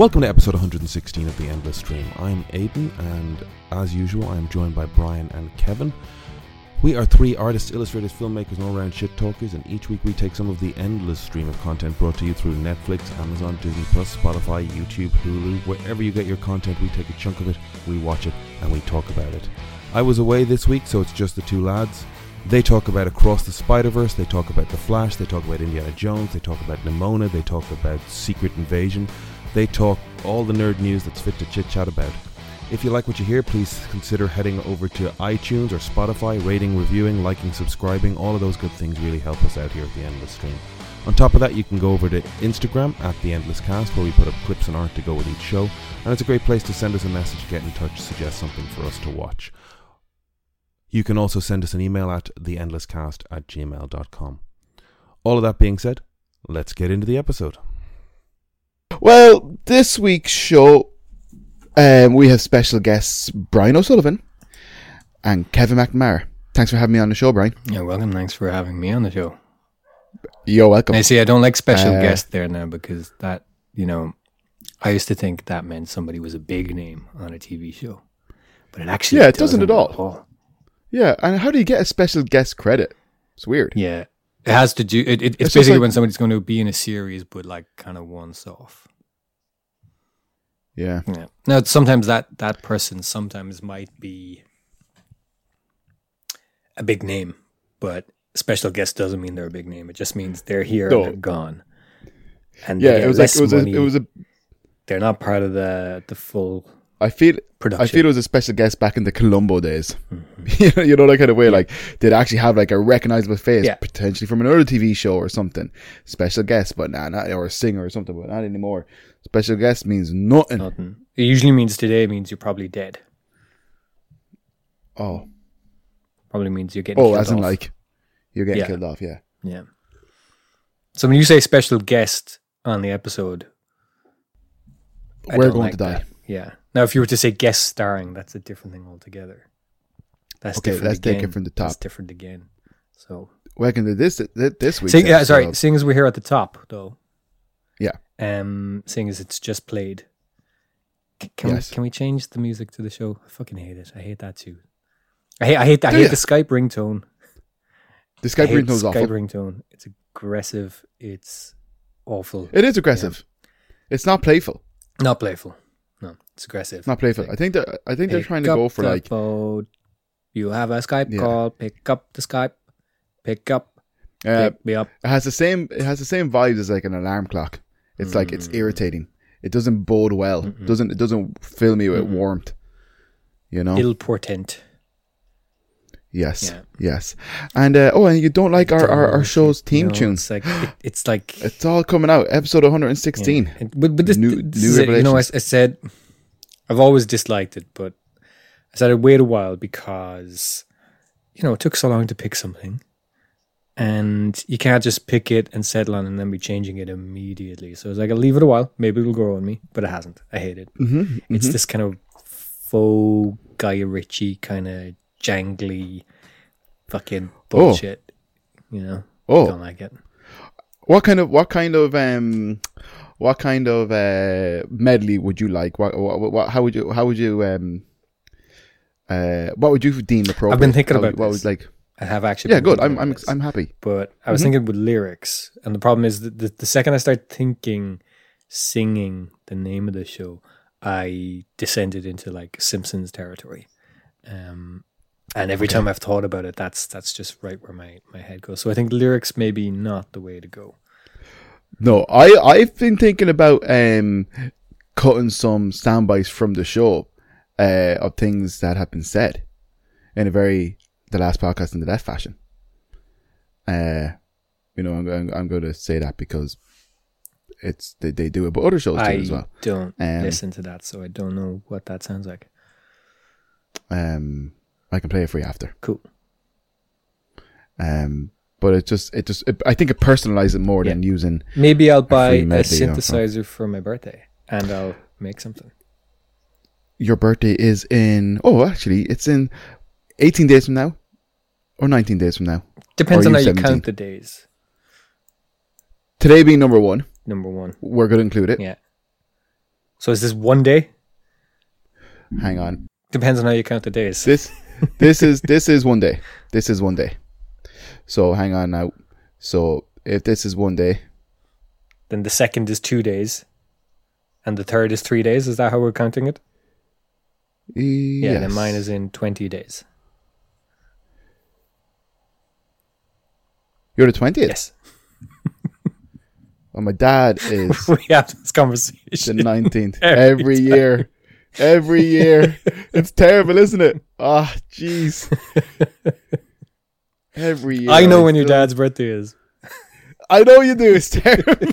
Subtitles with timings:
[0.00, 2.06] Welcome to episode 116 of The Endless Stream.
[2.16, 5.92] I'm Aidan, and as usual, I am joined by Brian and Kevin.
[6.80, 10.14] We are three artists, illustrators, filmmakers, and all round shit talkers, and each week we
[10.14, 13.84] take some of the endless stream of content brought to you through Netflix, Amazon, Disney
[13.92, 17.58] Plus, Spotify, YouTube, Hulu, wherever you get your content, we take a chunk of it,
[17.86, 18.32] we watch it,
[18.62, 19.50] and we talk about it.
[19.92, 22.06] I was away this week, so it's just the two lads.
[22.46, 25.60] They talk about Across the Spider Verse, they talk about The Flash, they talk about
[25.60, 29.06] Indiana Jones, they talk about Nimona, they talk about Secret Invasion,
[29.54, 32.12] they talk all the nerd news that's fit to chit chat about.
[32.70, 36.78] If you like what you hear, please consider heading over to iTunes or Spotify, rating,
[36.78, 38.16] reviewing, liking, subscribing.
[38.16, 40.54] All of those good things really help us out here at the Endless Stream.
[41.06, 44.04] On top of that, you can go over to Instagram at the Endless Cast, where
[44.04, 45.68] we put up clips and art to go with each show,
[46.04, 48.66] and it's a great place to send us a message, get in touch, suggest something
[48.66, 49.50] for us to watch.
[50.90, 54.40] You can also send us an email at theendlesscast at gmail.com.
[55.24, 56.02] All of that being said,
[56.48, 57.56] let's get into the episode.
[59.00, 60.90] Well, this week's show,
[61.76, 64.22] um, we have special guests Brian O'Sullivan
[65.24, 66.24] and Kevin McNamara.
[66.54, 67.54] Thanks for having me on the show, Brian.
[67.70, 68.12] You're welcome.
[68.12, 69.38] Thanks for having me on the show.
[70.44, 70.96] You're welcome.
[70.96, 71.20] I see.
[71.20, 74.12] I don't like special Uh, guest there now because that, you know,
[74.82, 78.02] I used to think that meant somebody was a big name on a TV show,
[78.72, 79.94] but it actually Yeah, it doesn't at all.
[79.96, 80.26] all.
[80.90, 82.94] Yeah, and how do you get a special guest credit?
[83.36, 83.72] It's weird.
[83.76, 84.00] Yeah,
[84.44, 85.00] it has to do.
[85.06, 87.46] It, it, it's, just basically like- when somebody's going to be in a series, but
[87.46, 88.88] like kind of once off.
[90.76, 91.02] Yeah.
[91.06, 91.26] Yeah.
[91.46, 94.44] Now, sometimes that that person sometimes might be
[96.76, 97.34] a big name,
[97.80, 99.90] but special guest doesn't mean they're a big name.
[99.90, 100.98] It just means they're here No.
[100.98, 101.62] and they're gone.
[102.66, 104.06] And Yeah, it was like it was a, it was a.
[104.86, 106.68] they're not part of the the full
[107.02, 107.82] I feel production.
[107.82, 109.96] I feel it was a special guest back in the Columbo days.
[110.12, 110.62] Mm-hmm.
[110.62, 111.48] you know, you know that kind of way.
[111.48, 111.70] Like
[112.00, 113.76] they'd actually have like a recognizable face, Yeah.
[113.76, 115.70] potentially from another TV show or something.
[116.04, 118.86] Special guest, but nah, not or a singer or something, but not anymore.
[119.24, 120.58] Special guest means nothing.
[120.58, 120.96] nothing.
[121.16, 122.98] It usually means today means you're probably dead.
[124.96, 125.26] Oh,
[126.30, 127.42] Probably means you're getting oh, killed as in off.
[127.42, 127.72] like
[128.34, 128.66] you're getting Yeah.
[128.66, 129.00] killed off.
[129.00, 129.18] Yeah.
[129.42, 129.62] yeah.
[130.94, 133.46] So when you say special guest on the episode,
[135.30, 135.92] I We're going like to die.
[135.94, 136.06] that.
[136.26, 136.50] Yeah.
[136.74, 139.46] Now, if you were to say guest starring, that's a different thing altogether.
[140.40, 141.30] That's Okay, different let's take again.
[141.30, 141.80] it from the That's top.
[141.80, 142.46] different again.
[142.96, 144.16] So, Welcome to do this
[144.60, 145.04] this week.
[145.06, 145.52] yeah, sorry.
[145.54, 146.96] Seeing as we're here at the top, though.
[147.78, 147.92] Yeah.
[148.18, 150.06] Um, seeing as it's just played,
[151.36, 151.70] can Yes.
[151.70, 153.18] we can we change the music to the show?
[153.24, 153.92] I fucking hate it.
[153.94, 154.56] I hate that too.
[155.40, 156.08] I hate I hate I hate ya?
[156.08, 157.02] the Skype ringtone.
[158.22, 159.06] The Skype ringtone's Skype awful.
[159.08, 159.62] ringtone.
[159.70, 160.84] It's aggressive.
[160.98, 161.54] It's
[162.06, 162.48] awful.
[162.52, 163.24] It is aggressive.
[163.90, 164.62] It's not playful.
[165.02, 165.56] Not playful.
[166.02, 166.78] No, it's aggressive.
[166.80, 167.26] It's not playful.
[167.30, 169.66] I think that I think they're trying to go for like phone.
[170.32, 171.18] You have a Skype Yeah.
[171.20, 171.50] call.
[171.50, 172.52] Pick up the Skype.
[173.24, 173.80] Pick up.
[174.26, 174.88] uh, pick me up.
[175.04, 177.60] it has the same it has the same vibes as like an alarm clock.
[177.98, 178.34] It's like Mm.
[178.34, 179.08] it's irritating.
[179.42, 180.46] It doesn't bode well.
[180.46, 182.52] It doesn't it doesn't fill me with warmth.
[183.50, 183.76] You know.
[183.78, 184.62] Ill portent.
[186.12, 186.50] Yes.
[186.50, 186.60] Yeah.
[186.78, 187.16] Yes.
[187.54, 190.12] And uh, oh, and you don't like our, our, our show's theme know, tune.
[190.14, 192.26] It's like it, it's like It's all coming out.
[192.30, 193.44] Episode 116.
[193.44, 193.52] Yeah.
[193.60, 194.88] And- But, but this, New- this new is it.
[194.88, 195.20] You know, I.
[195.20, 195.76] I said
[196.68, 197.94] I've always disliked it, but
[198.72, 200.64] I said I'd wait a while because
[201.34, 202.80] you know it took so long to pick something,
[203.76, 206.88] and you can't just pick it and settle on it and then be changing it
[206.88, 207.74] immediately.
[207.74, 208.72] So I was like, I'll leave it a while.
[208.78, 210.22] Maybe it'll grow on me, but it hasn't.
[210.32, 210.68] I hate it.
[210.78, 211.94] Mm-hmm, It's this kind of
[212.24, 216.04] faux Guy Ritchie kind of jangly
[216.88, 218.12] fucking bullshit.
[218.70, 219.46] You know, Oh.
[219.46, 219.92] don't like it.
[220.86, 222.60] What kind of what kind of um
[223.18, 225.78] what kind of uh medley would you like?
[225.78, 227.82] What what, what how would you how would you um
[229.08, 230.54] uh what would you deem appropriate?
[230.54, 231.44] I've been thinking How- about what this.
[231.44, 231.68] would like
[232.00, 232.54] I have actually.
[232.54, 232.80] Yeah, good.
[232.80, 233.28] I'm I'm this.
[233.28, 233.74] I'm happy.
[233.82, 236.96] but I was thinking with lyrics, and the problem is that the, the second I
[236.96, 238.00] start thinking,
[238.48, 240.40] singing the name of the show,
[240.80, 243.66] I descended into like Simpsons territory.
[244.26, 244.84] Um,
[245.34, 248.42] and every time I've thought about it, that's that's just right where my, my head
[248.42, 248.60] goes.
[248.60, 250.76] So I think lyrics maybe not the way to go.
[251.78, 254.26] No, I I've been thinking about um
[254.96, 257.08] cutting some sound bites from the show
[257.58, 259.44] uh of things that have been said
[260.16, 260.76] in a very
[261.10, 262.36] the Last Podcast on the Left fashion.
[263.66, 264.08] Uh
[264.76, 266.56] you know, I'm I'm, I'm going to say that because
[267.62, 269.48] it's they, they do it, but other shows do I it as well.
[269.60, 272.48] don't Um, listen to that, so I don't know what that sounds like.
[273.90, 274.52] Um,
[274.92, 275.74] I can play it for you after.
[275.80, 276.00] Cool.
[277.78, 281.42] Um, but it just it just it, I think it personalizes it more than using.
[281.56, 285.70] Maybe I'll buy free a synthesizer for my birthday, and I'll make something.
[286.98, 288.40] Your birthday is in.
[288.44, 289.48] Oh, actually, it's in
[290.18, 290.96] eighteen days from now,
[291.78, 292.62] or nineteen days from now.
[292.96, 294.46] Depends on how you count the days.
[296.18, 297.74] Today being number one, Number one.
[297.80, 298.60] we're going to include it.
[298.60, 298.74] Yeah.
[299.98, 300.90] So is this one day?
[302.42, 302.88] Hang on.
[303.10, 304.22] Depends on how you count the days.
[304.24, 304.52] This
[304.98, 306.20] this is this is one day.
[306.52, 307.16] This is one day.
[308.06, 308.92] So hang on now.
[309.38, 311.00] So if this is one day,
[312.08, 313.44] Then the second is two days,
[314.44, 315.46] and the third is three days.
[315.48, 316.40] Is that how we're counting it?
[317.74, 318.40] Yeah.
[318.40, 319.84] Then mine is in twenty days.
[323.96, 324.48] You're the twentieth.
[324.48, 324.72] Yes.
[325.84, 325.94] Well,
[326.76, 329.36] oh, my dad is we have this conversation.
[329.36, 331.10] the nineteenth Every every year.
[331.58, 332.58] Every year.
[332.92, 334.02] It's terrible, isn't it?
[334.18, 335.30] Ah, jeez.
[337.36, 337.90] Every year.
[337.90, 339.36] I know when your dad's birthday is.
[340.28, 340.92] I know you do.
[340.94, 341.68] It's terrible.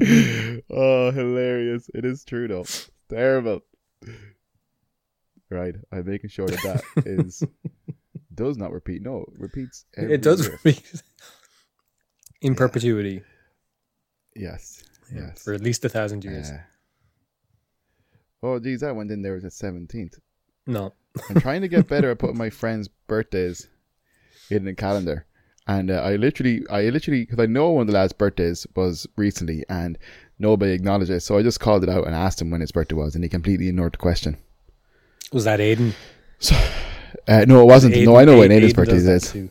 [0.70, 1.88] oh, hilarious!
[1.94, 2.64] It is true though.
[3.08, 3.60] Terrible.
[5.50, 6.62] Right, I'm making sure that
[6.96, 7.42] that is
[8.34, 9.02] does not repeat.
[9.02, 9.84] No, it repeats.
[9.96, 10.58] Every it does year.
[10.64, 11.02] repeat
[12.42, 13.22] in perpetuity
[14.36, 14.82] Yes.
[15.14, 15.42] Yes.
[15.42, 16.50] for at least a thousand years.
[16.50, 16.58] Uh,
[18.44, 20.18] oh, geez, I went in there with a seventeenth.
[20.66, 20.92] no,
[21.30, 23.68] I'm trying to get better at putting my friends' birthdays
[24.50, 25.26] in the calendar.
[25.66, 29.06] And uh, I literally, I literally, because I know one of the lad's birthdays was
[29.16, 29.96] recently, and
[30.38, 32.94] nobody acknowledged it, so I just called it out and asked him when his birthday
[32.96, 34.36] was, and he completely ignored the question.
[35.32, 35.94] was that Aiden?
[37.26, 37.96] Uh, no, it wasn't.
[37.96, 39.32] no, I know when Aiden Aiden's birthday is.
[39.32, 39.48] too.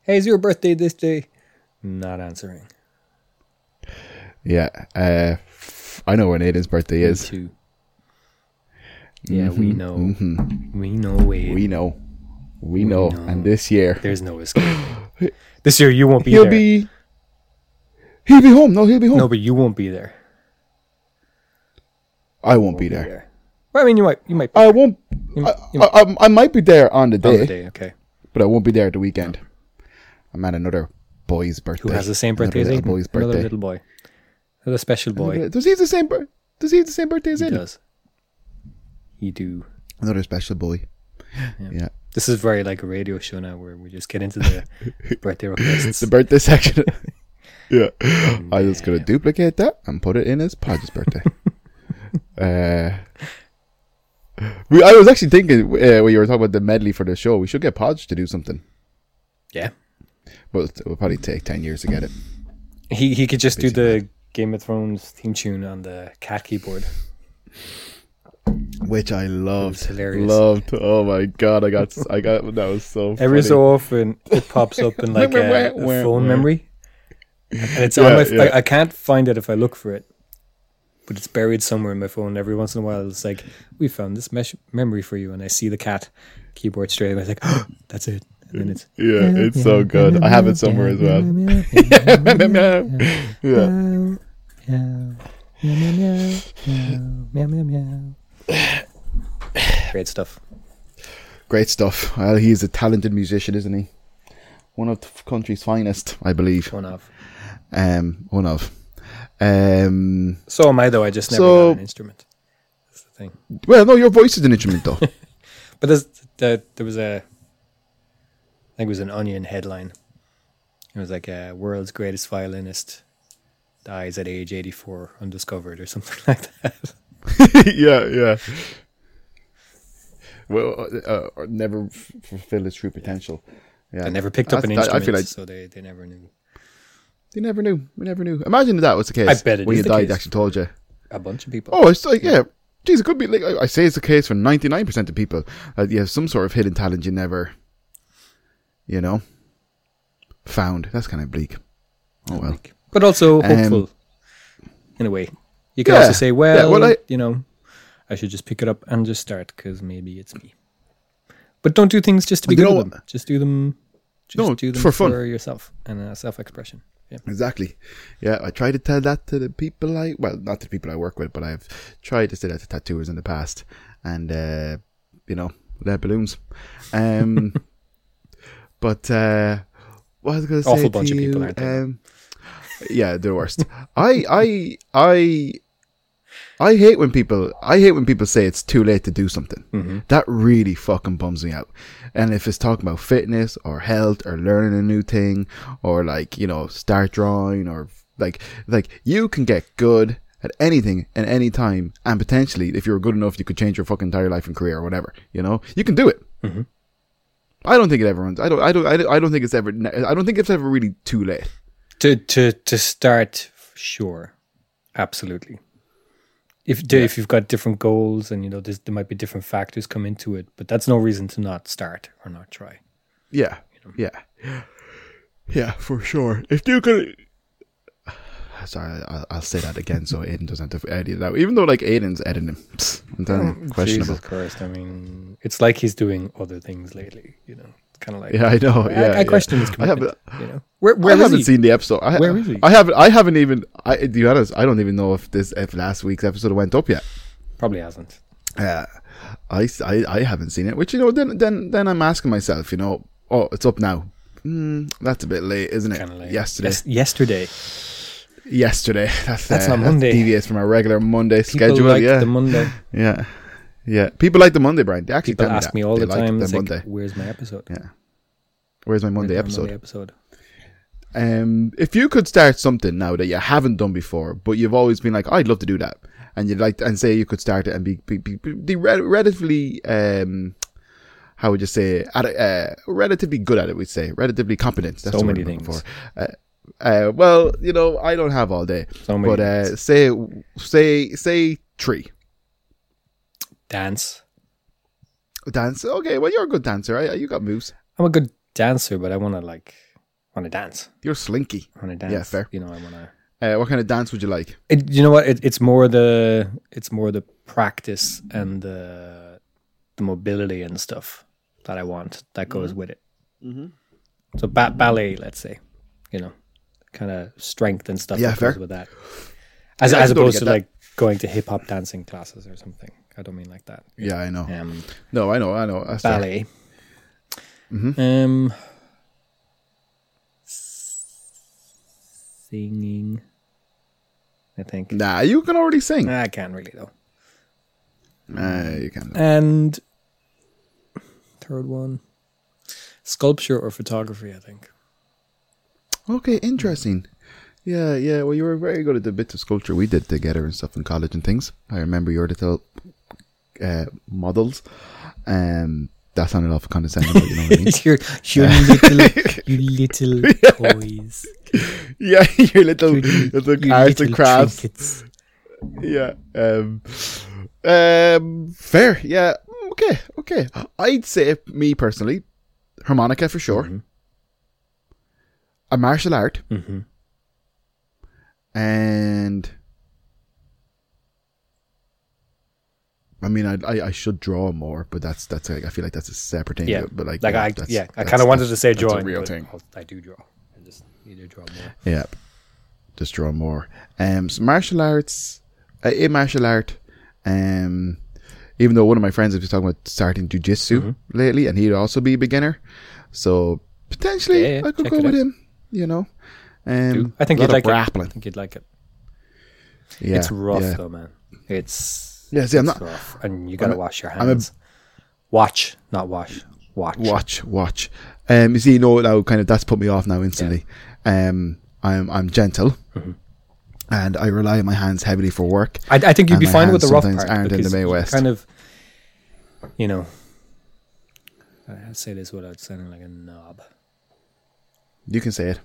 [0.00, 1.26] Hey, is your birthday this day?
[1.82, 2.62] Not answering.
[4.44, 5.36] Yeah, uh,
[6.06, 7.28] I know when Aiden's birthday Me is.
[7.28, 7.50] too.
[9.24, 9.96] Yeah, we Mhm, know.
[9.96, 10.74] mhm.
[10.74, 11.54] We know Aiden.
[11.54, 11.96] We know.
[12.60, 13.08] We know.
[13.08, 13.22] know.
[13.28, 14.64] And this year, There's no escape.
[15.62, 16.50] this year you won't be he'll there.
[16.50, 16.88] be.
[18.26, 18.72] He'll be home.
[18.72, 19.18] No, he'll be home.
[19.18, 20.14] no, but you won't be there.
[22.44, 23.28] I won't Won't be there.
[23.72, 24.18] Well, I mean, you might.
[24.26, 24.52] You might.
[24.52, 24.98] Be I won't.
[25.36, 27.36] You- I, you- I, I, I might be there on the on day.
[27.38, 27.92] the day, okay.
[28.32, 29.38] but I won't be there at the weekend.
[30.34, 30.88] I'm at another
[31.26, 31.88] boy's birthday.
[31.88, 32.84] Who has the same birthday as Another Aiden?
[32.86, 33.42] little boy's Another birthday.
[33.44, 33.80] little boy.
[34.64, 35.48] Another special boy.
[35.48, 36.08] Does he have the same?
[36.58, 37.78] Does he have the same birthday as He does.
[39.22, 39.64] He do.
[40.00, 40.82] Another special boy.
[41.60, 41.68] Yeah.
[41.70, 41.88] Yeah.
[42.12, 44.64] This is very like a radio show now, where we just get into the
[45.22, 46.00] birthday requests.
[46.00, 46.84] The birthday section.
[47.70, 47.90] yeah.
[48.50, 51.20] I'm just gonna duplicate that and put it in as Podge's birthday.
[52.36, 52.98] uh,
[54.70, 57.14] we, I was actually thinking uh, when you were talking about the medley for the
[57.14, 58.60] show, we should get Podge to do something.
[59.52, 59.70] yeah,
[60.50, 62.10] But it will probably take ten years to get it.
[62.90, 66.84] he he could just do the Game of Thrones theme tune on the cat keyboard.
[68.86, 69.84] Which I loved.
[69.84, 70.28] hilarious.
[70.28, 70.70] Loved.
[70.74, 73.24] Oh my god, I got I got that was so Funny.
[73.24, 76.36] Every so often, it pops up in like a, a Where, phone where?
[76.36, 76.68] memory,
[77.50, 78.24] and it's Yeah, on my.
[78.24, 78.42] yeah.
[78.42, 80.04] I, I can't find it if I look for it,
[81.06, 82.36] but it's buried somewhere in my phone.
[82.36, 83.44] Every once in a while, it's like
[83.78, 86.10] we found this mesh memory for you, and I see the cat
[86.54, 87.20] keyboard straight away.
[87.20, 88.24] I was like, oh, that's it.
[88.52, 90.22] And it's Yeah, it's so good.
[90.22, 91.22] I have it somewhere as well.
[93.42, 94.02] yeah.
[99.92, 100.40] Great stuff.
[101.48, 102.16] Great stuff.
[102.16, 103.88] Well, he's a talented musician, isn't he?
[104.74, 106.72] One of the country's finest, I believe.
[106.72, 107.10] One of.
[107.72, 108.70] Um, one of.
[109.40, 111.04] Um, So am I though.
[111.04, 112.24] I just never So- got an instrument.
[112.88, 113.32] That's the thing.
[113.66, 114.98] well, no, your voice is an instrument, though.
[115.80, 116.04] But there's,
[116.36, 119.92] the, there was a, I think it was an Onion headline.
[120.94, 123.02] It was like a world's greatest violinist
[123.82, 126.94] dies at age 84 undiscovered or something like that.
[127.66, 128.36] yeah, yeah.
[130.48, 131.10] Well, uh,
[131.40, 133.42] uh, never f- fulfill his true potential.
[133.92, 136.06] Yeah, They never picked up an That's- instrument, I feel like so they, they never
[136.06, 136.28] knew.
[137.34, 137.86] they never knew.
[137.96, 138.42] We never knew.
[138.44, 139.28] Imagine if that was the case.
[139.28, 140.68] I bet it when you the died, they actually told you.
[141.10, 141.74] A bunch of people.
[141.76, 142.42] Oh, it's like yeah.
[142.84, 145.08] Geez, it could be like I I say it's the case for ninety nine percent
[145.08, 145.44] of people.
[145.78, 147.52] Uh, you have some sort of hidden talent you never,
[148.86, 149.20] you know,
[150.46, 150.88] found.
[150.92, 151.56] That's kind of bleak.
[152.30, 152.58] Oh well.
[152.92, 153.90] But also Um, hopeful,
[154.98, 155.28] in a way.
[155.74, 157.44] You can Yeah, also say, well, well, I- you know,
[158.10, 160.54] I should just pick it up and just start because maybe it's me.
[161.62, 163.02] But don't do things just to be good at them.
[163.06, 163.76] Just do them.
[164.28, 165.10] Just No, do them for fun.
[165.12, 166.82] yourself and uh, self-expression.
[167.10, 167.18] Yeah.
[167.26, 167.76] Exactly.
[168.20, 170.90] Yeah, I try to tell that to the people I well, not to the people
[170.90, 171.68] I work with, but I've
[172.00, 173.64] tried to say that to tattooers in the past,
[174.02, 174.78] and uh,
[175.28, 175.50] you know,
[175.84, 176.38] lead balloons.
[176.94, 177.52] Um,
[178.80, 179.58] but uh,
[180.22, 180.70] what was I going to say?
[180.72, 181.44] Awful to bunch of people, you?
[181.44, 181.78] aren't they?
[181.78, 182.00] Um,
[182.90, 183.64] yeah, the worst.
[183.94, 185.52] I, I, I,
[186.62, 187.52] I hate when people.
[187.62, 189.64] I hate when people say it's too late to do something.
[189.72, 189.98] Mm-hmm.
[190.08, 191.68] That really fucking bums me out.
[192.14, 195.46] And if it's talking about fitness or health or learning a new thing
[195.82, 197.88] or like, you know, start drawing or
[198.18, 201.92] like, like you can get good at anything at any time.
[202.04, 204.78] And potentially, if you're good enough, you could change your fucking entire life and career
[204.78, 206.20] or whatever, you know, you can do it.
[206.42, 206.66] Mhm.
[207.64, 208.40] I don't think it ever runs.
[208.40, 209.70] I don't, I don't, I don't, I don't think it's ever,
[210.10, 211.48] I don't think it's ever really too late.
[212.00, 214.34] To to to start, sure.
[214.96, 215.58] absolutely.
[216.64, 220.06] If if you've got different goals and you know there might be different factors come
[220.06, 222.78] into it, but that's no reason to not start or not try.
[223.30, 223.58] Yeah,
[223.96, 224.22] yeah,
[225.48, 226.44] yeah, for sure.
[226.50, 227.16] If you could,
[228.64, 231.36] sorry, I'll, I'll say that again so Aiden doesn't have to edit it out.
[231.36, 234.14] Even though like Aiden's editing, psst, I'm telling you, mm, questionable.
[234.14, 234.62] Jesus Christ!
[234.62, 237.34] I mean, it's like he's doing other things lately.
[237.46, 238.88] You know, kind of like Yeah, I know.
[238.90, 239.24] Yeah, I yeah.
[239.24, 240.18] question his I have- commitment.
[240.40, 241.44] you know, where I where is haven't he?
[241.44, 242.00] seen the episode.
[242.02, 242.58] I, Where is he?
[242.62, 242.94] I haven't.
[242.94, 243.64] I haven't even.
[243.86, 246.74] I, to be honest, I don't even know if this if last week's episode went
[246.74, 247.02] up yet.
[247.58, 248.20] Probably hasn't.
[248.58, 248.84] Uh,
[249.50, 250.76] I, I I haven't seen it.
[250.76, 254.10] Which you know, then then then I'm asking myself, you know, oh, it's up now.
[254.44, 255.98] Mm, that's a bit late, isn't it?
[255.98, 257.46] Kind of like Yesterday, Yes, yesterday.
[258.44, 259.06] yesterday.
[259.26, 260.10] That's That's uh, not Monday.
[260.12, 261.86] deviates from our regular Monday People schedule.
[261.86, 262.68] like yeah, the Monday.
[262.92, 263.24] yeah,
[263.86, 264.10] yeah.
[264.10, 265.04] People like the Monday, Brian.
[265.04, 265.74] They actually People ask that.
[265.74, 266.40] me all They the like time.
[266.40, 266.82] Like, Monday.
[266.84, 267.64] Where's my episode?
[267.70, 267.88] Yeah.
[268.84, 269.62] Where's my Monday Where's my episode?
[269.62, 270.12] Monday episode.
[271.14, 274.98] Um, if you could start something now that you haven't done before, but you've always
[275.00, 275.98] been like, I'd love to do that,
[276.36, 279.84] and you'd like, and say you could start it and be, be, be, be relatively,
[279.84, 280.54] um,
[281.36, 285.02] how would you say, at uh, relatively good at it, we'd say, relatively competent.
[285.02, 285.66] That's So many things.
[285.66, 285.86] For.
[286.16, 286.26] Uh,
[286.80, 290.10] uh, well, you know, I don't have all day, So many but uh, say,
[290.56, 292.06] say, say three.
[293.72, 294.22] Dance.
[295.50, 295.84] Dance.
[295.84, 296.96] Okay, well, you're a good dancer.
[296.96, 297.72] I, you got moves.
[297.98, 299.74] I'm a good dancer, but I want to like
[300.36, 300.88] want to dance.
[301.02, 301.68] You're slinky.
[301.76, 302.12] I want to dance.
[302.12, 302.48] Yeah, fair.
[302.52, 303.08] You know, I want to.
[303.42, 304.56] Uh, what kind of dance would you like?
[304.68, 305.26] It, you know what?
[305.26, 309.40] It, it's more the it's more the practice and the
[309.96, 311.26] the mobility and stuff
[311.64, 312.78] that I want that goes Mm-hmm.
[312.78, 313.00] with it.
[314.38, 315.58] So ba- ballet, let's say,
[316.12, 316.32] you know,
[316.92, 318.52] kind of strength and stuff Yeah, that fair.
[318.52, 318.88] goes with that,
[319.80, 320.50] as Yeah, as opposed to that.
[320.52, 322.90] like going to hip hop dancing classes or something.
[323.16, 323.84] I don't mean like that.
[323.96, 324.42] Yeah, I know.
[324.44, 325.84] Um, No, I know, I know.
[325.84, 325.98] Fair.
[326.18, 326.46] ballet.
[327.72, 327.98] Mhm.
[327.98, 328.52] Um,
[332.50, 333.20] singing.
[334.58, 334.92] I think.
[334.92, 336.08] Nah, you can already sing.
[336.08, 336.90] I can't really though.
[338.36, 339.12] Uh, you can.
[339.14, 339.78] And
[341.40, 342.00] third one,
[343.02, 344.32] sculpture or photography.
[344.32, 344.70] I think.
[346.08, 347.06] Okay, interesting.
[347.64, 348.22] Yeah, yeah.
[348.22, 350.76] Well, you were very good at the bits of sculpture we did together and stuff
[350.76, 351.52] in college and things.
[351.70, 352.62] I remember you your little
[353.62, 354.62] uh, models.
[355.26, 357.72] Um, that sounded awful condescending, but you know what I mean.
[357.84, 360.22] your your little you little
[360.72, 361.26] toys.
[361.98, 364.60] yeah, your little Your little your arts and crafts.
[364.60, 365.04] trinkets.
[365.80, 366.14] Yeah.
[366.34, 366.82] Um,
[367.64, 369.00] um, fair.
[369.02, 369.34] Yeah.
[369.72, 369.98] Okay.
[370.18, 370.46] Okay.
[370.78, 372.24] I'd say me personally,
[372.84, 373.62] harmonica for sure.
[373.64, 373.82] Mhm.
[375.70, 376.84] A martial art Mhm.
[378.54, 379.50] and
[383.22, 385.92] I mean, I, I I should draw more, but that's that's like I feel like
[385.92, 386.68] that's a separate thing.
[386.68, 389.04] Yeah, but like Like yeah, I that's- yeah, I kind of wanted to say drawing.
[389.06, 389.46] real thing.
[389.52, 390.16] I'll- I do draw.
[390.56, 391.74] I just need to draw more.
[391.84, 392.04] Yeah,
[392.96, 393.68] just draw more.
[393.98, 395.40] Um, so martial arts,
[395.84, 396.76] uh, in martial art,
[397.24, 397.98] um,
[398.58, 400.94] even though one of my friends was talking about starting jujitsu Mhm.
[401.14, 402.58] lately, and he'd also be a beginner,
[403.12, 405.14] so potentially Yeah, yeah, I could go with out.
[405.14, 405.34] him.
[405.70, 406.06] You know,
[406.66, 408.00] um, I think you'd like of it.
[408.02, 408.64] I think you'd like it.
[410.00, 410.74] Yeah, it's rough yeah.
[410.74, 411.08] though, man.
[411.48, 414.52] It's Yeah, see, I'm not- rough, and you gotta wash your I'm a- hands.
[415.30, 416.42] Watch, not wash.
[416.74, 416.96] Watch.
[416.98, 417.90] Watch, watch.
[418.28, 420.64] Um, you see, no, now kind of that's put me off now instantly.
[421.04, 423.14] Um, I'm I'm gentle, Mhm.
[423.90, 425.78] and I rely on my hands heavily for work.
[425.90, 427.88] I, I think you'd be fine with the hands rough part aren't in the you
[427.90, 428.12] West.
[428.12, 428.46] kind of,
[429.76, 430.06] you know,
[431.68, 433.60] I say this without sounding like a knob.
[435.06, 435.60] You can say it.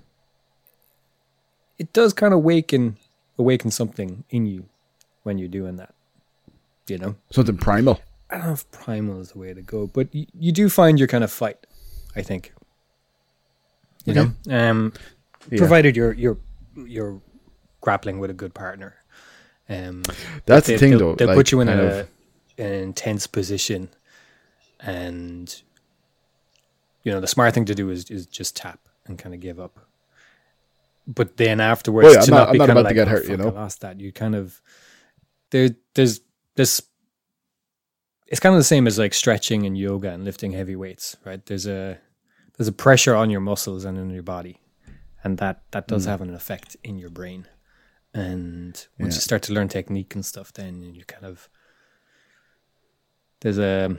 [1.77, 2.97] It does kind of awaken
[3.37, 4.65] awaken something in you
[5.23, 5.93] when you're doing that.
[6.87, 7.99] You know, Something primal.
[8.29, 10.97] I don't know if primal is the way to go, but you, you do find
[10.99, 11.65] your kind of fight.
[12.15, 12.53] I think.
[14.05, 14.31] You Okay.
[14.47, 14.93] know, um,
[15.51, 15.57] Yeah.
[15.59, 16.37] provided you're you're
[16.75, 17.21] you're
[17.81, 18.95] grappling with a good partner.
[19.69, 20.03] Um,
[20.45, 21.15] That's they, the thing, they'll, though.
[21.15, 22.07] They'll like, put you in a, of-
[22.57, 23.89] an intense position,
[24.79, 25.61] and
[27.03, 29.59] you know the smart thing to do is is just tap and kind of give
[29.59, 29.79] up.
[31.05, 33.11] But then afterwards, Well, yeah, to I'm not- not, I'm not about to get "Oh,
[33.11, 33.99] hurt, you know?" I lost that.
[33.99, 34.61] You kind of
[35.51, 35.69] there.
[35.93, 36.21] There's
[36.57, 36.81] this.
[38.27, 41.43] It's kind of the same as like stretching and yoga and lifting heavy weights, right?
[41.45, 41.97] There's a
[42.57, 44.59] there's a pressure on your muscles and in your body,
[45.23, 46.09] and that that does Mm.
[46.09, 47.47] have an effect in your brain.
[48.13, 49.17] And once Yeah.
[49.17, 51.47] you start to learn technique and stuff, then you kind of
[53.41, 53.95] there's a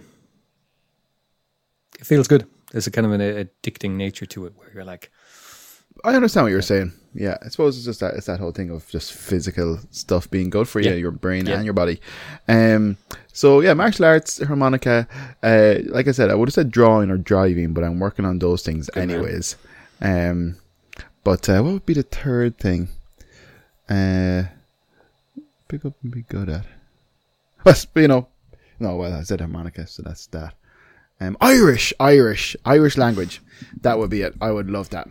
[1.99, 2.47] it feels good.
[2.73, 5.11] There's a kind of an addicting nature to it where you're like,
[6.05, 6.93] I understand what you're saying.
[7.15, 10.50] Yeah, I suppose it's just that it's that whole thing of just physical stuff being
[10.50, 10.97] good for you, Yeah.
[10.97, 11.55] your brain Yeah.
[11.57, 12.00] and your body.
[12.47, 12.97] Um,
[13.33, 15.09] so yeah, martial arts, harmonica.
[15.43, 18.38] Uh, like I said, I would have said drawing or driving, but I'm working on
[18.38, 19.11] those things Good man.
[19.11, 19.57] anyways.
[20.00, 20.57] Um,
[21.25, 22.88] but uh, what would be the third thing?
[23.88, 24.45] Uh,
[25.69, 26.67] pick up and be good at.
[27.65, 28.29] But you know,
[28.79, 28.97] no.
[28.97, 30.55] Well, I said harmonica, so that's that.
[31.21, 33.41] Um, Irish, Irish, Irish language.
[33.81, 34.35] That would be it.
[34.41, 35.09] I would love that.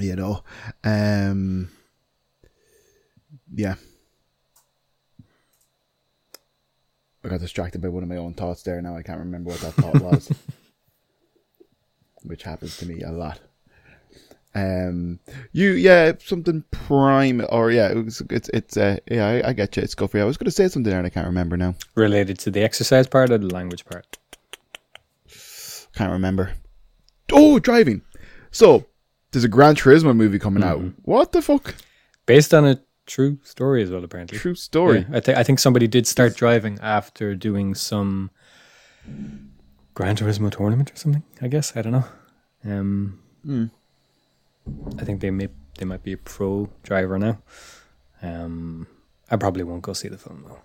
[0.00, 0.42] You know,
[0.84, 1.68] um,
[3.54, 3.74] yeah.
[7.24, 8.80] I got distracted by one of my own thoughts there.
[8.82, 10.32] Now I can't remember what that thought was,
[12.24, 13.38] which happens to me a lot.
[14.54, 15.18] Um,
[15.52, 19.76] you yeah, something prime or yeah, it was, it's it's uh yeah, I, I get
[19.76, 19.82] you.
[19.82, 20.24] It's go for you.
[20.24, 21.74] I was going to say something there and I can't remember now.
[21.94, 24.18] Related to the exercise part or the language part?
[25.94, 26.52] Can't remember.
[27.30, 28.02] Oh, driving.
[28.50, 28.86] So
[29.32, 30.80] there's a Gran Turismo movie coming out.
[31.02, 31.74] What the fuck?
[32.26, 34.38] Based on a true story as well, apparently.
[34.38, 35.00] True story.
[35.10, 38.30] Yeah, I think I think somebody did start driving after doing some
[39.94, 41.22] Gran Turismo tournament or something.
[41.40, 42.04] I guess I don't know.
[42.64, 43.64] Um, Hmm.
[44.98, 45.48] I think they may
[45.78, 47.42] they might be a pro driver now.
[48.22, 48.86] Um,
[49.30, 50.60] I probably won't go see the film though.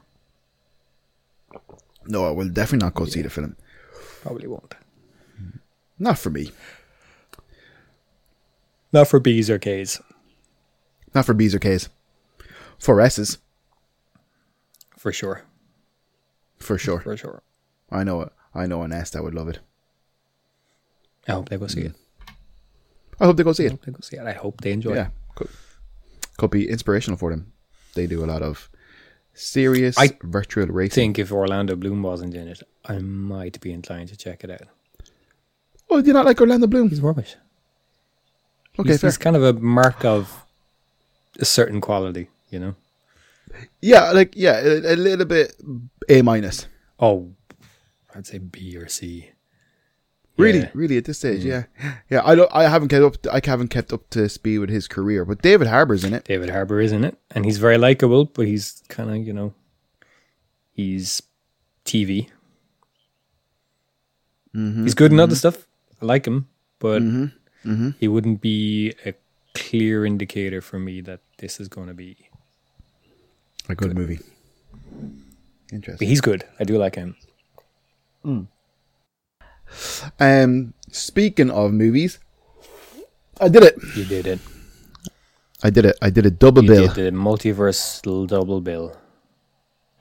[2.06, 3.56] No, I will definitely not go see the film.
[4.22, 4.76] Probably won't.
[6.00, 6.52] Not for me.
[8.98, 10.02] Not for B's or K's.
[11.14, 11.88] Not for B's or K's.
[12.80, 13.38] For S's,
[14.98, 15.44] For sure.
[16.58, 17.02] for sure.
[17.02, 17.44] For sure.
[17.92, 18.34] I know it.
[18.56, 19.52] I know an S that would love mm.
[19.52, 19.60] it.
[21.28, 21.94] I hope they go see it.
[23.20, 23.72] I hope they go see I it.
[23.74, 24.26] hope they go see it.
[24.26, 25.12] I hope they enjoy Yeah, it.
[25.36, 25.50] could,
[26.38, 27.54] could be inspirational for them.
[27.94, 28.68] They do a lot of
[29.36, 30.96] serious I virtual I racing.
[31.14, 34.68] think if Orlando Bloom wasn't in it, I might be inclined to check it out.
[35.88, 36.90] Oh, do you not like Orlando Bloom?
[36.90, 37.36] He's rubbish.
[38.80, 40.44] Okay, he's, he's kind of a mark of
[41.40, 42.76] a certain quality, you know.
[43.82, 45.56] Yeah, like yeah, a, a little bit
[46.10, 46.68] A minus.
[47.00, 47.32] Oh,
[48.14, 49.30] I'd say B or C.
[50.38, 50.70] Really, Yeah.
[50.76, 51.64] really at this stage, yeah,
[52.12, 52.22] yeah.
[52.24, 52.50] I don't.
[52.54, 53.34] I haven't kept up.
[53.34, 56.26] I haven't kept up to speed with his career, but David Harbour's in it.
[56.26, 59.56] David Harbour is in it, and he's very likable, but he's kind of you know,
[60.74, 61.24] he's
[61.86, 62.30] TV.
[64.56, 64.84] Mm-hmm.
[64.84, 65.68] He's good in other stuff.
[66.02, 66.48] I like him,
[66.80, 67.37] but Mm-hmm.
[68.00, 69.14] He wouldn't be a
[69.54, 72.30] clear indicator for me that this is going to be.
[73.70, 74.20] A good movie.
[75.74, 75.98] Interesting.
[76.00, 76.46] But he's good.
[76.60, 77.16] I do like him.
[80.20, 82.20] Um, speaking of movies,
[83.42, 83.76] I did it.
[83.96, 84.40] You did it.
[85.64, 85.98] I did it.
[86.02, 86.88] I did a double You bill.
[86.94, 88.96] did the multiversal double bill.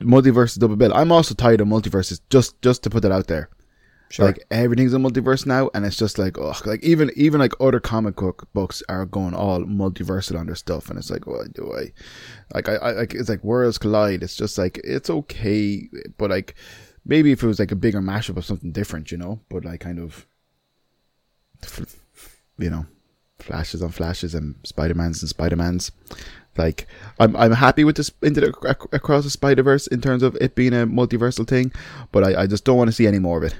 [0.01, 0.93] Multiverse double bill.
[0.93, 2.21] I'm also tired of multiverses.
[2.29, 3.49] Just, just to put that out there.
[4.09, 4.25] Sure.
[4.27, 7.79] Like everything's a multiverse now, and it's just like, oh, like even even like other
[7.79, 11.73] comic book books are going all multiversal on their stuff, and it's like, what do
[11.75, 11.91] I?
[12.53, 14.23] Like I, I like it's like worlds collide.
[14.23, 16.55] It's just like it's okay, but like
[17.05, 19.41] maybe if it was like a bigger mashup of something different, you know.
[19.49, 20.25] But like kind of,
[22.57, 22.85] you know,
[23.39, 25.91] flashes on flashes and Spider Mans and Spider Mans.
[26.57, 26.87] Like
[27.19, 30.55] I'm I'm happy with this into the across the Spider Verse in terms of it
[30.55, 31.73] being a multiversal thing,
[32.13, 33.55] but I, I just don't want to see any more of it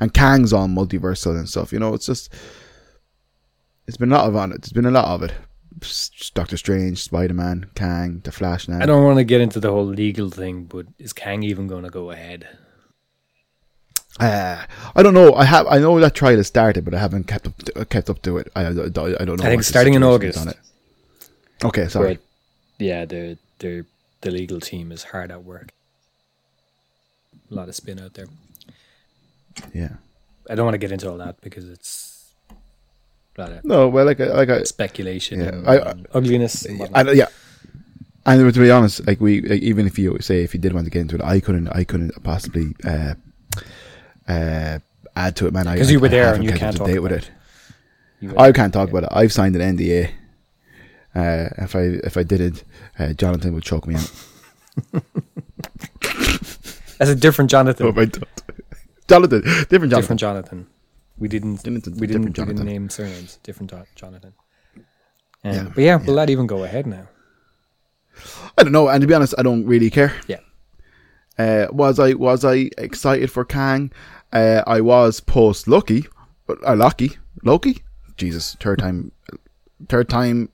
[0.00, 1.72] and Kang's on multiversal and stuff.
[1.72, 2.32] You know, it's just
[3.86, 4.62] it's been a lot of on it.
[4.62, 5.32] There's been a lot of it.
[6.34, 8.68] Doctor Strange, Spider Man, Kang, The Flash.
[8.68, 11.66] Now I don't want to get into the whole legal thing, but is Kang even
[11.66, 12.46] going to go ahead?
[14.20, 14.62] Uh,
[14.94, 15.34] I don't know.
[15.34, 15.66] I have.
[15.66, 17.58] I know that trial has started, but I haven't kept up.
[17.58, 18.50] To, kept up to it.
[18.54, 19.44] I, I, I don't know.
[19.44, 20.70] I think starting in situation is August.
[21.64, 22.14] Okay, sorry.
[22.14, 22.22] But
[22.78, 23.84] yeah, the the
[24.20, 25.72] the legal team is hard at work.
[27.50, 28.26] A lot of spin out there.
[29.72, 29.90] Yeah.
[30.50, 32.32] I don't want to get into all that because it's
[33.36, 36.64] of No, well, like, I- like I, speculation Yeah, and, I- I- and ugliness.
[36.64, 36.88] And.
[36.94, 37.26] I, yeah.
[38.26, 40.86] And to be honest, like we, like, even if you say if you did want
[40.86, 43.14] to get into it, I couldn't, I couldn't possibly uh,
[44.26, 44.78] uh,
[45.14, 45.66] add to it, man.
[45.66, 47.30] 'Cause you were there and you can't talk date with about it.
[48.20, 49.10] You I can't talk about it.
[49.12, 50.10] I've signed an NDA.
[51.14, 52.64] Uh, if I if I didn't,
[52.98, 54.10] uh, Jonathan would choke me out.
[57.00, 57.86] As a different Jonathan.
[57.90, 58.26] Oh my God.
[59.08, 59.88] Jonathan, different Jonathan.
[60.00, 60.66] different Jonathan.
[61.18, 61.56] We didn't.
[61.62, 62.32] Different- we didn't.
[62.32, 63.38] different We didn't name surnames.
[63.42, 64.32] Different Jonathan.
[64.76, 67.08] Um, Yeah, but yeah, will that even go ahead now?
[68.56, 70.12] I don't know, and to be honest, I don't really care.
[70.26, 70.40] Yeah.
[71.38, 73.92] Uh, was I was I excited for Kang?
[74.32, 76.06] Uh, I was post Loki,
[76.46, 77.82] but uh, Loki, Loki.
[78.16, 79.10] Jesus, third time,
[79.88, 80.48] third time,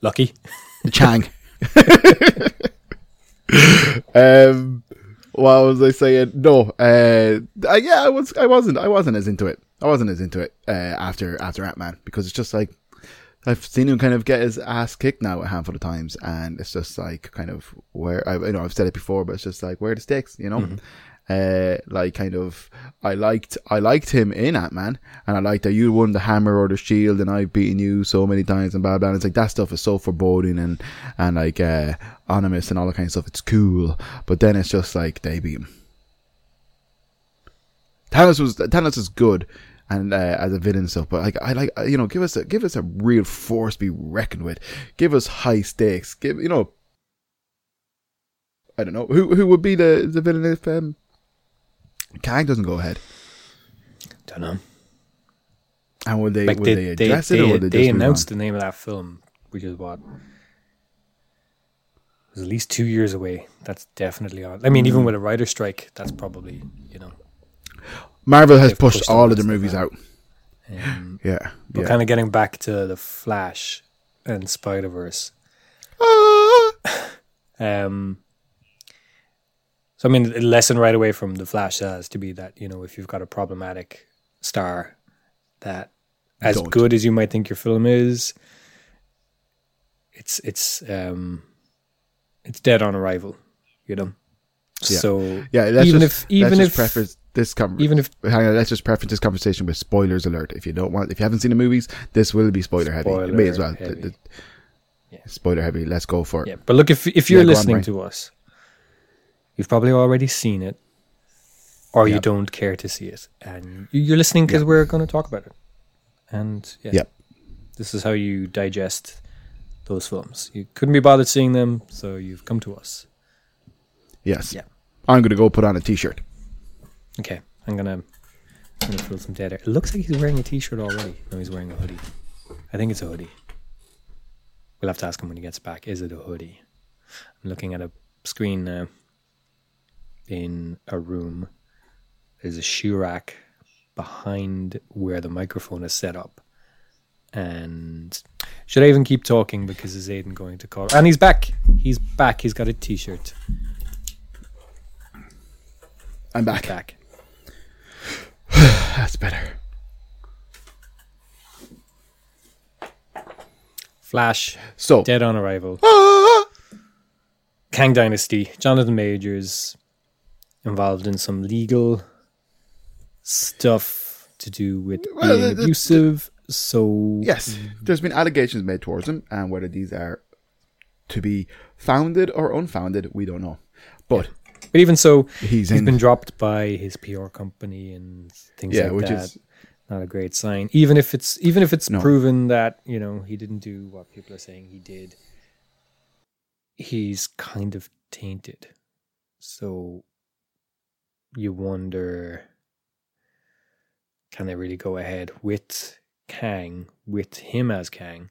[0.00, 0.32] Lucky.
[0.90, 1.28] Chang.
[4.14, 4.82] um,
[5.34, 6.32] what was I saying?
[6.34, 9.62] No, uh, uh, yeah, I was, I wasn't, I wasn't as into it.
[9.82, 12.70] I wasn't as into it uh, after after Ant Man because it's just like
[13.46, 16.58] I've seen him kind of get his ass kicked now a handful of times, and
[16.60, 19.44] it's just like kind of where I, you know I've said it before, but it's
[19.44, 20.66] just like where the stakes, you know.
[21.28, 22.68] Uh, like kind of,
[23.02, 26.18] I liked, I liked him in Ant Man, and I liked that you won the
[26.18, 29.08] hammer or the shield, and I've beaten you so many times, and blah blah.
[29.08, 30.82] And it's like that stuff is so foreboding and
[31.16, 31.94] and like uh,
[32.28, 33.26] ominous and all that kind of stuff.
[33.26, 35.68] It's cool, but then it's just like they beat him.
[38.10, 39.46] Thanos was Thanos is good,
[39.90, 41.08] and uh, as a villain stuff.
[41.08, 43.80] But like I like you know, give us a give us a real force to
[43.80, 44.58] be reckoned with.
[44.96, 46.14] Give us high stakes.
[46.14, 46.70] Give you know.
[48.76, 50.96] I don't know who who would be the the villain if um,
[52.22, 52.98] Kang doesn't go ahead.
[54.26, 54.58] Don't know.
[56.06, 58.28] And would they Like would they, they address they, it or would they, they announced
[58.28, 60.04] the name of that film, which is what it
[62.34, 63.46] was at least two years away.
[63.64, 64.60] That's definitely on.
[64.64, 64.88] I mean, Mm.
[64.88, 67.12] even with a writer strike, that's probably you know.
[68.26, 69.92] Marvel has pushed pushed all all of the movies out.
[70.70, 71.88] Um, Yeah, But yeah.
[71.88, 73.82] kind of getting back to the Flash
[74.26, 75.32] and Spider Verse.
[76.00, 76.70] Ah!
[77.60, 78.18] Um,
[80.04, 82.68] so I mean, a lesson right away from the Flash has to be that you
[82.68, 84.06] know if you've got a problematic
[84.42, 84.96] star,
[85.60, 85.92] that
[86.42, 86.70] as Don't.
[86.70, 88.34] good as you might think your film is,
[90.12, 91.42] it's it's um,
[92.44, 93.36] it's dead on arrival,
[93.86, 94.12] you know.
[94.90, 94.98] Yeah.
[94.98, 98.54] So yeah, let's even just, if even if preface this com- even if hang on,
[98.56, 100.52] let's just preface this conversation with spoilers alert.
[100.54, 103.08] If you don't want, if you haven't seen the movies, this will be spoiler heavy.
[103.10, 103.74] It may as well.
[103.74, 104.08] Spoiler The- heavy.
[104.10, 104.18] the-
[105.26, 105.84] Spoiler heavy.
[105.86, 106.48] Let's go for it.
[106.48, 108.32] Yeah, but look, if if you're Yeah, go on, listening to us,
[109.56, 110.78] you've probably already seen it,
[111.92, 115.10] or you don't care to see it, and you- you're listening because we're going to
[115.10, 115.52] talk about it.
[116.30, 117.12] And yeah, Yep.
[117.76, 119.20] this is how you digest
[119.86, 120.50] those films.
[120.54, 123.06] You couldn't be bothered seeing them, so you've come to us.
[124.24, 124.52] Yes.
[124.52, 124.62] Yeah.
[125.06, 126.20] I'm gonna go put on a t-shirt.
[127.20, 128.02] Okay, I'm gonna
[128.82, 129.58] I'm gonna fill some dead air.
[129.58, 131.14] It looks like he's wearing a t-shirt already.
[131.30, 131.98] No, he's wearing a hoodie.
[132.72, 133.30] I think it's a hoodie.
[134.80, 135.86] We'll have to ask him when he gets back.
[135.86, 136.60] Is it a hoodie?
[137.42, 137.90] I'm looking at a
[138.24, 138.88] screen now.
[140.28, 141.48] In a room,
[142.42, 143.36] there's a shoe rack
[143.94, 146.40] behind where the microphone is set up.
[147.32, 148.22] And
[148.66, 150.88] should I even keep talking because is Aiden going to call?
[150.94, 151.50] And he's back.
[151.78, 152.40] He's back.
[152.40, 153.34] He's got a t-shirt.
[156.34, 156.68] I'm He's back.
[156.68, 156.96] back.
[158.96, 159.58] That's better.
[164.00, 164.56] Flash.
[164.76, 165.02] So.
[165.02, 165.80] Dead on arrival.
[165.82, 166.44] Ah!
[167.72, 169.76] Kang Dynasty, Jonathan Majors
[170.64, 172.02] involved in some legal
[173.22, 176.30] stuff to do with Well, being the- the- abusive.
[176.48, 180.20] So Yes, there's been allegations made towards him, and whether these are
[181.08, 181.46] to be
[181.76, 183.58] founded or unfounded, we don't know.
[184.08, 184.28] But
[184.72, 188.92] but even so, he's he's been dropped by his PR company and things yeah, like
[188.92, 189.24] which that.
[189.24, 189.38] is
[189.88, 190.68] Not a great sign.
[190.72, 192.00] Even if it's even if it's No.
[192.00, 195.14] proven that you know he didn't do what people are saying he did,
[196.76, 198.68] he's kind of tainted.
[199.38, 200.04] So
[201.36, 202.44] you wonder
[204.34, 208.30] can they really go ahead with Kang, with him as Kang,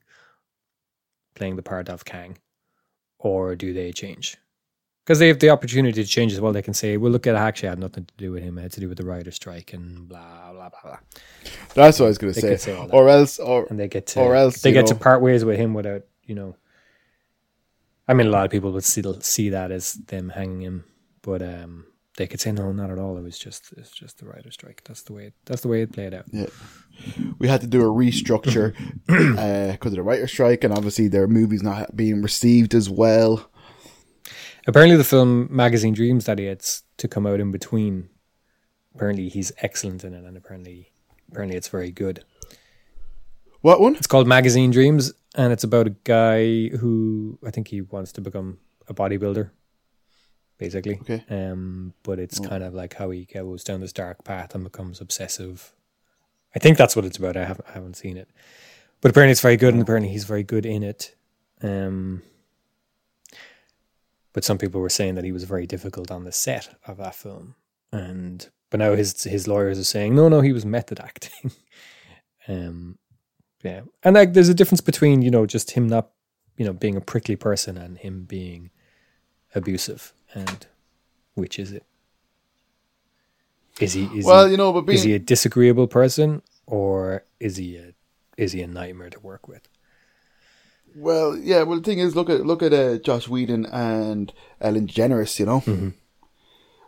[1.33, 2.37] playing the part of Kang,
[3.19, 4.35] or do they change?
[5.05, 6.51] Because they have the opportunity to change as well.
[6.51, 8.57] They can say, "Well, look, it actually had nothing to do with him.
[8.57, 10.97] It had to do with the writer strike and blah blah blah blah."
[11.73, 12.57] that's what I was going to say.
[12.57, 12.87] say.
[12.91, 15.57] Or else, or And they get to, Or else, they get to part ways with
[15.57, 16.55] him without, you know.
[18.07, 20.83] I mean, a lot of people would still see that as them hanging him,
[21.21, 21.85] but um,
[22.17, 23.17] they could say, "No, not at all.
[23.17, 24.81] It was just, it's just the writer strike.
[24.85, 25.25] That's the way.
[25.25, 26.47] It, that's the way it played out." yeah,
[27.39, 28.75] we had to do a restructure
[29.09, 33.49] uh, because of the writer strike, and obviously their movies not being received as well.
[34.67, 36.63] Apparently, the film Magazine Dreams that he had
[36.97, 38.09] to come out in between.
[38.95, 40.91] Apparently, he's excellent in it, and apparently,
[41.31, 42.23] apparently, it's very good.
[43.61, 43.95] What one?
[43.95, 48.21] It's called Magazine Dreams, and it's about a guy who I think he wants to
[48.21, 49.49] become a bodybuilder,
[50.57, 50.99] basically.
[51.01, 51.23] Okay.
[51.29, 52.43] Um, but it's Oh.
[52.47, 55.73] kind of like how he goes down this dark path and becomes obsessive.
[56.55, 57.35] I think that's what it's about.
[57.37, 58.29] I haven't I haven't seen it,
[59.01, 61.15] but apparently it's very good, and apparently he's very good in it.
[61.61, 62.21] Um,
[64.33, 67.15] but some people were saying that he was very difficult on the set of that
[67.15, 67.55] film,
[67.91, 71.51] and but now his his lawyers are saying no, no, he was method acting.
[72.47, 72.97] um,
[73.63, 76.09] yeah, and like there's a difference between you know just him not
[76.57, 78.71] you know being a prickly person and him being
[79.55, 80.65] abusive, and
[81.35, 81.83] which is it?
[83.79, 87.23] Is he is well, he, you know, but being is he a disagreeable person or
[87.39, 87.93] is he a
[88.37, 89.67] is he a nightmare to work with?
[90.95, 91.63] well, yeah.
[91.63, 95.39] Well, the thing is, look at look at uh, Joss Whedon and Ellen DeGeneres.
[95.39, 95.89] You know, Mm-hmm.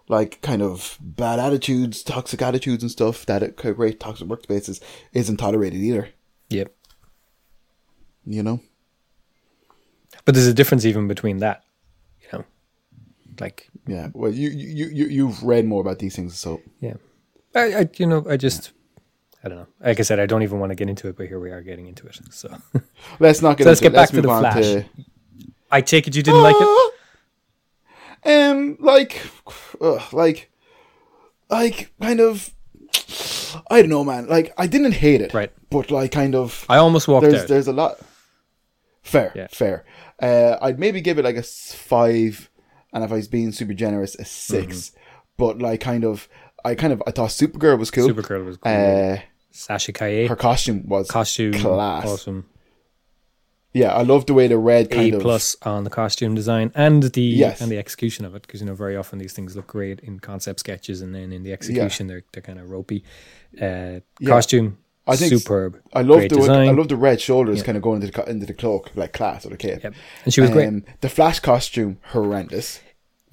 [0.08, 4.80] like kind of bad attitudes, toxic attitudes, and stuff that at great toxic workspaces
[5.13, 6.10] isn't tolerated either.
[6.49, 6.71] Yep.
[8.28, 8.60] You know.
[10.23, 11.63] But there's a difference even between that.
[13.39, 14.10] Like, Yeah.
[14.13, 16.95] Well, you you you you've read more about these things, so yeah,
[17.54, 18.71] I, I you know, I just,
[19.43, 19.67] I don't know.
[19.80, 21.62] Like I said, I don't even want to get into it, but here we are
[21.62, 22.19] getting into it.
[22.32, 22.50] So
[23.19, 23.63] let's not get.
[23.65, 23.95] So let's get it.
[23.98, 24.63] Let's back to the Flash.
[24.63, 24.86] to.
[25.71, 26.91] I take it you didn't like it.
[28.28, 29.21] Um, like,
[30.12, 30.50] like,
[31.50, 32.52] like, kind of.
[33.69, 34.28] I don't know, man.
[34.28, 35.52] Like, I didn't hate it, Right.
[35.69, 36.65] But like, kind of.
[36.69, 37.48] I almost walked there's out.
[37.48, 38.00] there's a lot.
[39.04, 39.48] Fair, Yeah.
[39.52, 39.86] fair.
[40.19, 42.50] Uh, I'd maybe give it like a five,
[42.95, 44.99] and if I was being super generous, a 6 Mm-hmm.
[45.38, 46.27] But like, kind of,
[46.63, 48.08] I kind of I thought Supergirl was cool.
[48.10, 48.71] Supergirl was cool.
[48.71, 49.17] Uh,
[49.51, 52.08] Sasha Calle her costume was costume class.
[52.08, 52.45] awesome.
[53.73, 56.71] Yeah, I love the way the red kind A of plus on the costume design
[56.75, 57.60] and the Yes.
[57.60, 60.19] and the execution of it because you know very often these things look great in
[60.21, 63.03] concept sketches and then in the execution they're they're kind of ropey.
[63.62, 64.29] Uh, Yeah.
[64.29, 64.77] Costume
[65.08, 65.81] I think superb.
[65.93, 66.69] I love the design.
[66.69, 69.45] I love the red shoulders kind of going into the into the cloak like class
[69.45, 69.84] or the cape.
[69.84, 69.93] Yep.
[70.23, 70.67] And she was great.
[70.67, 72.79] Um, The Flash costume horrendous,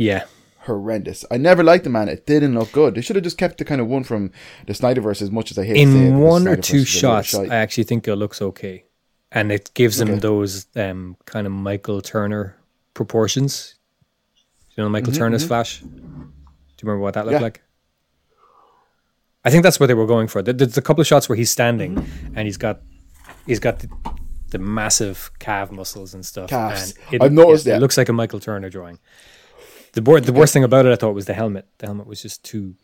[0.03, 0.25] Yeah,
[0.67, 1.25] horrendous.
[1.31, 2.09] I never liked the man.
[2.09, 2.95] It didn't look good.
[2.95, 4.31] They should have just kept the kind of one from
[4.67, 5.77] the Snyderverse as much as I hate.
[5.77, 7.35] in one or two is a little shots.
[7.35, 8.85] I actually think it looks okay,
[9.31, 12.57] and it gives him those um, kind of Michael Turner
[12.95, 13.77] proportions.
[14.77, 15.81] You know, Mm-hmm, Michael Turner's Flash.
[15.81, 17.41] Do you remember what that looked Yeah.
[17.49, 17.63] like?
[19.45, 20.41] I think that's what they were going for.
[20.43, 21.99] There- There's a couple of shots where he's standing
[22.35, 22.81] and he's got
[23.47, 23.89] he's got the,
[24.51, 26.49] the massive calf muscles and stuff.
[26.51, 26.95] Calves.
[27.07, 27.77] And it, I've noticed that.
[27.77, 28.99] It looks like a Michael Turner drawing.
[29.93, 31.67] The wor- the worst thing about it, I thought, was the helmet.
[31.79, 32.75] The helmet was just too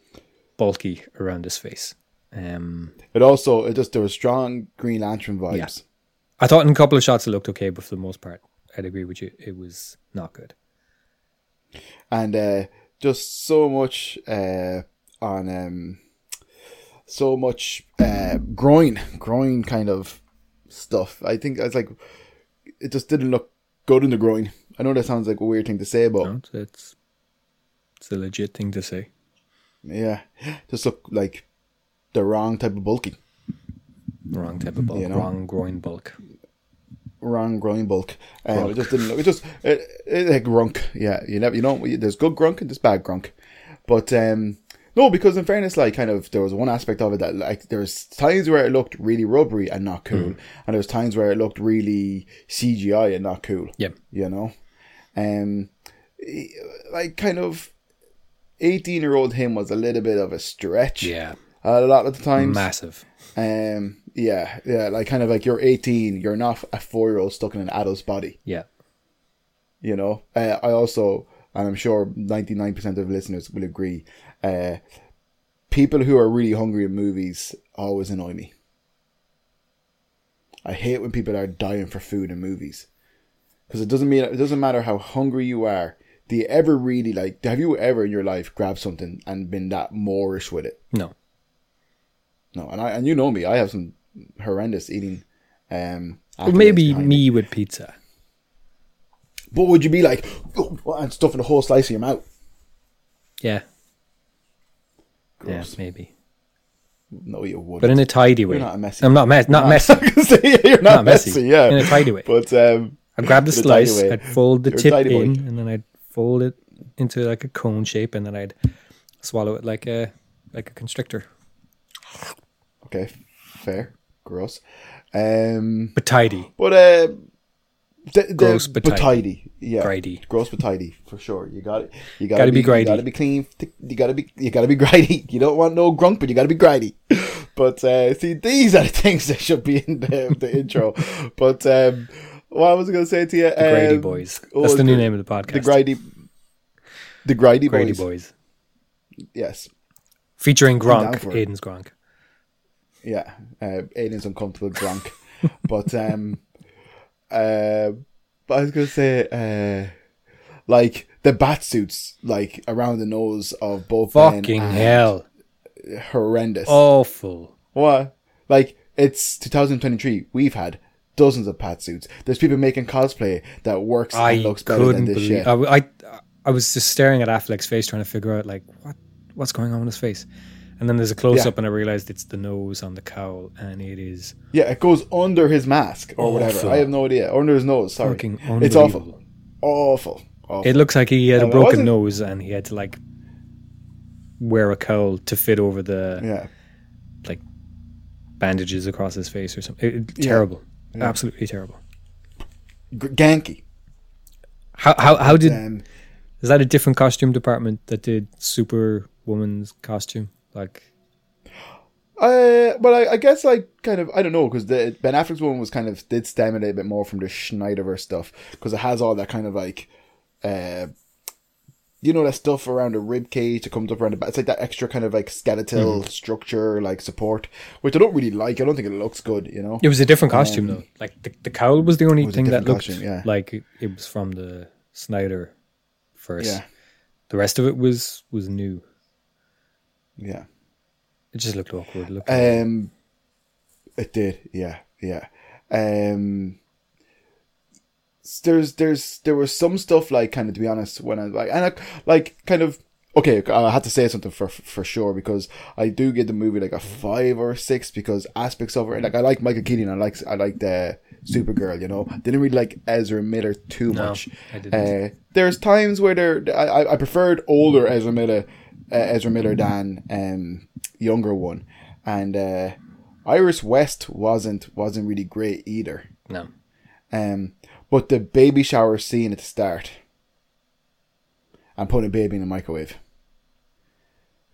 [0.57, 1.95] bulky around his face.
[2.33, 5.57] Um, It also it just there was strong Green Lantern vibes.
[5.57, 5.69] Yeah.
[6.41, 8.43] I thought in a couple of shots it looked okay, but for the most part,
[8.77, 9.31] I'd agree with you.
[9.39, 10.55] It was not good.
[12.11, 12.65] and uh,
[13.01, 14.83] just so much uh,
[15.23, 15.99] on um,
[17.07, 20.21] so much uh, groin, groin kind of
[20.69, 21.23] stuff.
[21.25, 21.89] I think it's like
[22.81, 23.51] it just didn't look
[23.87, 24.53] good in the groin.
[24.79, 26.95] I know that sounds like a weird thing to say, but No, it's,
[28.09, 29.09] it's a legit thing to say.
[29.85, 30.21] yeah,
[30.71, 31.45] just look like
[32.15, 33.17] the wrong type of bulky,
[34.31, 35.17] Wrong type of bulk, You know?
[35.17, 36.15] wrong groin bulk.
[37.21, 38.17] wrong groin bulk.
[38.47, 39.19] Um, it just didn't look.
[39.19, 40.83] It just it, it, like grunk.
[40.95, 41.79] Yeah, you never you know.
[41.87, 43.31] There's good grunk and there's bad grunk,
[43.87, 44.59] but um.
[44.97, 47.69] No, because in fairness, like kind of, there was one aspect of it that like
[47.69, 50.41] there was times where it looked really rubbery and not cool, Hmm.
[50.67, 53.69] and there was times where it looked really CGI and not cool.
[53.77, 54.53] Yeah, you know,
[55.17, 55.69] um,
[56.93, 57.71] like kind of
[58.61, 61.03] eighteen year old him was a little bit of a stretch.
[61.03, 62.55] Yeah, a lot of the times.
[62.55, 63.05] massive.
[63.37, 67.33] Um, yeah, yeah, like kind of like you're eighteen, you're not a four year old
[67.33, 68.41] stuck in an adult's body.
[68.45, 68.65] Yeah,
[69.81, 74.05] You know, uh, I also, and I'm sure ninety nine percent of listeners will agree.
[74.43, 74.77] Uh,
[75.71, 78.53] people who are really hungry in movies always annoy me.
[80.65, 82.89] I hate when people are dying for food in movies
[83.67, 85.97] because it doesn't mean it doesn't matter how hungry you are.
[86.29, 87.43] Do you ever really like?
[87.45, 90.81] Have you ever in your life grabbed something and been that moreish with it?
[90.93, 91.15] no,
[92.55, 93.95] No, and I and you know me, I have some
[94.43, 95.25] horrendous eating.
[95.71, 97.95] Um, Well, maybe me with pizza.
[99.51, 102.27] But would you be like "Oh," and stuffing a whole slice of your mouth?
[103.41, 103.63] Yeah,
[105.39, 105.73] Gross.
[105.79, 106.15] yeah, maybe,
[107.11, 107.81] No, you wouldn't.
[107.83, 108.57] but in a tidy way.
[108.57, 109.07] You're not a messy.
[109.07, 109.95] I'm not mess, not messy.
[110.65, 111.31] You're not, Not messy.
[111.31, 111.43] messy.
[111.49, 112.23] Yeah, In a tidy way.
[112.27, 114.11] But um, I'd grab the In a tidy slice, way.
[114.13, 116.55] I'd fold the tip in, and then I'd fold it
[116.97, 118.55] into like a cone shape, and then I'd
[119.21, 120.13] swallow it like a
[120.53, 121.25] like a constrictor.
[122.87, 123.95] okay, fair,
[124.25, 124.61] gross.
[125.15, 127.09] Um, But tidy, but uh,
[128.15, 129.01] the, the, Gross but but tidy.
[129.01, 129.45] tidy.
[129.61, 130.23] Yeah, Grady.
[130.29, 131.49] gross but tidy for sure.
[131.53, 131.93] You got it.
[132.19, 132.85] You Gotta be You grady.
[132.87, 133.47] gotta be clean.
[133.87, 134.33] You gotta be.
[134.37, 135.27] You gotta be grady.
[135.31, 136.95] You don't want no grunk, but you gotta be grady.
[137.55, 140.95] But uh, see, these are the things that should be in the, the intro.
[141.37, 142.09] But um,
[142.49, 144.41] what I was going to say to you, the Grady um, Boys.
[144.55, 145.53] oh, That's the new the- name of the podcast.
[145.53, 145.97] the grady,
[147.27, 147.99] the grady, Grady boys.
[147.99, 148.33] Boys,
[149.35, 149.69] Yes,
[150.37, 151.17] featuring Gronk.
[151.21, 151.89] Aiden's Gronk.
[153.03, 153.33] yeah.
[153.61, 155.11] Uh, Aiden's uncomfortable drunk,
[155.69, 156.39] but um,
[157.31, 157.91] uh,
[158.47, 159.91] but I was going to say, uh,
[160.69, 165.27] like the bat suits, like around the nose of both Fucking hell,
[166.13, 166.69] horrendous.
[166.69, 167.57] awful.
[167.73, 168.17] What?
[168.49, 170.27] Like, it's 2023.
[170.33, 170.79] We've had
[171.19, 172.09] dozens of bat suits.
[172.25, 175.29] There's people making cosplay that works I and looks better than this believe.
[175.45, 175.47] shit.
[175.47, 175.89] I, I
[176.47, 178.97] I was just staring at Affleck's face, trying to figure out like what
[179.35, 180.25] what's going on with his face.
[180.81, 181.59] And then there's a close up, Yeah.
[181.59, 185.05] and I realized it's the nose on the cowl, and it is yeah, it goes
[185.13, 186.71] under his mask or whatever.
[186.71, 187.35] I have no idea.
[187.35, 188.17] Under his nose, sorry.
[188.23, 189.21] It's awful.
[189.61, 190.23] Awful.
[190.49, 190.63] Awful.
[190.71, 192.97] It looks like he had a Um, broken nose, and he had to like
[194.41, 196.47] wear a cowl to fit over the yeah.
[197.29, 197.41] like
[198.39, 199.89] bandages across his face or something.
[199.89, 200.63] It- it- terrible,
[200.95, 201.77] absolutely terrible.
[202.93, 203.63] G- Ganky.
[204.77, 205.83] How how how did Um,
[206.41, 210.31] Is that a different costume department that did Superwoman's costume?
[210.55, 210.83] Like,
[212.21, 215.41] Uh, well, I, I guess like kind of I don't know because the Ben Affleck's
[215.41, 218.73] one was kind of did stem it a bit more from the Snyderverse stuff because
[218.73, 219.89] it has all that kind of like,
[220.43, 220.87] uh,
[222.01, 224.29] you know that stuff around the rib cage that comes up around the back.
[224.29, 227.49] It's like that extra kind of like skeletal structure, like support,
[227.81, 228.61] which I don't really like.
[228.61, 229.49] I don't think it looks good.
[229.53, 229.81] You know.
[229.83, 230.85] it was a different costume though.
[231.01, 233.23] Like the, the cowl was the only was thing that looked costume, yeah.
[233.25, 235.53] like it, it was from the Snyder
[236.15, 236.47] first.
[236.47, 236.65] Yeah.
[237.31, 238.83] The rest of it was was new.
[240.17, 240.45] Yeah.
[241.33, 242.11] It just looked awkward.
[242.11, 242.91] Looked Um,
[243.97, 245.27] it did, yeah, yeah.
[245.71, 246.61] Um,
[248.45, 251.51] there's, there's, there was some stuff like kind of to be honest when I like,
[251.53, 251.73] and I,
[252.07, 252.79] like kind of
[253.17, 253.43] okay.
[253.51, 256.73] I had to say something for for sure because I do give the movie like
[256.73, 259.95] a five or a six because aspects of it, like I like Michael Keaton, I
[259.95, 262.07] like I like the Supergirl, you know.
[262.23, 264.29] Didn't really like Ezra Miller too No, much.
[264.55, 264.75] I didn't.
[264.75, 268.45] Uh, there's times where there, I, I- I preferred older Ezra Miller,
[268.93, 271.67] uh, Ezra Miller than um younger one,
[272.07, 272.71] and uh,
[273.27, 276.11] Iris West wasn't wasn't really great either.
[276.29, 276.49] no.
[277.11, 277.55] Um,
[277.91, 279.91] but the baby shower scene at the start,
[281.77, 282.99] and putting a baby in the microwave.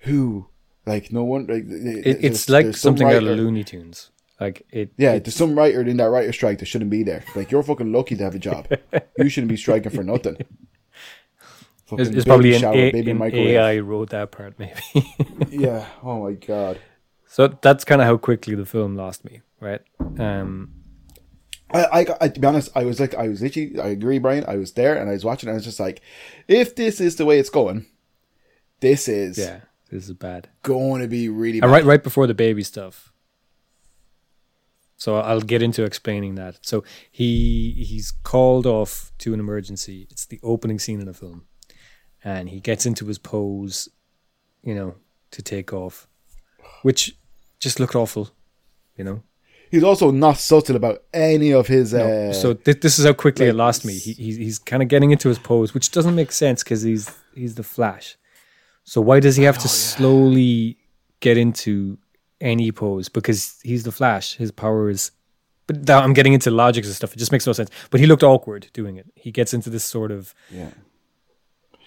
[0.00, 0.48] Who,
[0.84, 4.10] like, no one like It, it's like something out of Looney Tunes.
[4.38, 4.92] Like it.
[4.98, 7.24] Yeah, there's some writer in that writer strike that shouldn't be there.
[7.34, 8.68] Like, you're fucking lucky to have a job.
[9.18, 10.36] you shouldn't be striking for nothing.
[10.38, 10.48] it's,
[11.86, 13.22] Fucking it's probably an, shower, A, baby an.
[13.22, 14.82] AI wrote that part, maybe.
[15.50, 15.86] Yeah.
[16.02, 16.78] Oh my god.
[17.26, 19.80] so that's kind of how quickly the film lost me, right?
[20.18, 20.72] Um,
[21.74, 24.44] I, I, I, to be honest, I was like, I was literally, I agree, Brian.
[24.46, 25.48] I was there and I was watching.
[25.48, 26.00] And I was just like,
[26.46, 27.86] if this is the way it's going,
[28.80, 29.60] this is yeah,
[29.90, 30.48] this is bad.
[30.62, 31.66] going to be really bad.
[31.66, 33.12] And right, right before the baby stuff.
[34.96, 36.60] So I'll get into explaining that.
[36.62, 40.06] So he he's called off to an emergency.
[40.10, 41.46] It's the opening scene in the film,
[42.22, 43.88] and he gets into his pose,
[44.62, 44.94] you know,
[45.32, 46.06] to take off,
[46.82, 47.16] which
[47.58, 48.30] just looked awful,
[48.96, 49.22] you know.
[49.74, 51.92] He's also not subtle about any of his.
[51.92, 52.28] No.
[52.28, 53.94] Uh, so th- this is how quickly it like, lost me.
[53.98, 57.10] He, he's he's kind of getting into his pose, which doesn't make sense because he's
[57.34, 58.16] he's the Flash.
[58.84, 60.78] So why does he have to slowly
[61.18, 61.98] get into
[62.40, 63.08] any pose?
[63.08, 64.36] Because he's the Flash.
[64.36, 65.10] His power is.
[65.66, 67.12] But now I'm getting into logics and stuff.
[67.12, 67.70] It just makes no sense.
[67.90, 69.10] But he looked awkward doing it.
[69.16, 70.70] He gets into this sort of yeah.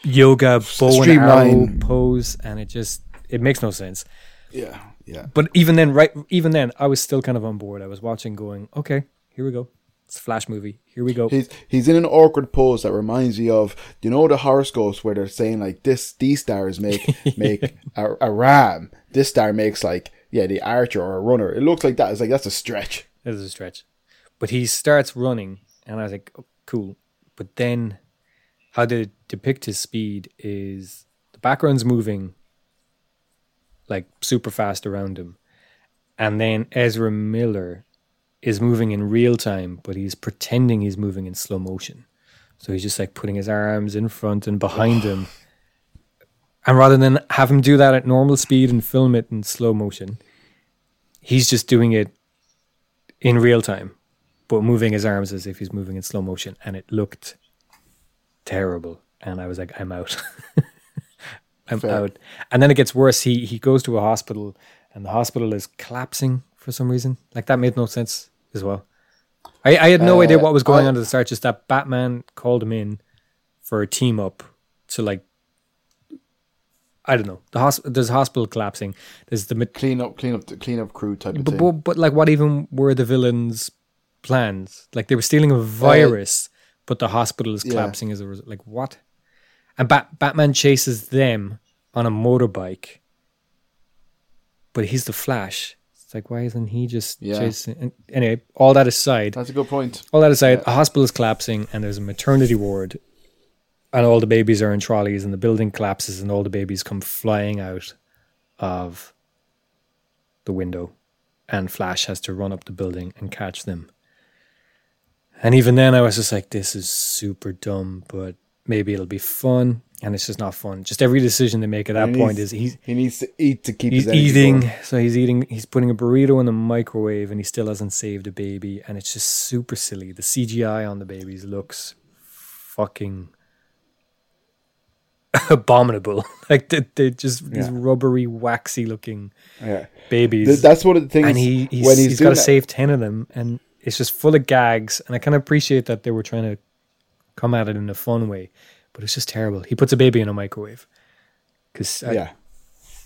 [0.04, 4.04] yoga bow and arrow pose, and it just it makes no sense.
[4.52, 4.78] Yeah.
[5.08, 5.28] Yeah.
[5.34, 6.12] But even then, right?
[6.30, 7.82] Even then, I was still kind of on board.
[7.82, 9.70] I was watching, going, "Okay, here we go.
[10.06, 10.80] It's a Flash movie.
[10.86, 14.28] Here we go." He's he's in an awkward pose that reminds me of you know
[14.28, 18.92] the horoscopes where they're saying like this these stars make make a, a ram.
[19.12, 21.52] This star makes like yeah the archer or a runner.
[21.54, 22.12] It looks like that.
[22.12, 23.08] It's like that's a stretch.
[23.24, 23.86] It is a stretch.
[24.40, 26.96] But he starts running, and I was like, oh, cool.
[27.36, 27.98] But then,
[28.74, 32.36] how they depict his speed is the background's moving
[33.90, 35.38] like super fast around him.
[36.18, 37.86] And then Ezra Miller
[38.42, 42.06] is moving in real time, but he's pretending he's moving in slow motion.
[42.58, 45.28] So he's just like putting his arms in front and behind him.
[46.66, 49.74] And rather than have him do that at normal speed and film it in slow
[49.74, 50.18] motion,
[51.22, 52.10] he's just doing it
[53.22, 53.96] in real time,
[54.48, 57.38] but moving his arms as if he's moving in slow motion, and it looked
[58.46, 59.02] terrible.
[59.22, 60.22] And I was like, I'm out.
[61.70, 61.92] I'm Fair.
[62.04, 62.20] out.
[62.52, 63.22] And then it gets worse.
[63.22, 64.56] He he goes to a hospital,
[64.94, 67.18] and the hospital is collapsing for some reason.
[67.36, 68.86] Like that made no sense as well.
[69.66, 71.28] I, I had no Uh, idea what was going I- on at the start.
[71.28, 73.00] Just that Batman called him in
[73.62, 74.44] for a team up
[74.90, 75.24] to like.
[77.10, 77.40] I don't know.
[77.52, 78.94] The hosp- there's a hospital collapsing.
[79.28, 81.60] There's the ma- Clean up, clean up, the clean up crew type of but, thing.
[81.60, 83.72] but, but like, what even were the villains'
[84.24, 84.90] plans?
[84.94, 86.50] Like, they were stealing a virus,
[86.86, 87.72] but the hospital is yeah.
[87.72, 88.50] collapsing as a result.
[88.50, 88.98] Like, what?
[89.78, 91.60] And Bat- Batman chases them
[91.94, 92.98] on a motorbike,
[94.74, 95.76] but he's the Flash.
[95.94, 97.40] It's like, why isn't he just Yeah.
[97.40, 97.76] chasing?
[97.80, 100.04] And anyway, all that aside, That's a good point.
[100.14, 103.00] all that aside, a hospital is collapsing, and there's a maternity ward,
[103.92, 106.82] and all the babies are in trolleys, and the building collapses, and all the babies
[106.82, 107.94] come flying out
[108.58, 109.14] of
[110.46, 110.92] the window,
[111.50, 113.90] and Flash has to run up the building and catch them.
[115.44, 118.36] And even then, I was just like, "This is super dumb," but
[118.68, 120.84] maybe it'll be fun, and it's just not fun.
[120.84, 123.74] Just every decision they make at that point is he's He needs to eat to
[123.74, 124.74] keep he's his eating going.
[124.84, 128.28] so he's eating he's putting a burrito in the microwave and he still hasn't saved
[128.28, 133.30] a baby and it's just super silly the cgi on the babies looks fucking
[135.50, 139.88] abominable like they, they just these rubbery waxy looking Yeah.
[140.10, 141.28] babies Th- That's one of the things.
[141.28, 144.12] and he he's, when he's, he's got to save 10 of them and it's just
[144.14, 146.58] full of gags and i kind of appreciate that they were trying to
[147.38, 148.52] come at it in a fun way
[148.98, 149.62] but it's just terrible.
[149.62, 150.88] He puts a baby in a microwave
[151.72, 152.32] because yeah,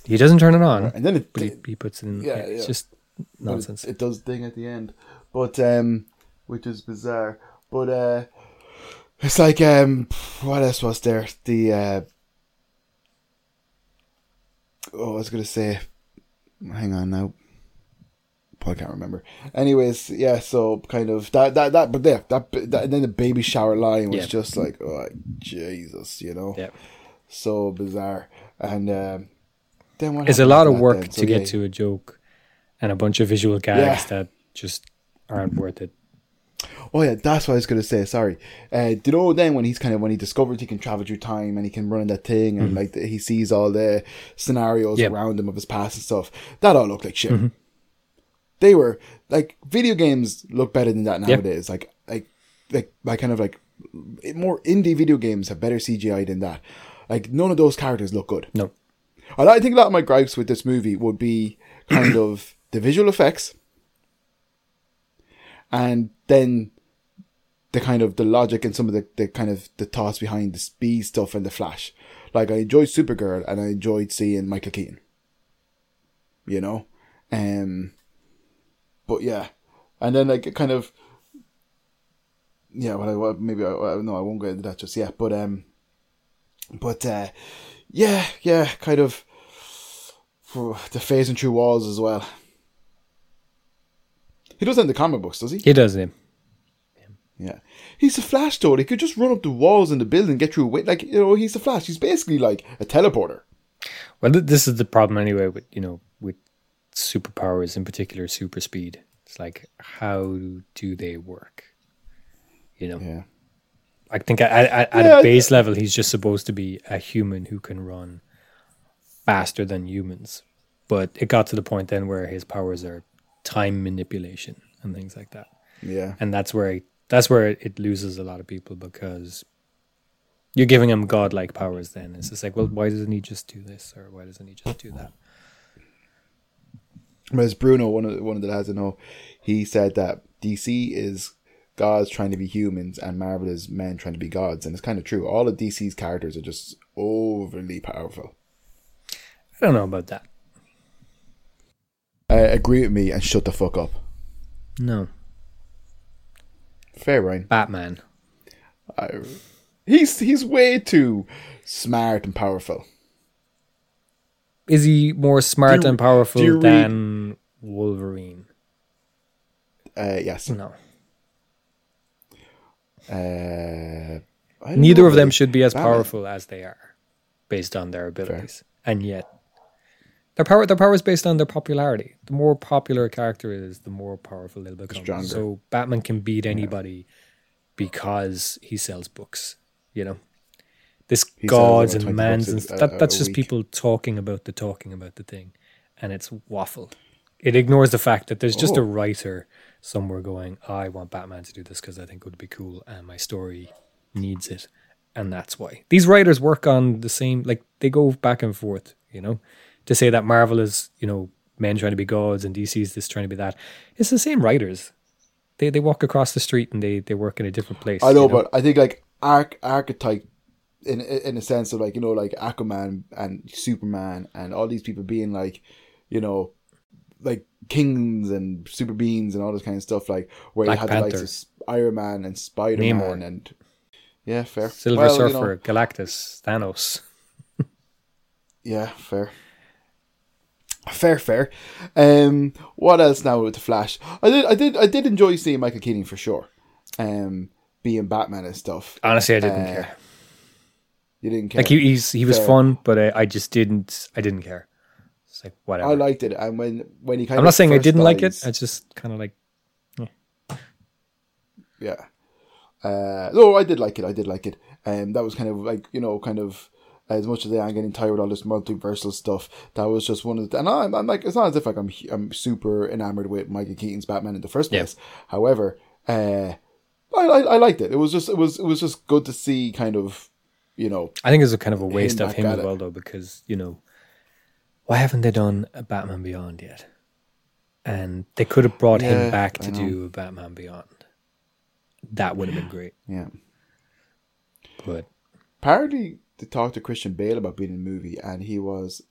[0.06, 2.24] he doesn't turn it on, and then it, he, he puts it in.
[2.24, 2.68] Yeah, it's yeah.
[2.68, 3.84] just but it- nonsense.
[3.84, 4.94] It, does ding at the end,
[5.34, 6.06] but um,
[6.46, 7.40] which is bizarre.
[7.70, 8.24] But uh,
[9.20, 10.08] it's like um,
[10.44, 11.28] what else was there?
[11.44, 12.02] The uh,
[14.94, 15.82] oh, I was gonna say,
[16.66, 17.34] hang on now.
[18.68, 19.24] I can't remember.
[19.54, 20.40] Anyways, yeah.
[20.40, 23.76] So kind of that that that, but yeah, that, that and then the baby shower
[23.76, 24.26] line was Yeah.
[24.28, 25.08] just like, oh
[25.40, 26.70] Jesus, you know, yeah,
[27.28, 28.28] so bizarre.
[28.60, 29.30] And um,
[29.98, 30.30] then what?
[30.30, 31.06] it's a lot of work?
[31.12, 32.20] So, to get yeah, to a joke
[32.82, 34.86] and a bunch of visual gags that just
[35.30, 35.92] aren't worth it.
[36.94, 38.06] Oh yeah, that's what I was gonna say.
[38.06, 38.38] Sorry.
[38.72, 41.06] Uh, do you know then when he's kind of when he discovers he can travel
[41.06, 44.04] through time and he can run in that thing and like he sees all the
[44.36, 45.12] scenarios Yep.
[45.12, 46.32] around him of his past and stuff.
[46.60, 47.52] That all looked like shit.
[48.62, 49.00] They were
[49.30, 51.70] like video games look better than that nowadays.
[51.70, 52.30] Like like
[52.72, 53.60] like like kind of like
[54.36, 56.62] more indie video games have better CGI than that.
[57.10, 58.48] Like none of those characters look good.
[58.54, 58.72] No,
[59.38, 61.58] And I think a lot of my gripes with this movie would be
[61.90, 63.54] kind of the visual effects
[65.72, 66.72] and then
[67.72, 70.54] the kind of the logic and some of the, the kind of the thoughts behind
[70.54, 71.94] the speed stuff and the flash.
[72.34, 75.00] Like I enjoyed Supergirl and I enjoyed seeing Michael Keaton.
[76.46, 76.86] You know?
[77.32, 77.94] Um
[79.12, 79.50] but yeah.
[80.00, 80.90] And then like kind of
[82.74, 85.18] yeah, well, I, well maybe I, no, I won't go into that just yet.
[85.18, 85.66] But um,
[86.72, 87.28] but uh,
[87.90, 89.26] yeah, yeah, kind of
[90.54, 92.26] the phasing through walls as well.
[94.58, 95.58] He does that in the comic books, does he?
[95.58, 96.14] he does him.
[97.38, 97.60] Yeah.
[97.98, 98.78] He's a Flash though.
[98.78, 100.68] He could just run up the walls in the building, get through.
[100.68, 101.88] With, like you know, he's a Flash.
[101.88, 103.42] He's basically like a teleporter.
[104.22, 105.48] Well, th- this is the problem anyway.
[105.48, 106.00] With you know,
[106.94, 109.04] superpowers, in particular, super speed.
[109.26, 110.38] It's like, how
[110.76, 111.64] do they work?
[112.78, 113.24] You know, Yeah.
[114.14, 116.98] I think at, at, at Yeah, a base level, he's just supposed to be a
[116.98, 118.20] human who can run
[119.26, 120.44] faster than humans.
[120.90, 123.04] But it got to the point then where his powers are
[123.46, 125.48] time manipulation and things like that,
[125.82, 126.16] Yeah.
[126.20, 129.46] and that's where it, that's where it loses a lot of people because
[130.56, 131.90] you're giving him godlike powers.
[131.90, 134.54] Then it's just like, well, why doesn't he just do this or why doesn't he
[134.56, 135.14] just do that?
[137.32, 138.98] Whereas Bruno, one of the, one of the lads I know,
[139.42, 141.34] he said that DC is
[141.76, 144.82] gods trying to be humans and Marvel is men trying to be gods, and it's
[144.82, 145.28] kind of true.
[145.28, 148.36] All of DC's characters are just overly powerful.
[149.14, 150.24] I don't know about that.
[152.30, 153.92] Uh, agree with me and shut the fuck up.
[154.80, 155.08] No,
[156.96, 157.44] Fair, Ryan.
[157.44, 158.00] Batman.
[158.98, 159.22] I,
[159.86, 161.26] he's he's way too
[161.66, 162.86] smart and powerful.
[164.72, 168.46] Is he more smart you- and powerful do you read- than Wolverine?
[169.98, 170.50] Uh, yes.
[170.50, 170.72] No.
[173.10, 174.20] Uh,
[174.76, 175.92] Neither of them should be as Batman.
[175.94, 176.78] powerful as they are,
[177.50, 179.28] based on their abilities, and yet
[180.36, 182.16] their power their power is based on their popularity.
[182.26, 185.02] The more popular a character is, the more powerful they'll become.
[185.04, 185.28] Stronger.
[185.28, 187.08] So Batman can beat anybody
[187.76, 189.56] because he sells books.
[189.94, 190.18] You know,
[191.12, 193.36] this gods and 20 mans and a- that that's just week.
[193.36, 195.52] people talking about the talking about the thing,
[196.02, 196.90] and it's waffle.
[197.40, 198.82] It ignores the fact that there's just Oh.
[198.82, 199.48] a writer
[199.82, 202.84] somewhere going, I want Batman to do this because I think it would be cool
[202.88, 203.72] and my story
[204.14, 204.68] needs it.
[205.16, 205.84] And that's why.
[205.90, 209.40] These writers work on the same, like, they go back and forth, you know?
[209.88, 212.94] To say that Marvel is, you know, men trying to be gods and DC is
[212.94, 213.56] this trying to be that.
[213.98, 214.92] It's the same writers.
[215.58, 218.02] They, they walk across the street and they, they work in a different place.
[218.04, 220.26] I know, you but I think like arch- archetype
[220.86, 224.82] in in a sense of like you know like Aquaman and Superman and all these
[224.84, 225.62] people being like
[226.10, 226.52] you know
[227.22, 230.88] like kings and super beings and all this kind of stuff like where Black you
[230.88, 233.54] had the likes of Iron Man and Spider Man and
[234.26, 234.70] yeah, fair.
[234.70, 237.02] Silver Well, you Surfer, know, Galactus, Thanos.
[238.64, 239.32] yeah, fair.
[240.92, 241.50] Fair, fair.
[241.96, 244.00] Um, what else now with the Flash?
[244.22, 246.50] I did, I did, I did enjoy seeing Michael Keaton for sure.
[247.00, 247.50] Um,
[247.84, 249.00] being Batman and stuff.
[249.04, 249.98] Honestly, I didn't Uh, care.
[251.22, 251.60] You didn't care.
[251.60, 254.68] Like he, he's he was fun, but I, I just didn't I didn't care.
[255.28, 255.90] It's like whatever.
[255.92, 258.32] I liked it, and when when he kind I'm not saying I didn't like it.
[258.34, 259.36] dies- I just kind of like
[261.80, 262.06] yeah.
[262.84, 264.06] Uh, no, I did like it.
[264.06, 264.58] I did like it.
[264.86, 266.70] Um, that was kind of like you know, kind of
[267.10, 269.50] as much as I am getting tired of all this multiversal stuff.
[269.76, 270.58] That was just one of the.
[270.60, 273.76] And I'm, I'm like, it's not as if like I'm I'm super enamored with Michael
[273.76, 274.80] Keaton's Batman in the first Yeah.
[274.82, 274.96] place.
[275.28, 276.54] However, uh,
[277.16, 277.92] I, I I liked it.
[277.92, 280.30] It was just it was it was just good to see kind of
[280.82, 282.66] you know I think it's a kind of a waste Him of him as it.
[282.66, 283.74] well though because you know
[284.86, 286.86] why haven't they done a Batman Beyond yet?
[287.86, 291.06] And they could have brought Yeah, him back to do a Batman Beyond.
[292.12, 293.28] That would have been great, yeah.
[294.86, 295.06] but
[295.60, 299.02] apparently they talked to Christian Bale about being in the movie, and he was,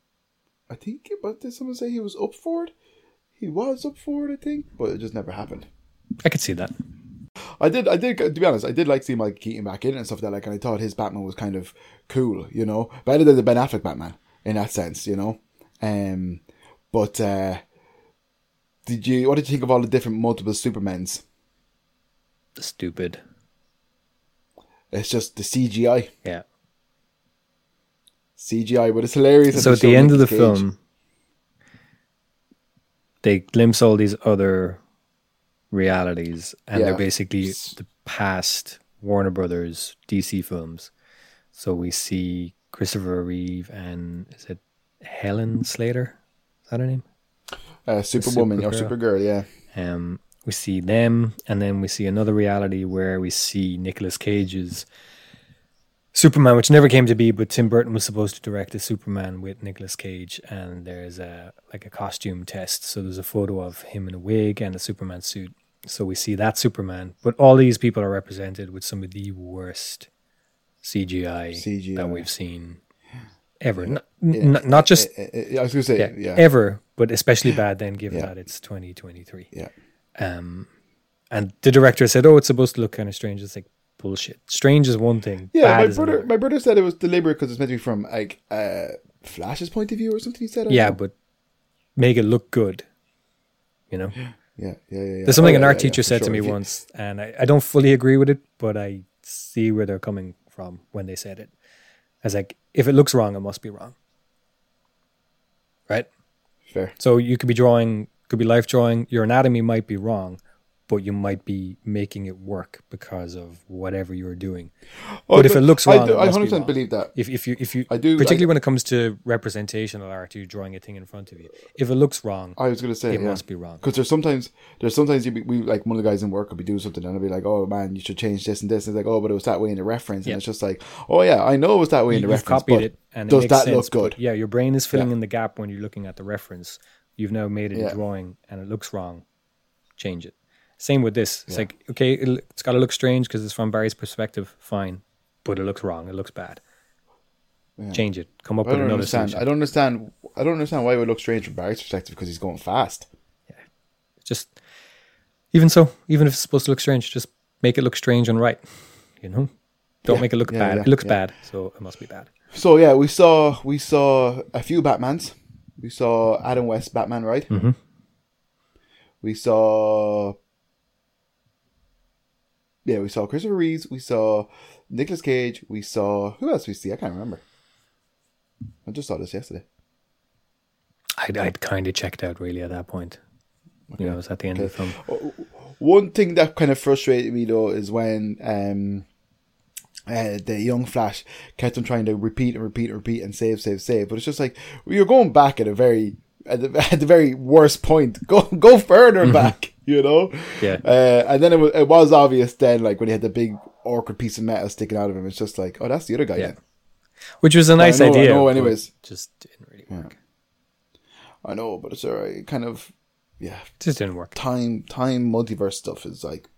[0.69, 2.73] I think, but did someone say he was up for it?
[3.33, 5.67] He was up for it, I think, but it just never happened.
[6.25, 6.73] I could see that.
[7.61, 9.97] I did, I did, to be honest, I did like seeing Mike Keaton back in
[9.97, 10.37] and stuff like that.
[10.37, 11.73] Like, and I thought his Batman was kind of
[12.09, 14.15] cool, you know, better than the Ben Affleck Batman
[14.45, 15.39] in that sense, you know.
[15.83, 16.41] Um,
[16.93, 17.59] but uh,
[18.87, 19.29] did you?
[19.29, 21.23] What did you think of all the different multiple Supermans?
[22.59, 23.21] Stupid.
[24.93, 26.43] It's just the CGI, Yeah.
[28.37, 29.63] CGI, but it's hilarious.
[29.63, 30.39] So at the end of the Cage.
[30.39, 30.79] film,
[33.23, 34.80] they glimpse all these other
[35.71, 36.87] realities, and Yeah.
[36.87, 40.91] they're basically the past Warner Brothers DC films.
[41.53, 44.59] So we see Christopher Reeve and is it
[45.03, 46.19] Helen Slater?
[46.65, 47.03] Is that her name?
[47.87, 48.89] uh, Superwoman or Supergirl.
[49.19, 49.45] Supergirl, yeah.
[49.93, 54.87] Um, we see them, and then we see another reality where we see Nicolas Cage's
[56.13, 59.41] Superman, which never came to be, but Tim Burton was supposed to direct a Superman
[59.41, 62.85] with Nicolas Cage, and there's a like a costume test.
[62.85, 65.55] So there's a photo of him in a wig and a Superman suit.
[65.87, 69.31] So we see that Superman, but all these people are represented with some of the
[69.33, 70.09] worst
[70.83, 71.97] CGI, CGI.
[71.97, 72.79] that we've seen
[73.61, 73.87] ever.
[73.87, 74.41] Not, Yeah.
[74.43, 76.35] n- not just I was going to say, yeah, yeah.
[76.37, 79.49] ever, but especially bad then, given that it's 2023.
[79.53, 79.69] Yeah.
[80.19, 80.67] Um,
[81.31, 83.67] and the director said, "Oh, it's supposed to look kind of strange." It's like
[83.99, 84.41] bullshit.
[84.47, 85.51] Strange is one thing.
[85.55, 86.27] Yeah, my brother, another.
[86.27, 88.89] my brother said it was deliberate because it's meant to be from like uh,
[89.23, 90.41] Flash's point of view or something.
[90.41, 90.95] He said, yeah, know.
[90.95, 91.17] but
[91.97, 92.83] make it look good.
[93.91, 94.13] You know,
[94.61, 96.87] yeah, yeah, yeah, there's something Oh, an art teacher said to me If you- once,
[96.95, 100.81] and I, I don't fully agree with it, but I see where they're coming from
[100.93, 101.51] when they said it.
[102.23, 103.95] I was like, if it looks wrong, it must be wrong,
[105.89, 106.07] right?
[106.73, 106.93] Fair.
[106.99, 109.07] So you could be drawing, could be life drawing.
[109.11, 110.41] Your anatomy might be wrong,
[110.91, 114.71] but you might be making it work because of whatever you're doing.
[115.29, 116.65] Oh, but if it looks I wrong, I be 100% wrong.
[116.67, 117.13] believe that.
[117.17, 120.35] If if you if you I do, particularly like- when it comes to representational art,
[120.35, 121.49] you're drawing a thing in front of you.
[121.77, 123.29] If it looks wrong, I was going to say, it yeah.
[123.29, 123.77] must be wrong.
[123.77, 126.51] Because there's sometimes there's sometimes you be, we like one of the guys in work
[126.51, 128.71] will be doing something and I'll be like, oh man, you should change this and
[128.71, 128.87] this.
[128.87, 130.37] And it's like, oh, but it was that way in the reference, and Yeah.
[130.39, 132.63] it's just like, oh yeah, I know it was that way in the You've reference.
[132.65, 134.15] copied it, and does makes that sense, look good?
[134.19, 135.15] Yeah, your brain is filling Yeah.
[135.15, 136.79] in the gap when you're looking at the reference.
[137.17, 139.25] You've now made it a drawing, and it looks wrong.
[139.97, 140.35] Change it.
[140.81, 141.45] Same with this.
[141.47, 141.59] It's Yeah.
[141.63, 144.57] like okay, it's got to look strange because it's from Barry's perspective.
[144.59, 145.03] Fine,
[145.45, 146.09] but it looks wrong.
[146.09, 146.61] It looks bad.
[147.77, 147.93] Yeah.
[147.93, 148.29] Change it.
[148.43, 149.31] Come up I with another understand.
[149.31, 149.43] solution.
[149.43, 150.13] I don't understand.
[150.37, 153.07] I don't understand why it would look strange from Barry's perspective because he's going fast.
[153.49, 153.57] Yeah.
[154.25, 154.61] just
[155.53, 157.27] even so, even if it's supposed to look strange, just
[157.63, 158.59] make it look strange and right.
[159.23, 159.49] You know,
[160.05, 160.79] don't Yeah, make it look bad.
[160.79, 162.31] it looks bad, so it must be bad.
[162.53, 165.35] So yeah, we saw we saw a few Batmans.
[165.79, 167.47] We saw Adam West Batman, right?
[167.49, 167.75] Mhm.
[169.23, 170.35] We saw
[172.91, 173.87] yeah, we saw Christopher Reeves.
[173.89, 174.47] We saw
[174.89, 175.65] Nicolas Cage.
[175.69, 176.93] We saw who else we see?
[176.93, 177.41] I can't remember.
[178.85, 179.65] I just saw this yesterday.
[181.17, 183.19] I'd, I'd kind of checked out really at that point.
[183.97, 185.33] You know, it was at the end of the film.
[185.79, 189.07] One thing that kind of frustrated me though is when um,
[190.07, 191.25] uh, the young Flash
[191.59, 194.09] kept on trying to repeat and repeat and repeat and save, save, save.
[194.09, 196.17] But it's just like you're going back at a very
[196.47, 198.27] at the, at the very worst point.
[198.27, 200.33] Go go further back, you know.
[200.63, 200.79] Yeah.
[200.85, 203.57] Uh, and then it was it was obvious then, like when he had the big
[203.85, 205.27] awkward piece of metal sticking out of him.
[205.27, 206.37] It's just like, oh, that's the other guy.
[206.37, 206.47] Yeah.
[206.49, 206.59] Then.
[207.41, 208.31] Which was a nice I know- I idea.
[208.35, 208.93] know anyways.
[209.03, 210.17] just didn't really work.
[211.45, 212.47] I know, but it's alright.
[212.47, 212.93] Kind of,
[213.39, 213.59] yeah.
[213.79, 214.33] Just didn't work.
[214.35, 216.49] Time time multiverse stuff is like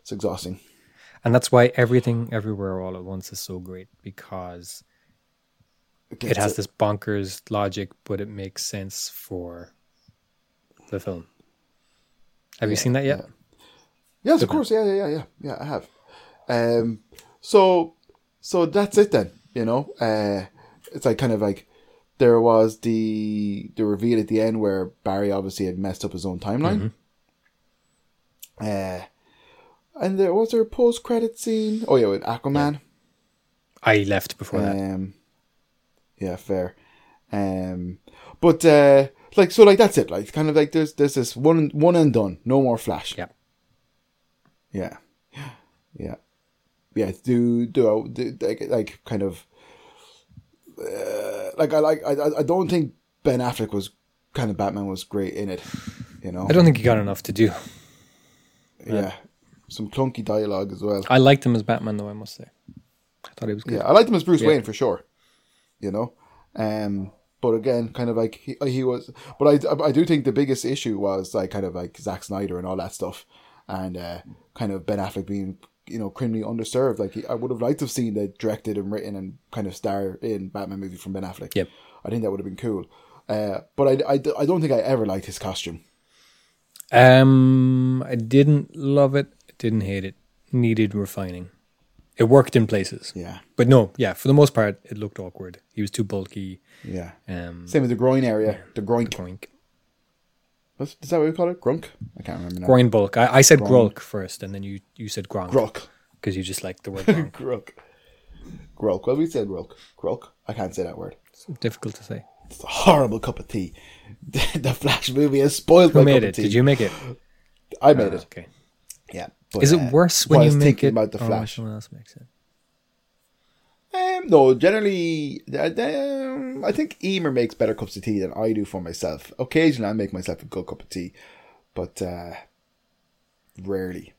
[0.00, 0.60] it's exhausting.
[1.24, 4.84] And that's why everything, everywhere, all at once is so great because
[6.10, 9.72] it has this bonkers logic, but it makes sense for
[10.90, 11.26] the film.
[12.60, 13.26] Have you seen that yet?
[14.22, 14.70] Yes, of course.
[14.70, 15.22] Yeah, yeah, yeah, yeah.
[15.40, 15.88] Yeah, I have.
[16.48, 17.00] Um,
[17.40, 17.94] so,
[18.40, 19.32] so that's it then.
[19.54, 20.46] You know, uh,
[20.92, 21.66] it's like kind of like
[22.18, 26.26] there was the the reveal at the end where Barry obviously had messed up his
[26.26, 26.92] own timeline.
[28.60, 29.04] Uh,
[30.00, 31.84] and there was there a post credit scene.
[31.86, 32.80] Oh yeah, with Aquaman.
[33.82, 34.74] I left before that.
[36.18, 36.74] Yeah, fair.
[37.30, 37.98] Um,
[38.40, 40.10] but uh, like so, like that's it.
[40.10, 42.38] Like kind of like there's there's this one one and done.
[42.44, 43.16] No more Flash.
[43.16, 43.28] Yeah.
[44.70, 44.98] Yeah,
[45.94, 46.16] yeah,
[46.94, 47.12] yeah.
[47.24, 49.46] Do do, do like, like kind of
[50.78, 52.92] uh, like I like I I don't think
[53.22, 53.90] Ben Affleck was
[54.34, 55.62] kind of Batman was great in it.
[56.22, 56.46] You know.
[56.48, 57.50] I don't think he got enough to do.
[58.86, 59.12] Yeah.
[59.68, 61.04] Some clunky dialogue as well.
[61.08, 62.08] I liked him as Batman, though.
[62.08, 62.46] I must say,
[63.24, 63.78] I thought he was good.
[63.78, 64.48] Yeah, I liked him as Bruce Yeah.
[64.48, 65.04] Wayne for sure.
[65.80, 66.12] You know,
[66.56, 69.10] um, but again, kind of like he, he was.
[69.38, 72.58] But I, I do think the biggest issue was like kind of like Zack Snyder
[72.58, 73.26] and all that stuff,
[73.68, 74.20] and uh,
[74.54, 76.98] kind of Ben Affleck being you know criminally underserved.
[76.98, 79.66] Like he, I would have liked to have seen the directed and written and kind
[79.66, 81.54] of star in Batman movie from Ben Affleck.
[81.54, 81.68] Yep.
[82.04, 82.86] I think that would have been cool.
[83.28, 85.80] Uh, but I, I, I don't think I ever liked his costume.
[86.90, 89.28] Um, I didn't love it.
[89.58, 90.14] Didn't hate it.
[90.50, 91.50] Needed refining.
[92.18, 94.12] It worked in places, Yeah, but no, yeah.
[94.14, 95.60] For the most part, it looked awkward.
[95.72, 96.60] He was too bulky.
[96.82, 97.12] yeah.
[97.28, 99.06] Um, Same with the groin area, the groin.
[99.06, 99.38] groin,
[100.76, 101.60] What's, is that what we call it?
[101.60, 101.84] Grunk?
[102.18, 102.66] I can't remember now.
[102.66, 103.16] groin bulk.
[103.16, 105.86] I, I said grulk first, and then you you said gronk Gruk.
[106.20, 107.32] because you just like the word gronk.
[107.32, 107.68] Gruk.
[108.76, 109.06] Grok.
[109.06, 109.70] Well, we said Grok.
[109.96, 110.28] Grok.
[110.46, 111.16] I can't say that word.
[111.32, 112.24] It's difficult to say.
[112.50, 113.74] It's a horrible cup of tea.
[114.54, 116.28] the Flash movie has spoiled Who my made cup it?
[116.30, 116.42] of tea.
[116.42, 116.92] Did you make it?
[117.82, 118.22] I made it.
[118.22, 118.46] Okay.
[119.12, 119.28] Yeah.
[119.52, 121.56] But, Is it worse when you make it about the Flash?
[121.56, 122.26] Someone else makes it.
[123.94, 128.64] Um, no, generally, um, I think Emer makes better cups of tea than I do
[128.66, 129.32] for myself.
[129.38, 131.14] Occasionally, I make myself a good cup of tea,
[131.74, 132.32] but uh,
[133.62, 134.12] rarely.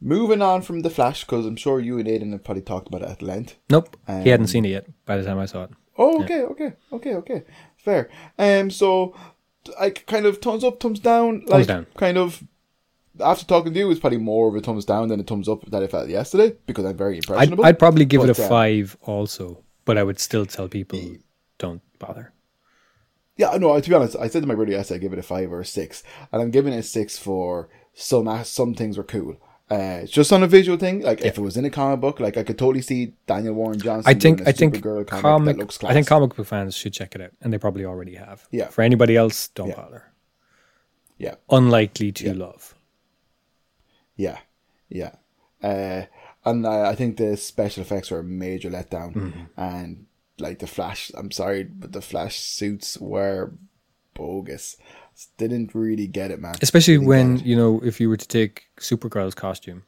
[0.00, 3.02] Moving on from the Flash, because I'm sure you and Aiden have probably talked about
[3.02, 3.56] it at length.
[3.70, 3.96] Nope.
[4.06, 5.70] he hadn't Um, seen it yet by the time I saw it.
[5.98, 7.42] Oh, okay, okay, okay, okay,
[7.76, 8.08] fair.
[8.38, 9.14] Um, so
[9.78, 11.86] I kind of thumbs up, thumbs down, like down.
[11.96, 12.42] kind of.
[13.22, 15.64] After talking to you, it's probably more of a thumbs down than a thumbs up
[15.70, 17.64] that I felt yesterday because I'm very I'd, impressionable.
[17.64, 21.00] I'd probably give it a uh, five also, but I would still tell people
[21.58, 22.32] don't bother.
[23.36, 23.80] Yeah, no.
[23.80, 25.60] To be honest, I said to my brother yesterday, I give it a five or
[25.60, 29.36] a six, and I'm giving it a six for some some things were cool.
[29.70, 31.00] Uh, it's just on a visual thing.
[31.00, 33.78] Like if it was in a comic book, like I could totally see Daniel Warren
[33.78, 34.10] Johnson.
[34.10, 37.14] I think I think comic, comic, that looks I think comic book fans should check
[37.14, 38.46] it out, and they probably already have.
[38.50, 38.66] Yeah.
[38.68, 39.76] For anybody else, don't Yeah.
[39.76, 40.12] bother.
[41.16, 42.74] yeah, Unlikely to love.
[44.24, 44.38] Yeah,
[44.88, 45.12] yeah.
[45.62, 46.02] Uh,
[46.44, 49.60] and uh, I think the special effects were a major letdown, Mm-hmm.
[49.60, 50.06] and
[50.38, 51.10] like the Flash.
[51.18, 53.52] I'm sorry, but the Flash suits were
[54.14, 54.76] bogus.
[55.36, 56.54] Didn't really get it, man.
[56.62, 59.82] Especially Didn't when you know if you were to take Supergirl's costume,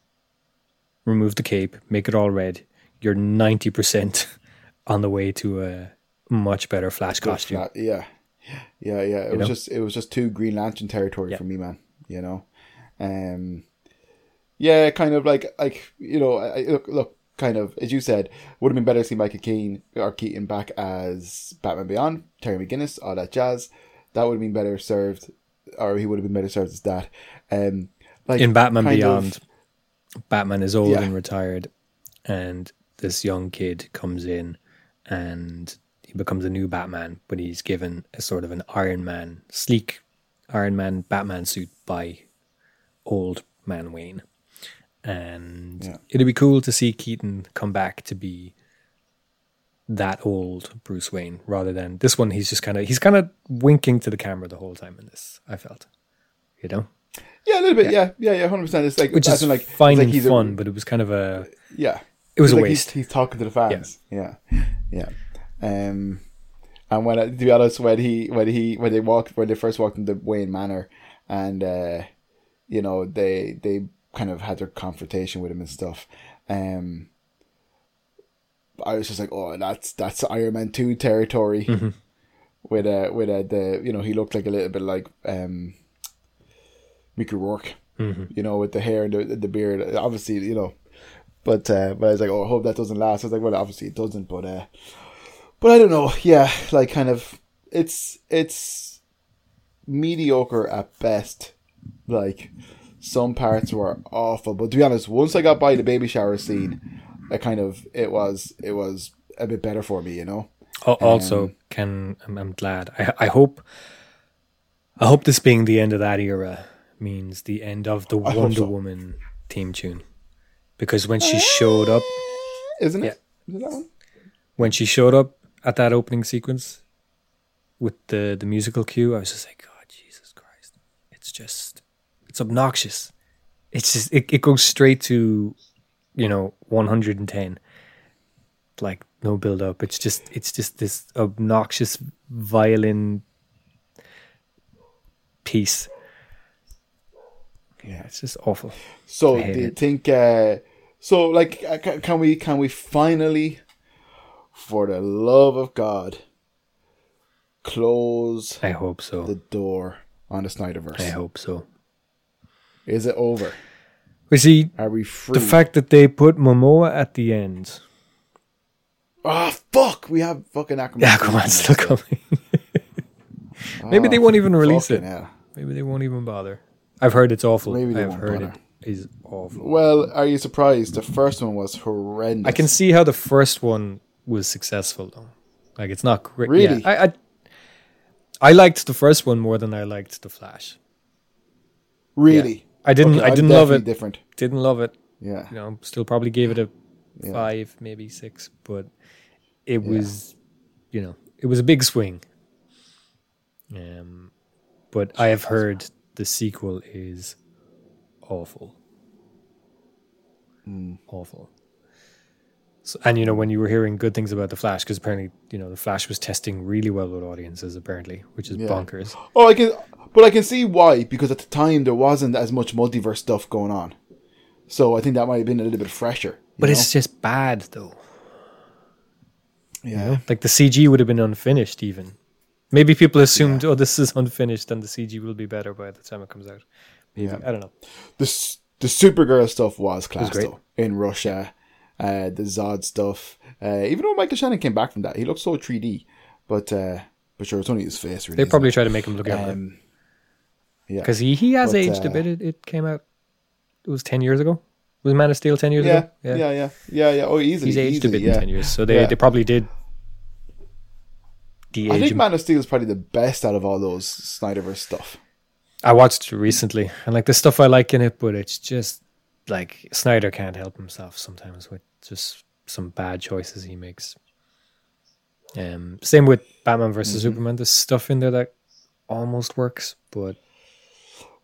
[1.04, 2.60] remove the cape, make it all red,
[3.00, 4.28] you're ninety percent
[4.86, 5.90] on the way to a
[6.30, 7.56] much better Flash costume.
[7.58, 8.04] Flat- yeah,
[8.80, 9.22] yeah, yeah.
[9.28, 9.54] It was know?
[9.54, 11.38] just it was just too Green Lantern territory Yeah.
[11.38, 11.78] for me, man.
[12.06, 12.44] You know,
[13.00, 13.64] um,
[14.58, 18.28] yeah, kind of like like you know, I, look, look, kind of as you said,
[18.60, 22.64] would have been better to see Michael Keane or Keaton back as Batman Beyond, Terry
[22.64, 23.68] McGinnis, all that jazz.
[24.12, 25.30] That would have been better served,
[25.78, 27.08] or he would have been better served as that.
[27.50, 27.88] Um,
[28.28, 29.40] like In Batman kind of- Beyond,
[30.28, 31.02] Batman is old Yeah.
[31.02, 31.68] and retired,
[32.24, 34.56] and this young kid comes in
[35.06, 35.76] and
[36.06, 40.00] he becomes a new Batman, but he's given a sort of an Iron Man, sleek
[40.50, 42.20] Iron Man Batman suit by
[43.04, 44.22] old man Wayne.
[45.04, 45.96] And Yeah.
[46.08, 48.54] it'd be cool to see Keaton come back to be
[49.88, 52.30] that old Bruce Wayne rather than this one.
[52.30, 55.06] He's just kind of he's kind of winking to the camera the whole time in
[55.06, 55.40] this.
[55.46, 55.86] I felt,
[56.62, 56.86] you know,
[57.46, 58.86] yeah, a little bit, yeah, yeah, yeah, hundred percent.
[58.86, 60.84] It's like which is in, like fine like and he's a- fun, but it was
[60.84, 61.46] kind of a
[61.76, 62.00] yeah,
[62.34, 62.90] it was It's a like waste.
[62.92, 63.98] He's, he's talking to the fans.
[64.10, 64.36] Yeah,
[64.90, 65.10] yeah.
[65.60, 66.20] Um,
[66.90, 69.54] and when I- to be honest, when he when he when they walked when they
[69.54, 70.88] first walked into Wayne Manor,
[71.28, 72.02] and uh,
[72.68, 73.84] you know they they
[74.14, 76.06] kind of had their confrontation with him and stuff.
[76.48, 77.08] Um,
[78.84, 81.64] I was just like, oh, that's that's Iron Man two territory.
[81.64, 81.90] Mm-hmm.
[82.70, 85.74] With uh with uh, the you know he looked like a little bit like um,
[87.16, 87.74] Mickey Rourke.
[87.98, 88.24] Mm-hmm.
[88.30, 89.94] You know, with the hair and the, the beard.
[89.94, 90.74] Obviously, you know,
[91.44, 93.22] but uh, but I was like, oh, I hope that doesn't last.
[93.22, 94.66] I was like, well, obviously it doesn't, but uh,
[95.60, 96.12] but I don't know.
[96.22, 97.38] Yeah, like kind of,
[97.70, 99.00] it's it's
[99.86, 101.52] mediocre at best.
[102.08, 102.50] Like
[103.04, 106.38] some parts were awful, but to be honest, once I got by the baby shower
[106.38, 106.80] scene,
[107.30, 110.48] I kind of it was it was a bit better for me, you know.
[110.86, 112.90] Also, Um, can I'm, I'm glad.
[112.98, 113.60] I I hope
[114.98, 116.64] I hope this being the end of that era
[116.98, 118.66] means the end of the Wonder so.
[118.66, 119.16] Woman
[119.50, 120.02] theme tune,
[120.78, 122.02] because when she showed up,
[122.80, 123.10] Isn't Yeah.
[123.10, 123.20] it?
[123.48, 123.88] Is it that one?
[124.56, 126.82] when she showed up at that opening sequence
[127.78, 130.78] with the the musical cue, I was just like, God, Jesus Christ!
[131.12, 131.73] It's just
[132.34, 133.12] it's obnoxious.
[133.70, 135.54] It's just it, it goes straight to
[136.16, 137.58] you know 110
[138.80, 141.96] like no build up it's just it's just this obnoxious
[142.30, 143.22] violin
[145.44, 145.88] piece
[147.84, 148.72] yeah it's just awful
[149.06, 149.76] So do you it.
[149.76, 150.08] think?
[150.08, 150.56] Uh,
[150.98, 153.60] so like, uh, can we can we finally,
[154.52, 156.18] for the love of God,
[157.62, 159.98] close i hope so the door
[160.30, 161.00] on the Snyderverse?
[161.00, 161.66] i hope so
[162.86, 163.52] Is it over?
[164.30, 165.34] we see Are we free?
[165.38, 167.80] the fact that they put momoa at the end
[169.24, 170.08] Ah, fuck!
[170.10, 171.42] We have fucking Aquaman.
[171.42, 172.20] on still coming
[173.84, 175.28] maybe they Ah, won't even release it hell.
[175.56, 176.60] maybe they won't even bother
[177.00, 178.54] i've heard it's awful Maybe they i've heard bother.
[178.82, 179.66] it is awful.
[179.68, 180.94] Well, are you surprised?
[180.94, 182.46] The first one was horrendous.
[182.46, 185.28] I can see how the first one was successful though.
[185.78, 186.50] Like it's not great.
[186.50, 186.82] Really?
[186.82, 187.12] Yeah, I, I
[188.50, 190.76] I liked the first one more than I liked the Flash.
[192.14, 192.66] really.
[192.84, 193.16] I didn't.
[193.16, 193.84] Okay, I didn't love it.
[193.84, 194.18] Different.
[194.36, 194.94] Didn't love it.
[195.20, 195.48] Yeah.
[195.50, 196.68] You know, still probably gave it a
[197.22, 197.32] Yeah.
[197.32, 198.86] five, maybe six, but
[199.66, 200.34] it was,
[200.90, 202.20] you know, it was a big swing.
[203.74, 204.30] Um,
[204.90, 207.36] but I have heard the sequel is
[208.28, 208.74] awful,
[210.64, 210.94] Hmm.
[211.08, 211.48] awful.
[212.86, 215.30] So, and you know, when you were hearing good things about the Flash, because apparently,
[215.50, 218.68] you know, the Flash was testing really well with audiences, apparently, which is Yeah.
[218.68, 219.16] bonkers.
[219.34, 219.72] Oh, I can,
[220.12, 223.48] but I can see why because at the time there wasn't as much multiverse stuff
[223.48, 223.94] going on,
[224.68, 226.38] so I think that might have been a little bit fresher.
[226.58, 226.72] But know?
[226.72, 227.94] it's just bad, though.
[229.82, 232.12] yeah, Like the CG would have been unfinished, even.
[232.70, 236.02] Maybe people assumed, oh, this is unfinished, and the CG will be better by the
[236.02, 236.62] time it comes out.
[237.16, 237.28] Maybe.
[237.28, 237.38] Yeah.
[237.46, 237.72] I don't know.
[238.18, 238.26] the
[238.80, 240.50] the Supergirl stuff was class great.
[240.50, 241.54] though in Russia.
[242.04, 245.40] Uh, the Zod stuff, uh, even though Michael Shannon came back from that, he looked
[245.40, 246.04] so 3D.
[246.46, 246.98] But uh,
[247.38, 248.28] but sure, it's only his face.
[248.28, 249.78] Really, They probably try to make him look younger um,
[250.88, 252.26] yeah, because he, he has But, aged a uh, bit.
[252.26, 253.04] It, it came out.
[253.86, 254.60] It was ten years ago.
[255.02, 256.10] Was Man of Steel ten years yeah, ago?
[256.22, 257.10] yeah, yeah, yeah, yeah.
[257.12, 257.24] yeah.
[257.24, 258.34] Oh, easily, He's aged easily, a bit yeah.
[258.34, 259.06] in ten years, so they, Yeah.
[259.06, 259.66] they probably did.
[261.72, 262.18] De-age I think him.
[262.18, 265.16] Man of Steel is probably the best out of all those Snyderverse stuff.
[265.82, 269.02] I watched recently, and like the stuff I like in it, but it's just
[269.48, 274.16] like Snyder can't help himself sometimes with just some bad choices he makes.
[275.56, 277.30] Um, same with Batman versus Mm-hmm.
[277.30, 277.56] Superman.
[277.56, 278.54] There's stuff in there that
[279.08, 280.36] almost works, but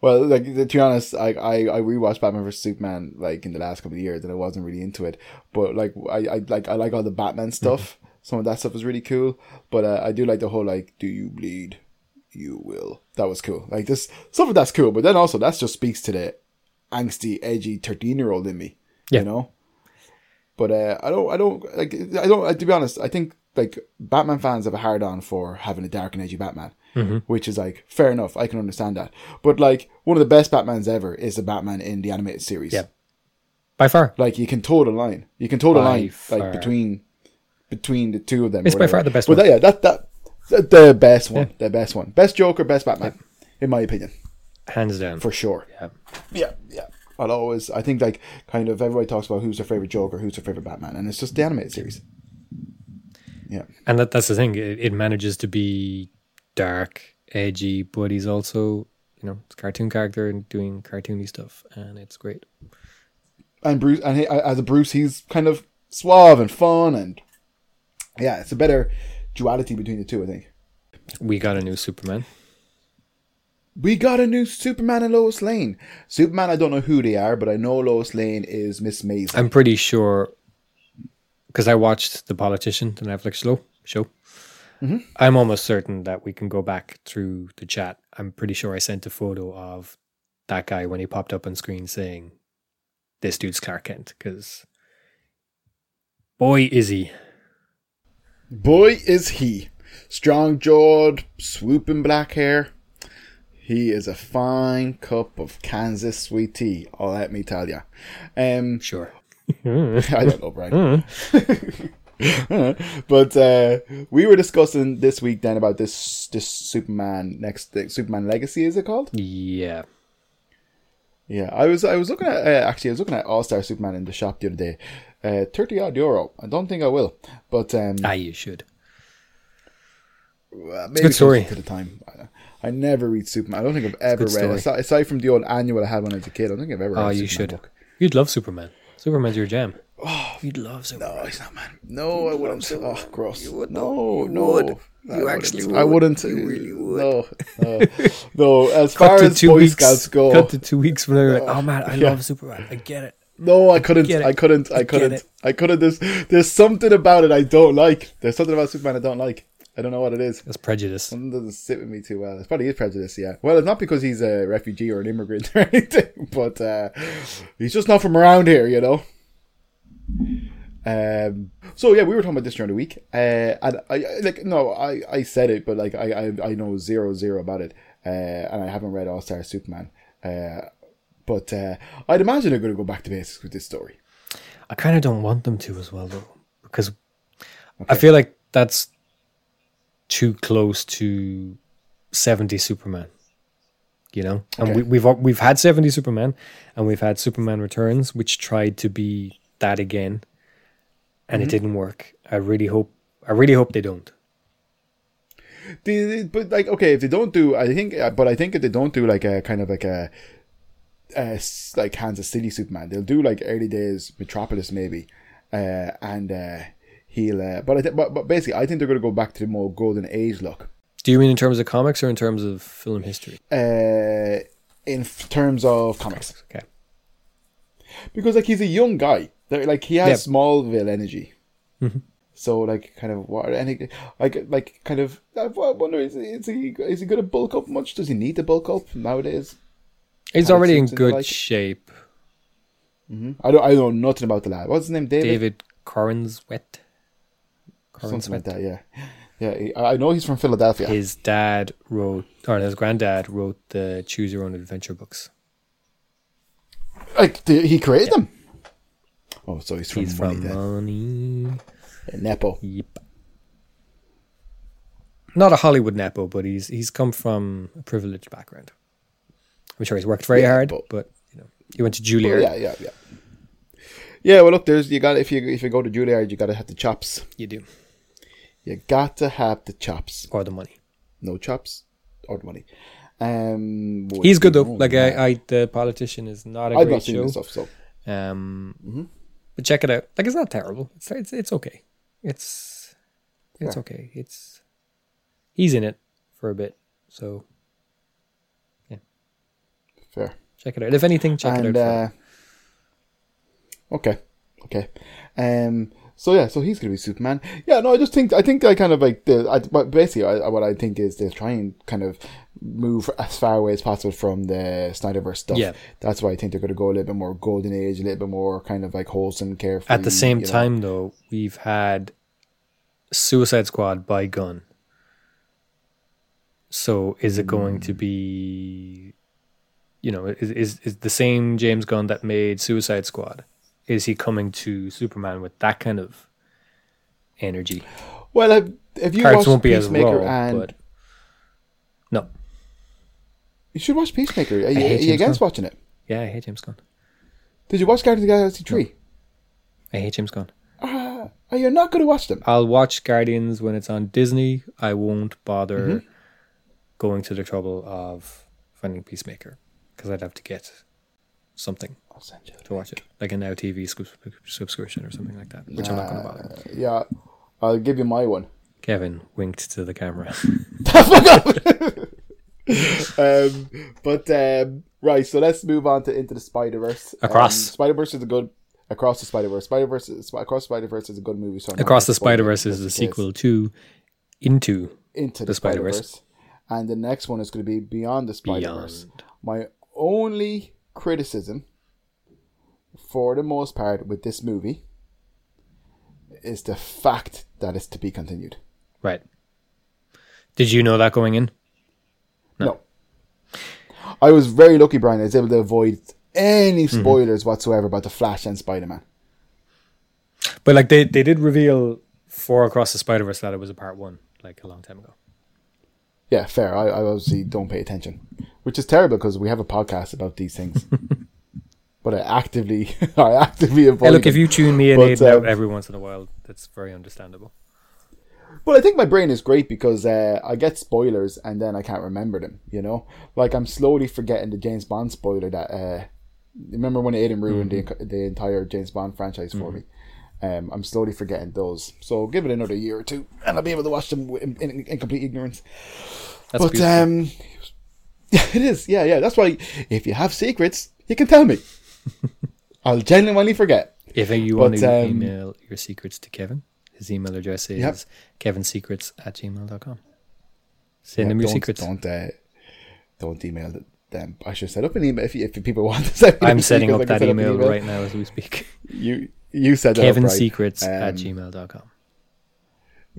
[0.00, 3.58] Well, like to be honest, I I, I rewatched Batman vs Superman like in the
[3.58, 5.18] last couple of years, and I wasn't really into it.
[5.52, 7.98] But like I, I like I like all the Batman stuff.
[8.22, 9.38] Some of that stuff was really cool.
[9.70, 11.78] But uh, I do like the whole like, do you bleed?
[12.32, 13.02] You will.
[13.16, 13.66] That was cool.
[13.70, 14.92] Like this stuff of that's cool.
[14.92, 16.34] But then also that just speaks to the
[16.92, 18.76] angsty, edgy thirteen year old in me.
[19.10, 19.20] Yeah.
[19.20, 19.50] You know.
[20.60, 21.28] But uh, I don't.
[21.34, 21.92] I don't like.
[22.24, 22.58] I don't.
[22.60, 25.88] To be honest, I think like Batman fans have a hard on for having a
[25.98, 26.72] dark and edgy Batman
[27.28, 28.36] which is like fair enough.
[28.36, 29.12] I can understand that.
[29.46, 32.72] But like one of the best Batmans ever is the Batman in the animated series.
[32.72, 32.86] Yeah.
[33.76, 35.26] by far, Like you can toe the line.
[35.38, 36.38] You can toe the By line far.
[36.40, 37.02] like between
[37.68, 38.66] between the two of them.
[38.66, 39.46] It's by far the best But one.
[39.46, 40.08] that, yeah, that that
[40.50, 41.48] that- the best one.
[41.58, 42.10] The best one.
[42.10, 43.14] Best Joker, best Batman,
[43.60, 44.10] in my opinion,
[44.68, 45.20] hands down.
[45.20, 45.66] for sure.
[45.80, 45.88] yeah.
[46.32, 46.86] Yeah, yeah.
[47.20, 47.70] I'll always.
[47.70, 50.64] I think like kind of everybody talks about who's their favorite Joker, who's their favorite
[50.64, 52.00] Batman, and it's just the animated series.
[53.48, 53.64] Yeah.
[53.86, 54.54] And that, that's the thing.
[54.54, 56.10] It, it manages to be
[56.54, 57.02] dark,
[57.32, 58.86] edgy, but he's also,
[59.20, 62.46] you know, it's a cartoon character and doing cartoony stuff, and it's great.
[63.62, 67.20] and Bruce and he, as a Bruce, he's kind of suave and fun, and
[68.18, 68.90] yeah, it's a better
[69.34, 70.22] duality between the two.
[70.22, 70.52] I think
[71.20, 72.24] We got a new Superman.
[73.76, 75.76] We got a new Superman and Lois Lane.
[76.08, 79.36] Superman, I don't know who they are, but I know Lois Lane is Miss Maisel.
[79.36, 80.32] I'm pretty sure
[81.46, 83.60] because I watched The Politician, the Netflix show.
[83.84, 84.04] show.
[84.82, 84.98] Mm-hmm.
[85.16, 87.98] I'm almost certain that we can go back through the chat.
[88.16, 89.98] I'm pretty sure I sent a photo of
[90.46, 92.32] that guy when he popped up on screen saying,
[93.20, 94.66] "This dude's Clark Kent." Because
[96.38, 97.10] boy, is he!
[98.50, 99.68] Boy, is he
[100.08, 102.70] strong jawed, swooping black hair.
[103.70, 106.88] He is a fine cup of Kansas sweet tea.
[106.98, 107.80] Oh, let me tell you.
[108.36, 109.12] Um, Sure.
[109.64, 111.04] I don't know, Brian.
[113.08, 113.78] but uh,
[114.10, 118.64] we were discussing this week then about this this Superman next Superman Legacy.
[118.64, 119.10] Is it called?
[119.12, 119.82] Yeah.
[121.28, 123.62] Yeah, I was I was looking at uh, actually I was looking at All Star
[123.62, 124.78] Superman in the shop the other day.
[125.22, 126.32] Uh, Thirty odd euro.
[126.40, 127.14] I don't think I will,
[127.50, 128.64] but um, Ah, you should.
[130.52, 131.42] uh, maybe good story.
[131.42, 132.00] closer to the time.
[132.62, 133.60] I, I never read Superman.
[133.60, 136.12] I don't think I've ever read aside, aside from the old annual I had when
[136.12, 136.46] I was a kid.
[136.46, 136.94] I don't think I've ever.
[136.94, 137.50] read Oh, a you Superman should.
[137.62, 137.70] book.
[137.98, 138.70] You'd love Superman.
[138.96, 139.74] Superman's your jam.
[140.02, 141.16] Oh, you'd love Superman.
[141.16, 141.70] No, he's not, man.
[141.86, 142.70] No, I wouldn't.
[142.72, 143.44] Oh, gross.
[143.44, 144.22] You would, no.
[144.24, 144.44] You no.
[144.52, 144.76] would.
[145.10, 145.92] I You actually I would.
[146.02, 146.22] wouldn't.
[146.24, 146.98] You really would.
[146.98, 147.26] No,
[147.62, 147.80] no,
[148.34, 148.68] no.
[148.70, 149.72] As far as two Boy weeks.
[149.72, 152.10] Scouts go, Cut to two weeks when they're like, oh, "Oh man, I Yeah.
[152.10, 152.66] love Superman.
[152.70, 154.10] I get it." no, I couldn't.
[154.12, 154.70] I couldn't.
[154.70, 155.22] I I couldn't.
[155.42, 155.80] I couldn't.
[155.80, 155.98] There's,
[156.28, 158.12] there's something about it I don't like.
[158.20, 159.46] There's something about Superman I don't like.
[159.80, 160.42] I don't know what it is.
[160.42, 161.04] That's prejudice.
[161.04, 162.36] Something doesn't sit with me too well.
[162.38, 163.36] It's probably his prejudice, yeah.
[163.40, 166.90] Well, it's not because he's a refugee or an immigrant or anything, but uh,
[167.56, 169.02] he's just not from around here, you know.
[170.84, 171.50] Um.
[171.76, 173.16] So yeah, we were talking about this during the week, uh,
[173.62, 176.10] and I I- like no, I I said it, but like I
[176.42, 177.74] I, I know zero zero about it,
[178.04, 179.90] uh, and I haven't read All Star Superman,
[180.24, 180.68] uh,
[181.26, 181.76] but uh,
[182.08, 183.98] I'd imagine they're going to go back to basics with this story.
[184.70, 186.28] I kind of don't want them to as well, though,
[186.62, 186.92] because
[187.88, 188.88] I feel like that's
[190.10, 191.56] too close to
[192.12, 193.06] 70 Superman.
[194.12, 194.82] You know, and Okay.
[194.82, 196.34] we, we've we've had seventy Superman,
[196.74, 200.24] and we've had Superman Returns, which tried to be that again,
[201.28, 201.50] and it Mm-hmm.
[201.50, 202.14] didn't work.
[202.28, 202.90] I really hope.
[203.28, 204.10] I really hope they don't.
[205.84, 208.62] The, but like, okay, if they don't do, I think, uh, but I think if
[208.62, 210.10] they don't do like a kind of like a,
[211.16, 211.38] a
[211.76, 215.06] like Kansas City Superman, they'll do like early days Metropolis maybe,
[215.52, 216.58] uh, and uh,
[217.10, 217.40] he'll.
[217.42, 219.40] Uh, but I think, but, but basically, I think they're going to go back to
[219.40, 220.68] the more golden age look.
[221.02, 223.38] Do you mean in terms of comics or in terms of film history?
[223.52, 224.44] Uh,
[224.86, 226.64] in f- terms of comics, Okay.
[228.12, 230.32] because like he's a young guy, They're, like he has Yeah.
[230.32, 231.32] Smallville energy.
[231.82, 232.02] Mhm.
[232.34, 233.88] So like kind of what any
[234.18, 237.68] like like kind of I wonder is, is he is he going to bulk up
[237.68, 237.94] much?
[237.94, 239.56] Does he need to bulk up nowadays?
[240.32, 241.90] He's How already in seems in the good like- shape.
[243.42, 244.68] I don't I know nothing about the lad.
[244.68, 245.06] What's his name?
[245.08, 245.24] David.
[245.28, 246.78] David Corenswet.
[248.00, 248.60] Something like that.
[248.60, 248.78] Yeah,
[249.38, 249.54] yeah.
[249.58, 250.86] he- I know he's from Philadelphia.
[250.88, 255.30] His dad wrote, or his granddad wrote the Choose Your Own Adventure books.
[257.18, 258.28] like the, he created them.
[259.46, 260.74] Oh, so he's from He's money from.
[260.86, 261.52] Money.
[262.18, 262.58] Nepo.
[262.62, 262.98] Yep.
[265.34, 268.72] Not a Hollywood nepo, but he's he's come from a privileged background.
[269.78, 272.42] I'm sure he's worked very Yeah, hard, but- but, you know, he went to Juilliard.
[272.42, 272.90] yeah, yeah, yeah.
[274.22, 276.46] Yeah, well, look, there's you got if you if you go to Juilliard, you got
[276.46, 277.24] to have the chops.
[277.38, 277.62] You do,
[278.64, 280.26] You got to have the chops.
[280.30, 280.76] or the money.
[281.22, 281.84] No chops
[282.28, 282.64] or the money.
[283.20, 284.62] Um, He's good though.
[284.62, 284.94] Like?
[284.94, 287.26] I, I, the politician is not a I've great not seen show.
[287.28, 287.68] stuff, so
[288.06, 289.02] Um, Mm-hmm.
[289.56, 290.04] but check it out.
[290.16, 290.90] Like it's not terrible.
[290.96, 291.82] It's it's, it's okay.
[292.22, 292.94] It's
[293.60, 293.80] it's Yeah.
[293.80, 294.10] okay.
[294.14, 294.62] It's
[295.52, 295.98] he's in it
[296.38, 296.76] for a bit,
[297.08, 297.44] so
[298.88, 298.98] yeah,
[300.14, 300.32] fair.
[300.56, 300.94] check it out.
[300.94, 302.12] If anything, check and it out.
[303.92, 304.18] uh, okay,
[304.64, 304.88] okay.
[305.36, 305.92] Um.
[306.20, 307.40] So yeah, so he's gonna be Superman.
[307.64, 309.48] Yeah, no, I just think I think I kind of like the.
[309.48, 312.18] I, but basically, I, what I think is they're trying kind of
[312.60, 315.56] move as far away as possible from the Snyderverse stuff.
[315.56, 315.72] Yeah.
[316.00, 318.18] that's why I think they're gonna go a little bit more golden age, a little
[318.18, 319.94] bit more kind of like wholesome, carefree.
[319.94, 320.52] At the same you know.
[320.52, 322.12] time, though, we've had
[323.10, 324.60] Suicide Squad by Gunn.
[326.68, 327.80] So is it going Hmm.
[327.80, 329.14] to be,
[330.02, 333.44] you know, is, is is the same James Gunn that made Suicide Squad?
[333.90, 336.28] Is he coming to Superman with that kind of
[337.40, 337.82] energy?
[338.32, 338.72] Well, have,
[339.02, 340.18] have you Parts watched Peacemaker?
[340.18, 340.74] raw, and but
[342.12, 342.28] no,
[343.72, 344.54] you should watch Peacemaker.
[344.56, 345.46] Are you, are you against Gunn.
[345.46, 345.76] watching it?
[346.06, 346.76] yeah, I hate James Gunn.
[347.68, 348.94] Did you watch Guardians of the Galaxy three?
[349.92, 350.50] I hate James Gunn.
[350.80, 352.42] Uh, are you not going to watch them?
[352.46, 354.62] I'll watch Guardians when it's on Disney.
[354.78, 356.06] I won't bother Mm-hmm.
[356.98, 359.58] going to the trouble of finding Peacemaker
[359.96, 360.70] because I'd have to get
[361.56, 362.52] something I'll send you.
[362.64, 363.88] to watch it, like a Now TV
[364.44, 366.54] subscription or something like that, which I'm not going to bother.
[366.54, 367.02] Uh, yeah,
[367.62, 368.46] I'll give you my one.
[368.82, 370.28] Kevin winked to the camera.
[373.18, 373.70] um,
[374.02, 377.14] but um, right, so let's move on to into the Spider Verse.
[377.22, 377.56] Across.
[377.56, 378.50] Spider Verse is a good
[378.90, 379.64] across the Spider Verse.
[379.64, 381.58] Spider Verse across Spider Verse is a good movie.
[381.58, 382.96] So I'm Across the spoil Spider Verse is the in case.
[382.96, 383.72] sequel to
[384.42, 386.20] Into into the, the Spider Spider-Verse.
[386.68, 389.06] And the next one is going to be Beyond the Spider Verse.
[389.42, 391.64] My only criticism,
[393.10, 394.84] for the most part, with this movie
[396.42, 398.56] is the fact that it's to be continued.
[399.02, 399.22] Right.
[400.56, 401.50] Did you know that going in?
[402.58, 402.80] No.
[404.22, 405.20] I was very lucky, Brian.
[405.20, 405.98] I was able to avoid
[406.34, 407.00] any Mm-hmm.
[407.00, 409.02] spoilers whatsoever about the Flash and Spider Man.
[410.64, 413.74] But like they, they did reveal for Across the Spider Verse that it was a
[413.74, 415.14] part one, like a long time ago.
[416.30, 416.76] Yeah, fair.
[416.76, 418.20] I, I obviously don't pay attention,
[418.62, 420.86] which is terrible because we have a podcast about these things.
[422.02, 424.06] but I actively, I actively avoid.
[424.06, 426.28] Hey, look, if you tune me in But, Aiden, um, every once in a while,
[426.46, 427.52] that's very understandable.
[428.64, 431.82] Well, I think my brain is great because uh, I get spoilers and then I
[431.82, 432.60] can't remember them.
[432.70, 435.70] You know, like I'm slowly forgetting the James Bond spoiler that.
[435.70, 436.04] Uh,
[436.70, 439.84] remember when Aiden ruined the, the entire James Bond franchise for me?
[440.42, 441.92] Um, I'm slowly forgetting those.
[442.00, 444.56] So give it another year or two, and I'll be able to watch them in,
[444.60, 445.62] in, in complete ignorance.
[446.50, 447.02] That's but beautiful.
[447.02, 447.30] um,
[448.32, 448.88] it is.
[448.88, 449.20] Yeah, yeah.
[449.20, 449.58] That's why
[449.90, 451.58] if you have secrets, you can tell me.
[452.84, 453.96] I'll genuinely forget.
[454.14, 457.78] If you want But, to um, email your secrets to Kevin, his email address is
[457.78, 457.96] Yep.
[458.40, 459.98] kevinsecrets at gmail.com.
[461.02, 461.80] Send Yeah, him your don't, secrets.
[461.80, 462.26] Don't uh,
[463.18, 463.72] don't email
[464.10, 464.36] them.
[464.44, 467.00] I should set up an email if, if people want to send I'm setting up
[467.00, 468.66] that set an email right now as we speak.
[468.92, 470.24] You you said that up, right?
[470.24, 471.82] kevinsecrets at Um, gmail.com.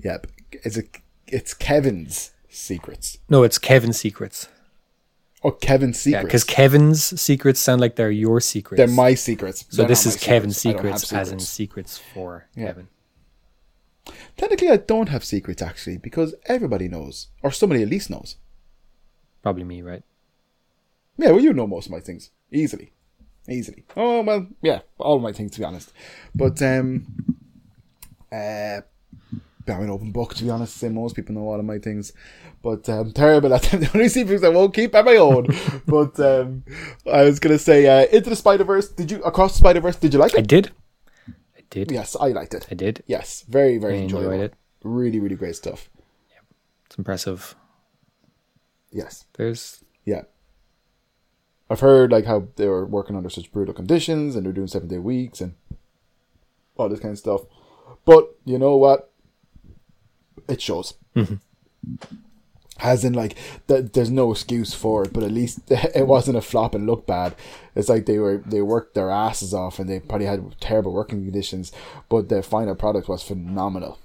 [0.02, 0.26] Yep.
[0.64, 0.82] It's a,
[1.26, 3.18] it's Kevin's secrets.
[3.28, 4.48] No, it's Kevin's secrets.
[5.44, 6.06] Oh, Kevin's secrets.
[6.06, 6.24] Yeah, secrets.
[6.28, 8.78] because Kevin's secrets sound like they're your secrets.
[8.78, 9.64] they're my secrets.
[9.68, 11.92] so They're this is Kevin's don't secrets, as in secrets.
[11.92, 12.66] secrets for Yeah.
[12.66, 12.88] Kevin.
[14.36, 18.36] Technically, I don't have secrets actually because everybody knows, or somebody at least knows.
[19.42, 20.02] Probably me, right?
[21.18, 22.92] Yeah, well, you know most of my things easily,
[23.48, 23.84] easily.
[23.96, 25.92] Oh well, yeah, all my things to be honest.
[26.34, 27.06] But um,
[28.30, 28.80] uh,
[29.68, 30.76] I'm an open book to be honest.
[30.76, 32.12] Say most people know all of my things,
[32.62, 33.80] but um, terrible at them.
[33.82, 35.46] The only things I won't keep at my own.
[35.86, 36.64] but um,
[37.10, 38.88] I was gonna say uh, into the Spider Verse.
[38.88, 39.96] Did you across the Spider Verse?
[39.96, 40.38] Did you like it?
[40.38, 40.70] I did.
[41.56, 41.90] I did.
[41.90, 42.66] Yes, I liked it.
[42.70, 43.02] I did.
[43.06, 44.44] Yes, very very I enjoyed enjoyable.
[44.44, 44.54] it.
[44.84, 45.88] Really really great stuff.
[46.86, 47.54] It's impressive.
[48.90, 49.24] Yes.
[49.34, 50.22] There's Yeah.
[51.70, 54.88] I've heard like how they were working under such brutal conditions and they're doing seven
[54.88, 55.54] day weeks and
[56.76, 57.42] all this kind of stuff.
[58.04, 59.11] But you know what?
[60.48, 60.94] It shows.
[61.16, 61.34] Mm-hmm.
[62.78, 63.36] As in, like,
[63.68, 67.06] th- there's no excuse for it, but at least it wasn't a flop and looked
[67.06, 67.34] bad.
[67.76, 71.22] It's like they were they worked their asses off and they probably had terrible working
[71.24, 71.70] conditions,
[72.08, 73.98] but the final product was phenomenal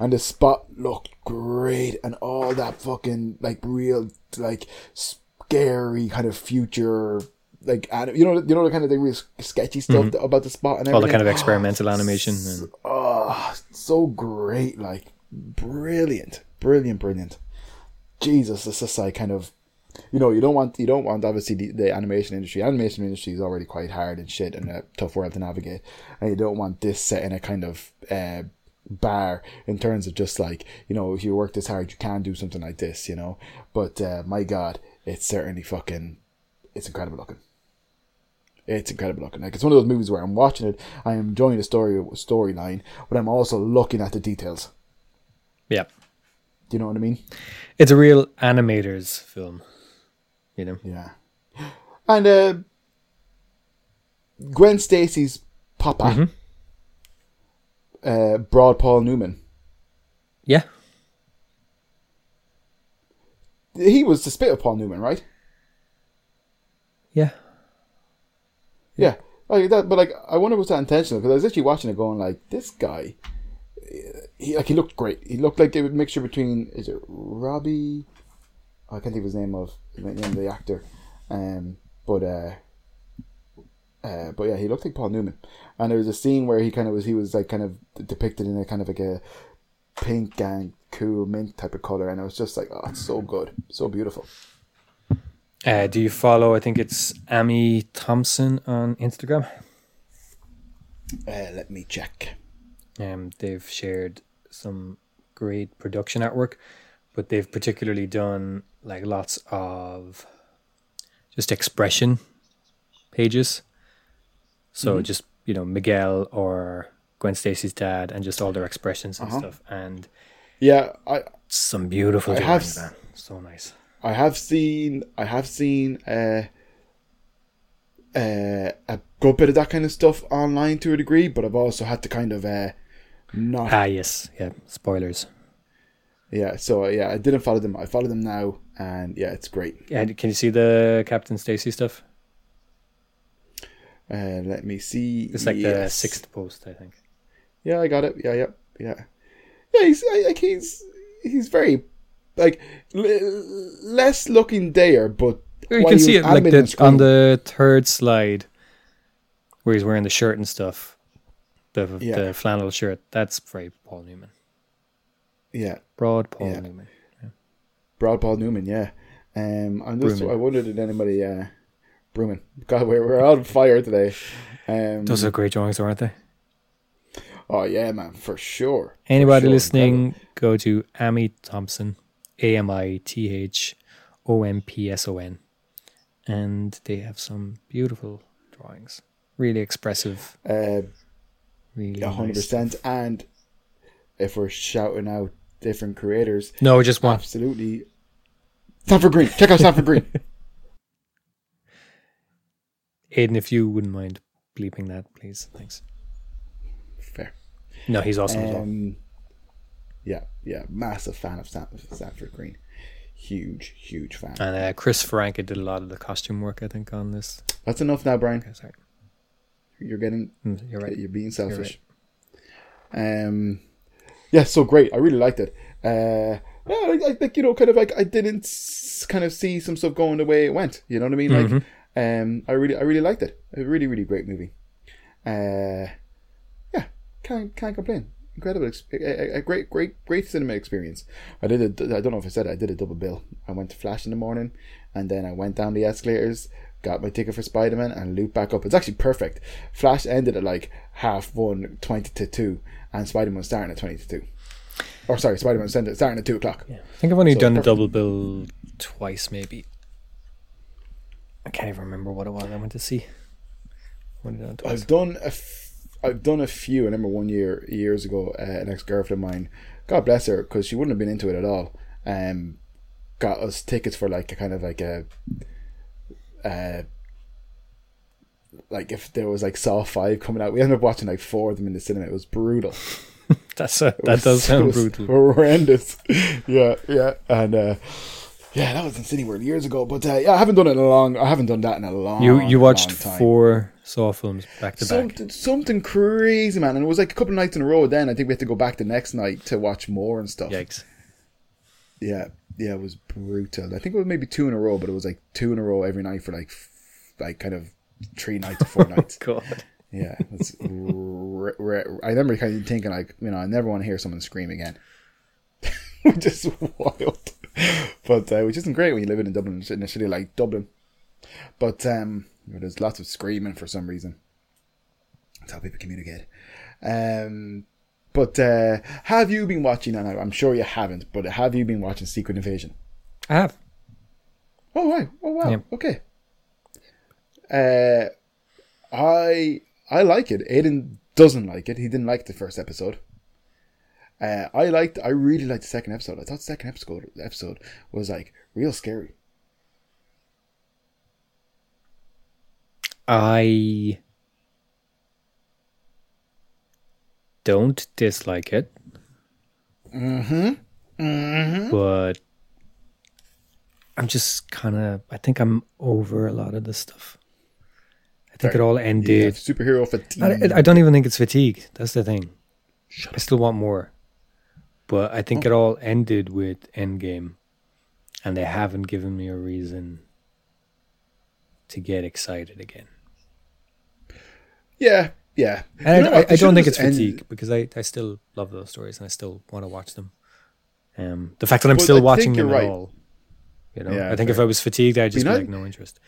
[0.00, 6.36] and the spot looked great and all that fucking like real like scary kind of
[6.36, 7.20] future
[7.64, 10.42] like anim- you know you know the kind of the real sketchy stuff that- about
[10.42, 12.34] the spot and all the kind of experimental animation.
[12.46, 16.42] And oh so great like brilliant.
[16.60, 17.38] Brilliant brilliant.
[18.20, 19.50] Jesus it's just like kind of
[20.10, 22.62] you know you don't want you don't want obviously the, the animation industry.
[22.62, 25.82] Animation industry is already quite hard and shit and a tough world to navigate.
[26.20, 28.44] And you don't want this set in a kind of uh
[28.90, 32.20] bar in terms of just like you know if you work this hard you can
[32.20, 33.38] do something like this you know?
[33.72, 36.18] But uh my god it's certainly fucking
[36.74, 37.38] it's incredible looking.
[38.66, 39.42] It's incredible looking.
[39.42, 41.94] Like it's one of those movies where I'm watching it, I am enjoying the story
[42.12, 44.70] storyline, but I'm also looking at the details.
[45.72, 45.84] Yeah,
[46.68, 47.18] Do you know what I mean?
[47.78, 49.62] it's a real animator's film.
[50.56, 50.78] You know.
[50.84, 51.10] Yeah.
[52.08, 52.54] And uh,
[54.52, 55.40] Gwen Stacy's
[55.78, 56.28] papa,
[58.04, 59.40] uh, Broad Paul Newman,
[60.44, 60.64] Yeah.
[63.74, 65.24] he was the spit of Paul Newman, right?
[67.14, 67.30] Yeah.
[68.96, 69.14] Yeah.
[69.48, 71.96] Like that, but like I wonder was that intentional because I was actually watching it
[71.96, 73.14] going like this guy,
[74.42, 75.20] he like he looked great.
[75.26, 78.06] He looked like a mixture between is it Robbie?
[78.90, 80.84] I can't think of his name of the name of the actor,
[81.30, 81.76] um,
[82.06, 82.54] but uh,
[84.04, 85.38] uh, but yeah, he looked like Paul Newman.
[85.78, 88.06] And there was a scene where he kind of was he was like kind of
[88.06, 89.20] depicted in a kind of like a
[89.96, 93.20] pink and cool mint type of color, and it was just like oh, it's so
[93.20, 94.26] good, so beautiful.
[95.64, 96.54] Uh, do you follow?
[96.54, 99.48] I think it's Ami Thompson on Instagram.
[101.28, 102.36] Uh, let me check.
[102.98, 104.22] Um, they've shared
[104.52, 104.98] some
[105.34, 106.54] great production artwork,
[107.14, 110.26] but they've particularly done like lots of
[111.34, 112.18] just expression
[113.10, 113.62] pages.
[114.72, 116.88] So just you know Miguel or
[117.18, 120.08] Gwen Stacy's dad, and just all their expressions and stuff, and
[120.60, 122.94] Yeah, I some beautiful I have drawings, man.
[123.14, 123.72] So nice.
[124.02, 126.44] I have seen I have seen uh,
[128.14, 131.54] uh, a good bit of that kind of stuff online to a degree, but I've
[131.54, 132.70] also had to kind of uh,
[133.34, 134.50] not Ah, yes, yeah.
[134.66, 135.26] Spoilers.
[136.30, 136.56] yeah.
[136.56, 137.76] So uh, yeah, I didn't follow them.
[137.76, 139.76] I follow them now, and yeah, it's great.
[139.90, 142.02] Yeah, can you see the Captain Stacy stuff?
[144.10, 145.30] Uh, let me see.
[145.32, 146.94] It's like the sixth post, I think.
[147.64, 148.16] Yeah, I got it.
[148.22, 148.46] Yeah, yeah,
[148.78, 148.94] yeah.
[149.74, 150.82] Yeah, he's like he's
[151.22, 151.84] he's very
[152.36, 152.60] like
[152.94, 153.02] l-
[153.84, 158.44] less looking there, but You can see it like the, on the third slide,
[159.62, 160.91] where he's wearing the shirt and stuff,
[161.74, 162.16] the Yeah.
[162.20, 163.00] the flannel shirt.
[163.10, 164.30] That's very Paul Newman,
[165.52, 165.78] yeah.
[165.96, 166.60] broad Paul Yeah.
[166.60, 166.88] Newman.
[167.98, 168.90] Broad Paul Newman, yeah.
[169.36, 171.44] Um, I'm just, I wondered did anybody, uh,
[172.12, 172.40] Brewman.
[172.66, 174.12] God, we're, we're on fire today.
[174.68, 176.10] Um, Those are great drawings, aren't they?
[177.48, 178.96] oh yeah, man, for sure.
[179.06, 179.50] For Anybody sure.
[179.50, 181.96] listening, go to Ami Thompson,
[182.42, 183.76] A M I T H
[184.26, 185.38] O M P S O N,
[186.26, 188.20] and they have some beautiful
[188.50, 189.00] drawings.
[189.38, 190.36] Really expressive.
[190.48, 190.82] Uh,
[191.76, 192.36] Really a hundred nice.
[192.46, 192.74] percent.
[192.84, 193.24] And
[194.18, 197.14] if we're shouting out different creators, No, just one.
[197.14, 197.84] absolutely.
[198.84, 200.06] Stanford Green, check out Stanford Green.
[203.16, 204.20] Aiden, if you wouldn't mind
[204.56, 205.48] bleeping that, please.
[205.54, 205.82] Thanks.
[207.00, 207.34] Fair.
[207.88, 208.56] No, he's awesome.
[208.56, 208.96] Um,
[210.04, 212.56] yeah, yeah, massive fan of Stan- Stanford Green.
[213.14, 214.34] Huge, huge fan.
[214.40, 217.42] And uh, Chris Franca did a lot of the costume work, I think, on this.
[217.64, 218.40] That's enough now, Brian.
[218.40, 218.72] Okay, sorry.
[219.84, 220.96] You're getting Mm, You're right.
[220.96, 221.80] You're being selfish.
[222.92, 223.60] Um,
[224.30, 224.92] yeah, so great.
[224.92, 225.54] I really liked it.
[225.84, 228.46] Uh, yeah, like, like, like you know, kind of like I didn't
[229.08, 230.82] kind of see some stuff going the way it went.
[230.88, 231.32] You know what I mean?
[231.32, 232.22] Like, Mm-hmm.
[232.22, 233.40] um, I really, I really liked it.
[233.56, 234.52] A really, really great movie.
[235.26, 235.86] Uh,
[236.74, 236.84] yeah,
[237.22, 238.08] can't can't complain.
[238.34, 241.04] Incredible, a- a great, great, great cinema experience.
[241.42, 242.50] I did a, I don't know if I said it.
[242.50, 243.22] I did a double bill.
[243.46, 244.52] I went to Flash in the morning,
[244.94, 246.48] and then I went down the escalators,
[246.82, 248.64] got my ticket for Spider Man, and looped back up.
[248.66, 249.40] It's actually perfect.
[249.72, 252.60] Flash ended at like half one, 20 to 2,
[252.92, 254.22] and Spider Man starting at 20 to 2.
[255.08, 256.64] Or sorry, Spider Man starting at 2 o'clock.
[256.68, 256.76] Yeah.
[256.76, 258.46] I think I've only So done a double bill
[258.78, 259.64] twice, maybe.
[261.44, 263.06] I can't even remember what it was I went to see.
[264.22, 264.58] Twice.
[264.64, 265.72] I've done a, f-
[266.04, 266.82] I've done a few.
[266.82, 269.48] I remember one year years ago, uh, an ex girlfriend of mine,
[269.88, 271.74] God bless her, because she wouldn't have been into it at all.
[272.06, 272.58] Um,
[273.18, 275.06] got us tickets for like a kind of like a,
[276.44, 276.82] uh,
[278.70, 281.50] like if there was like Saw Five coming out, we ended up watching like four
[281.50, 282.06] of them in the cinema.
[282.06, 282.74] It was brutal.
[283.56, 285.06] That's a, that was- does sound brutal.
[285.06, 285.96] horrendous.
[286.46, 287.74] yeah, yeah, and uh,
[288.54, 289.86] yeah, that was in Cineworld years ago.
[289.86, 291.16] But uh, yeah, I haven't done it in a long.
[291.16, 292.22] I haven't done that in a long.
[292.22, 293.18] You you watched time.
[293.18, 294.88] four Saw films back to back.
[294.88, 296.76] Something, something crazy, man.
[296.76, 297.86] And it was like a couple of nights in a row.
[297.86, 300.28] Then I think we had to go back the next night to watch more and
[300.28, 300.52] stuff.
[300.52, 300.84] Yikes!
[302.00, 302.28] Yeah,
[302.58, 303.74] yeah, it was brutal.
[303.74, 305.58] I think it was maybe two in a row, but it was like two in
[305.58, 306.70] a row every night for like, f-
[307.18, 307.68] like kind of
[308.18, 309.16] three nights or four nights.
[309.18, 309.64] God.
[309.90, 313.82] Yeah, it's r- r- I remember kind of thinking like, you know, I never want
[313.82, 314.78] to hear someone scream again,
[316.02, 317.18] which is wild.
[318.06, 320.68] But uh, which isn't great when you live in Dublin, in a city like Dublin.
[321.58, 324.16] But um, there's lots of screaming for some reason.
[325.40, 326.24] That's how people communicate.
[326.82, 327.66] Um,
[328.12, 329.94] but uh, have you been watching?
[329.94, 332.74] And I'm sure you haven't, but have you been watching Secret Invasion?
[333.28, 333.56] I have.
[334.74, 335.08] Oh right.
[335.22, 335.50] Oh wow.
[335.50, 335.58] Yeah.
[335.72, 336.00] Okay.
[337.50, 338.08] Uh,
[338.94, 339.60] I
[339.90, 340.48] I like it.
[340.48, 341.78] Aiden doesn't like it.
[341.78, 342.98] He didn't like the first episode.
[344.20, 344.98] Uh, I liked.
[345.02, 346.18] I really liked the second episode.
[346.18, 347.58] I thought the second episode episode
[347.90, 349.14] was like real scary.
[353.08, 353.98] I
[357.44, 358.72] don't dislike it.
[359.94, 360.52] Mm-hmm.
[360.98, 361.70] Mm-hmm.
[361.70, 362.18] but
[363.96, 365.02] I'm just kind of.
[365.10, 367.18] I think I'm over a lot of this stuff.
[368.32, 368.60] I think Fair.
[368.60, 369.34] it all ended.
[369.34, 370.22] superhero fatigue.
[370.52, 371.66] I, I don't even think it's fatigue.
[371.74, 372.30] That's the thing.
[373.12, 373.90] I still want more,
[374.86, 377.34] but I think it all ended with Endgame,
[378.24, 380.00] and they haven't given me a reason
[381.68, 382.86] to get excited again.
[384.78, 385.10] yeah.
[385.36, 385.62] Yeah.
[385.78, 388.50] And You know I, I, I don't think it's fatigue because I, I still love
[388.50, 390.12] those stories and I still want to watch them.
[390.98, 392.64] Um, the fact that I'm But still think watching them right.
[392.64, 392.90] at all,
[393.74, 395.64] you know, Yeah, I think if I was fatigued, I'd just You be like no
[395.64, 395.98] interest.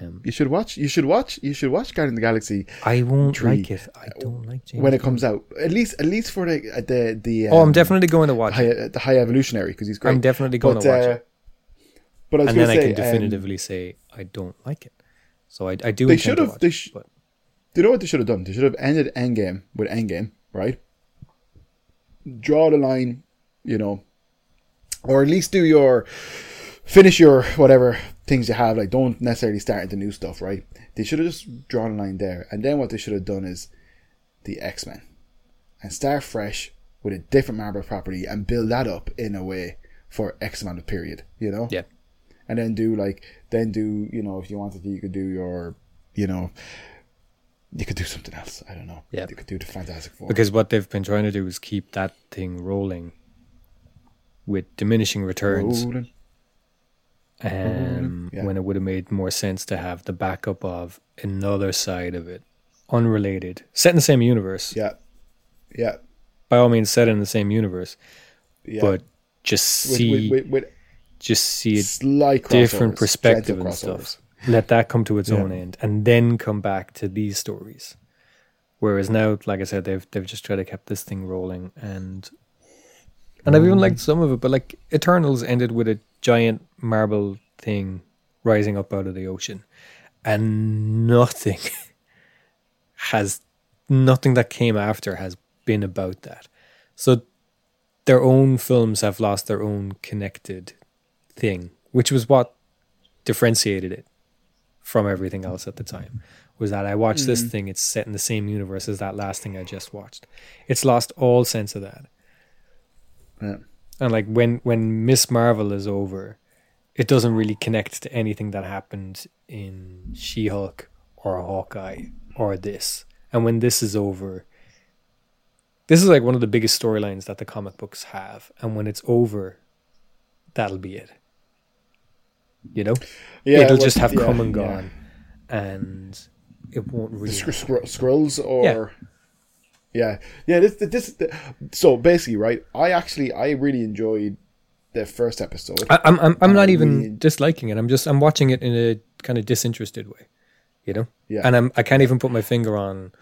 [0.00, 0.76] Um, You should watch.
[0.76, 1.38] You should watch.
[1.42, 3.58] You should watch Guardian of the Galaxy I won't Tree.
[3.58, 3.88] like it.
[3.94, 4.82] I don't like James.
[4.82, 5.44] when it comes out.
[5.60, 7.48] At least, at least for the uh, the the.
[7.48, 10.12] Oh, I'm um, definitely going to watch high, the high evolutionary because he's great.
[10.12, 11.28] I'm definitely going but, to watch uh, it,
[12.30, 14.92] But I and then to I say, can um, definitively say I don't like it.
[15.48, 16.06] So I, I do.
[16.06, 16.92] They intend should to have- watch they sh-
[17.74, 18.44] you know what they should have done?
[18.44, 20.80] They should have ended Endgame with Endgame, right?
[22.40, 23.22] Draw the line,
[23.64, 24.02] you know,
[25.02, 26.04] or at least do your
[26.84, 28.76] finish your whatever things you have.
[28.76, 30.64] Like, don't necessarily start into new stuff, right?
[30.96, 33.44] They should have just drawn a line there, and then what they should have done
[33.44, 33.68] is
[34.44, 35.02] the X Men
[35.82, 39.76] and start fresh with a different Marvel property and build that up in a way
[40.08, 41.68] for X amount of period, you know?
[41.70, 41.82] yeah,
[42.48, 45.26] and then do like then do you know if you wanted to you could do
[45.26, 45.76] your
[46.14, 46.50] you know
[47.76, 49.26] you could do something else i don't know Yeah.
[49.28, 51.92] you could do the fantastic four because what they've been trying to do is keep
[51.92, 53.12] that thing rolling
[54.46, 55.84] with diminishing returns.
[55.84, 56.08] Rolling.
[57.42, 58.44] um, Yeah.
[58.44, 62.26] when it would have made more sense to have the backup of another side of
[62.28, 62.42] it,
[62.90, 64.74] unrelated, set in the same universe.
[64.74, 64.94] yeah
[65.76, 65.96] yeah
[66.48, 67.96] By all means, set in the same universe,
[68.64, 69.02] yeah but
[69.44, 70.64] just see, with, with, with
[71.20, 74.16] just see a different perspective and stuff.
[74.46, 75.36] Let that come to its Yeah.
[75.38, 77.96] own end, and then come back to these stories.
[78.78, 82.30] Whereas now, like I said, they've they've just tried to keep this thing rolling, and
[83.44, 84.40] and I've even liked some of it.
[84.40, 88.02] But like Eternals ended with a giant marble thing
[88.44, 89.64] rising up out of the ocean,
[90.24, 91.58] and nothing
[93.10, 93.40] has
[93.88, 96.46] nothing that came after has been about that.
[96.94, 97.22] So
[98.04, 100.72] their own films have lost their own connected
[101.34, 102.54] thing, which was what
[103.24, 104.06] differentiated it
[104.88, 106.22] from everything else at the time.
[106.58, 107.50] Was that I watched this mm.
[107.50, 110.26] thing, it's set in the same universe as that last thing I just watched.
[110.66, 112.06] It's lost all sense of that.
[113.42, 113.56] Yeah.
[114.00, 116.38] And like when when Miss Marvel is over,
[116.94, 123.04] it doesn't really connect to anything that happened in She Hulk or Hawkeye or this.
[123.30, 124.46] And when this is over,
[125.88, 128.50] this is like one of the biggest storylines that the comic books have.
[128.62, 129.58] And when it's over,
[130.54, 131.10] that'll be it.
[132.74, 132.94] You know?
[133.44, 134.62] yeah It'll just have yeah, come and yeah.
[134.62, 134.90] gone.
[135.48, 136.28] And
[136.72, 137.32] it won't really.
[137.32, 138.92] scr- scr- scrolls or
[139.94, 141.34] yeah yeah, this this, this
[141.72, 144.36] so basically right i actually i really enjoyed
[144.92, 145.82] the first episode.
[145.90, 147.76] I, I'm I'm I'm I not even really- disliking it.
[147.78, 150.26] I'm just I'm watching it in a kind of disinterested way,
[150.84, 151.06] you know.
[151.28, 151.42] Yeah.
[151.44, 153.12] And I'm I can't even put my finger on.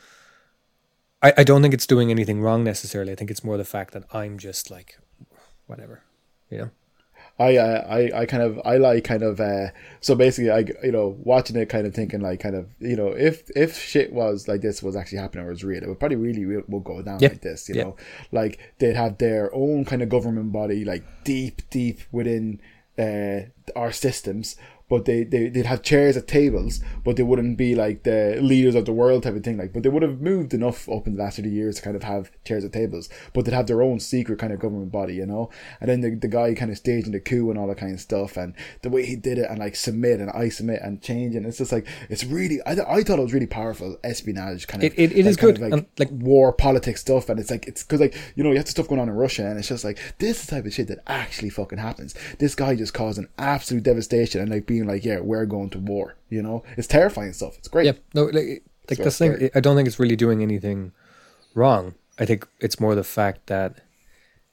[1.23, 3.13] I I don't think it's doing anything wrong necessarily.
[3.13, 4.99] I think it's more the fact that I'm just like,
[5.67, 6.03] whatever,
[6.51, 6.71] you know.
[7.39, 9.67] I, I, I kind of, I like kind of, uh,
[10.01, 13.09] so basically, I, you know, watching it, kind of thinking like, kind of, you know,
[13.09, 16.17] if, if shit was like this was actually happening or was real, it would probably
[16.17, 17.29] really will, will go down Yeah.
[17.29, 17.83] like this, you Yeah.
[17.85, 17.97] know,
[18.33, 22.59] like they'd have their own kind of government body, like deep, deep within,
[22.99, 23.41] uh,
[23.75, 24.57] our systems,
[24.89, 28.75] but they, they, they'd have chairs at tables, but they wouldn't be like the leaders
[28.75, 31.17] of the world type of thing, like, but they would have moved enough up in
[31.17, 33.83] the last 30 years to kind of have chairs at tables, but they'd have their
[33.83, 35.51] own secret kind of government body, you know,
[35.81, 38.01] and then the, the guy kind of staging the coup and all that kind of
[38.01, 41.35] stuff, and the way he did it, and like submit and I submit and change,
[41.35, 44.67] and it's just like, it's really, I, th- I thought it was really powerful espionage
[44.69, 47.01] kind of, It- it- it like, is kind good, of like, and, like- war politics
[47.01, 49.09] stuff, and it's like, it's because like, you know, you have the stuff going on
[49.09, 51.79] in Russia, and it's just like, this is the type of shit that actually fucking
[51.79, 52.15] happens.
[52.39, 56.17] This guy just causing absolute devastation and like being like, yeah, we're going to war,
[56.29, 57.57] you know, it's terrifying stuff.
[57.59, 57.87] It's great.
[57.87, 59.51] Yeah, no, like, like So the thing.
[59.55, 60.93] I don't think it's really doing anything
[61.55, 61.95] wrong.
[62.19, 63.81] I think it's more the fact that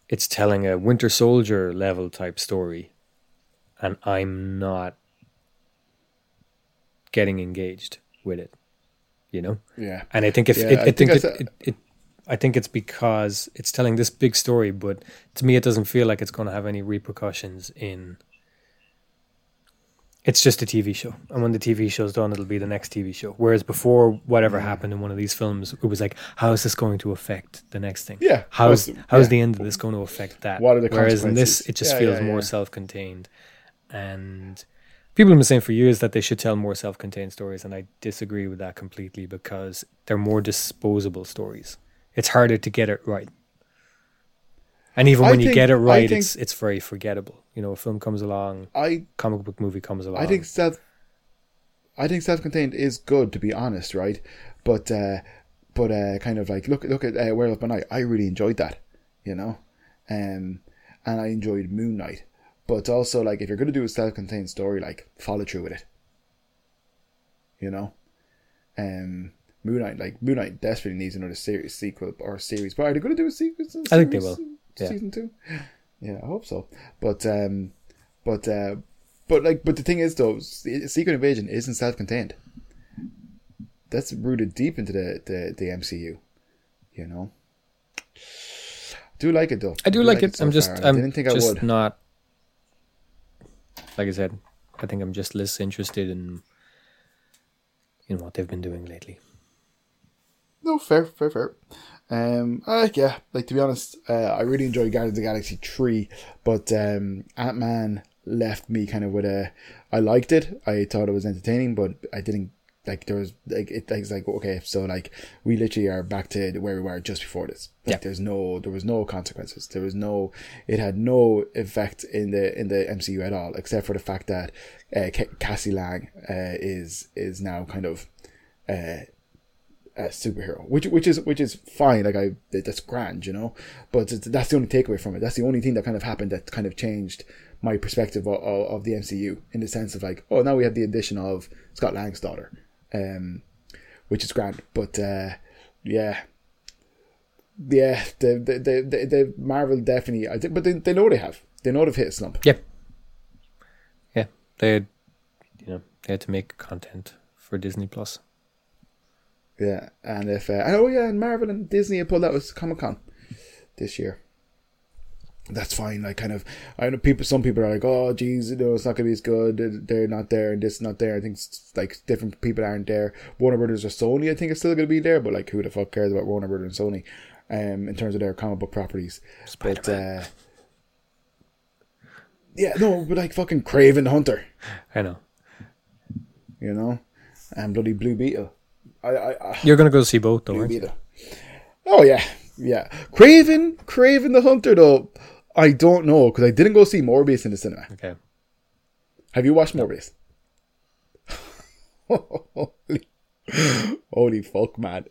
[0.10, 2.92] it's telling a Winter Soldier level type story,
[3.82, 4.96] and I'm not
[7.12, 8.54] getting engaged with it.
[9.32, 10.04] You know, Yeah.
[10.14, 11.76] and I think if Yeah, it, I I, think, think it, it, it,
[12.28, 15.04] I think it's because it's telling this big story, but
[15.36, 18.18] to me, it doesn't feel like it's going to have any repercussions in.
[20.26, 22.94] It's just a TV show, and when the TV show's done, it'll be the next
[22.94, 23.34] TV show.
[23.34, 24.62] Whereas before, whatever mm.
[24.62, 27.70] happened in one of these films, it was like, how is this going to affect
[27.72, 28.20] the next thing?
[28.22, 29.30] Yeah, how's how's the- how's yeah.
[29.30, 30.62] the end of this going to affect that?
[30.62, 33.28] What are the Whereas in this, it just Yeah, feels yeah, more self-contained,
[33.90, 34.64] and
[35.16, 37.86] people have been saying for years that they should tell more self-contained stories, and I
[38.00, 41.78] disagree with that completely because they're more disposable stories.
[42.16, 43.28] It's harder to get it right,
[44.96, 47.44] and even when you get it right, think- it's it's very forgettable.
[47.56, 50.22] You know, a film comes along, I comic book movie comes along.
[50.24, 50.78] I think self
[51.98, 54.20] I think self-contained is good to be honest, right?
[54.64, 55.18] But uh
[55.76, 57.84] but uh kind of like look look at uh, Werewolf by Night.
[57.92, 58.80] I really enjoyed that,
[59.24, 59.58] you know.
[60.10, 60.62] Um
[61.06, 62.24] and I enjoyed Moon Knight.
[62.66, 65.74] But also like if you're going to do a self-contained story like follow through with
[65.74, 65.86] it.
[67.60, 67.94] You know.
[68.78, 69.34] Um
[69.64, 72.74] Moon Knight like Moon Knight desperately needs another series sequel or series.
[72.74, 73.66] But are they going to do a sequel?
[73.92, 74.38] I think they will.
[74.80, 74.88] Yeah.
[74.88, 75.30] Season 2.
[76.02, 76.68] Yeah, I hope so.
[77.00, 77.72] But um
[78.26, 78.76] but uh
[79.28, 82.36] but like, but the thing is, though, Secret Invasion isn't self-contained.
[83.90, 86.18] That's rooted deep into the the, the MCU.
[86.94, 87.32] You know,
[88.16, 89.76] I do like it though.
[89.86, 90.36] I do like, it.
[90.36, 90.86] so I'm just far.
[90.86, 91.64] I I'm didn't think I just would.
[91.64, 91.98] not.
[93.98, 94.38] Like I said,
[94.80, 96.44] I think I'm just less interested in
[98.08, 99.20] in what they've been doing lately.
[100.64, 101.56] No, fair, fair, fair.
[102.14, 105.58] Um, uh, yeah, like to be honest, uh, I really enjoyed Guardians of the Galaxy
[105.60, 106.10] three,
[106.44, 109.52] but um, Ant Man left me kind of with a.
[109.92, 110.62] I liked it.
[110.68, 112.52] I thought it was entertaining, but I didn't
[112.86, 113.08] like.
[113.08, 113.90] There was like it.
[113.90, 115.12] Like, it's like okay, so like
[115.44, 117.70] we literally are back to where we were just before this.
[117.84, 118.00] Like, Yeah.
[118.04, 118.60] There's no.
[118.60, 119.68] There was no consequences.
[119.68, 120.32] There was no.
[120.68, 124.28] It had no effect in the in the MCU at all, except for the fact
[124.28, 124.52] that
[124.96, 125.10] uh,
[125.40, 128.06] Cassie Lang uh, is is now kind of.
[128.70, 129.06] Uh,
[129.96, 132.04] a superhero, which which is which is fine.
[132.06, 133.54] Like I, that's grand, you know.
[133.92, 135.20] But it's- that's the only takeaway from it.
[135.20, 137.24] That's the only thing that kind of happened that kind of changed
[137.62, 140.64] my perspective of, of, of the MCU in the sense of like, oh, now we
[140.66, 142.52] have the addition of Scott Lang's daughter,
[142.94, 143.42] um,
[144.10, 144.62] which is grand.
[144.74, 145.30] But uh,
[145.84, 146.22] yeah,
[147.70, 150.28] yeah, the the, the the the Marvel definitely.
[150.28, 151.42] I think, but they, they know they have.
[151.64, 152.40] They know they've hit a slump.
[152.44, 152.58] Yeah,
[154.16, 154.26] yeah.
[154.58, 154.88] They, had,
[155.60, 158.20] you know, they had to make content for Disney Plus.
[159.60, 162.80] Yeah, and if uh, oh yeah, and Marvel and Disney have pulled out with Comic
[162.80, 162.98] Con
[163.78, 164.20] this year.
[165.50, 166.02] That's fine.
[166.04, 166.46] Like kind of,
[166.80, 167.26] I know people.
[167.26, 169.58] Some people are like, "Oh, geez, you know, it's not gonna be as good.
[169.88, 172.88] They're- not there, and this is not there." I think it's, like different people aren't
[172.88, 173.14] there.
[173.40, 175.20] Warner Brothers or Sony, I think, is still gonna be there.
[175.20, 177.04] But like, who the fuck cares about Warner Brothers and Sony?
[177.50, 179.20] Um, in terms of their comic book properties,
[179.60, 180.20] but Spider-Man.
[180.20, 180.26] uh,
[182.56, 184.46] yeah, no, but like fucking Kraven the Hunter,
[184.96, 185.18] I know.
[186.62, 187.00] you know,
[187.56, 188.54] and bloody Blue Beetle.
[189.04, 190.92] I, I, I You're gonna go see both, though, aren't.
[191.86, 192.24] Oh yeah,
[192.58, 192.88] yeah.
[193.12, 195.10] Kraven, Kraven the Hunter though.
[195.56, 197.86] I don't know because I didn't go see Morbius in the cinema.
[197.92, 198.16] Okay.
[199.34, 200.12] Have you watched Morbius?
[202.08, 203.08] holy,
[204.12, 205.06] holy fuck, man.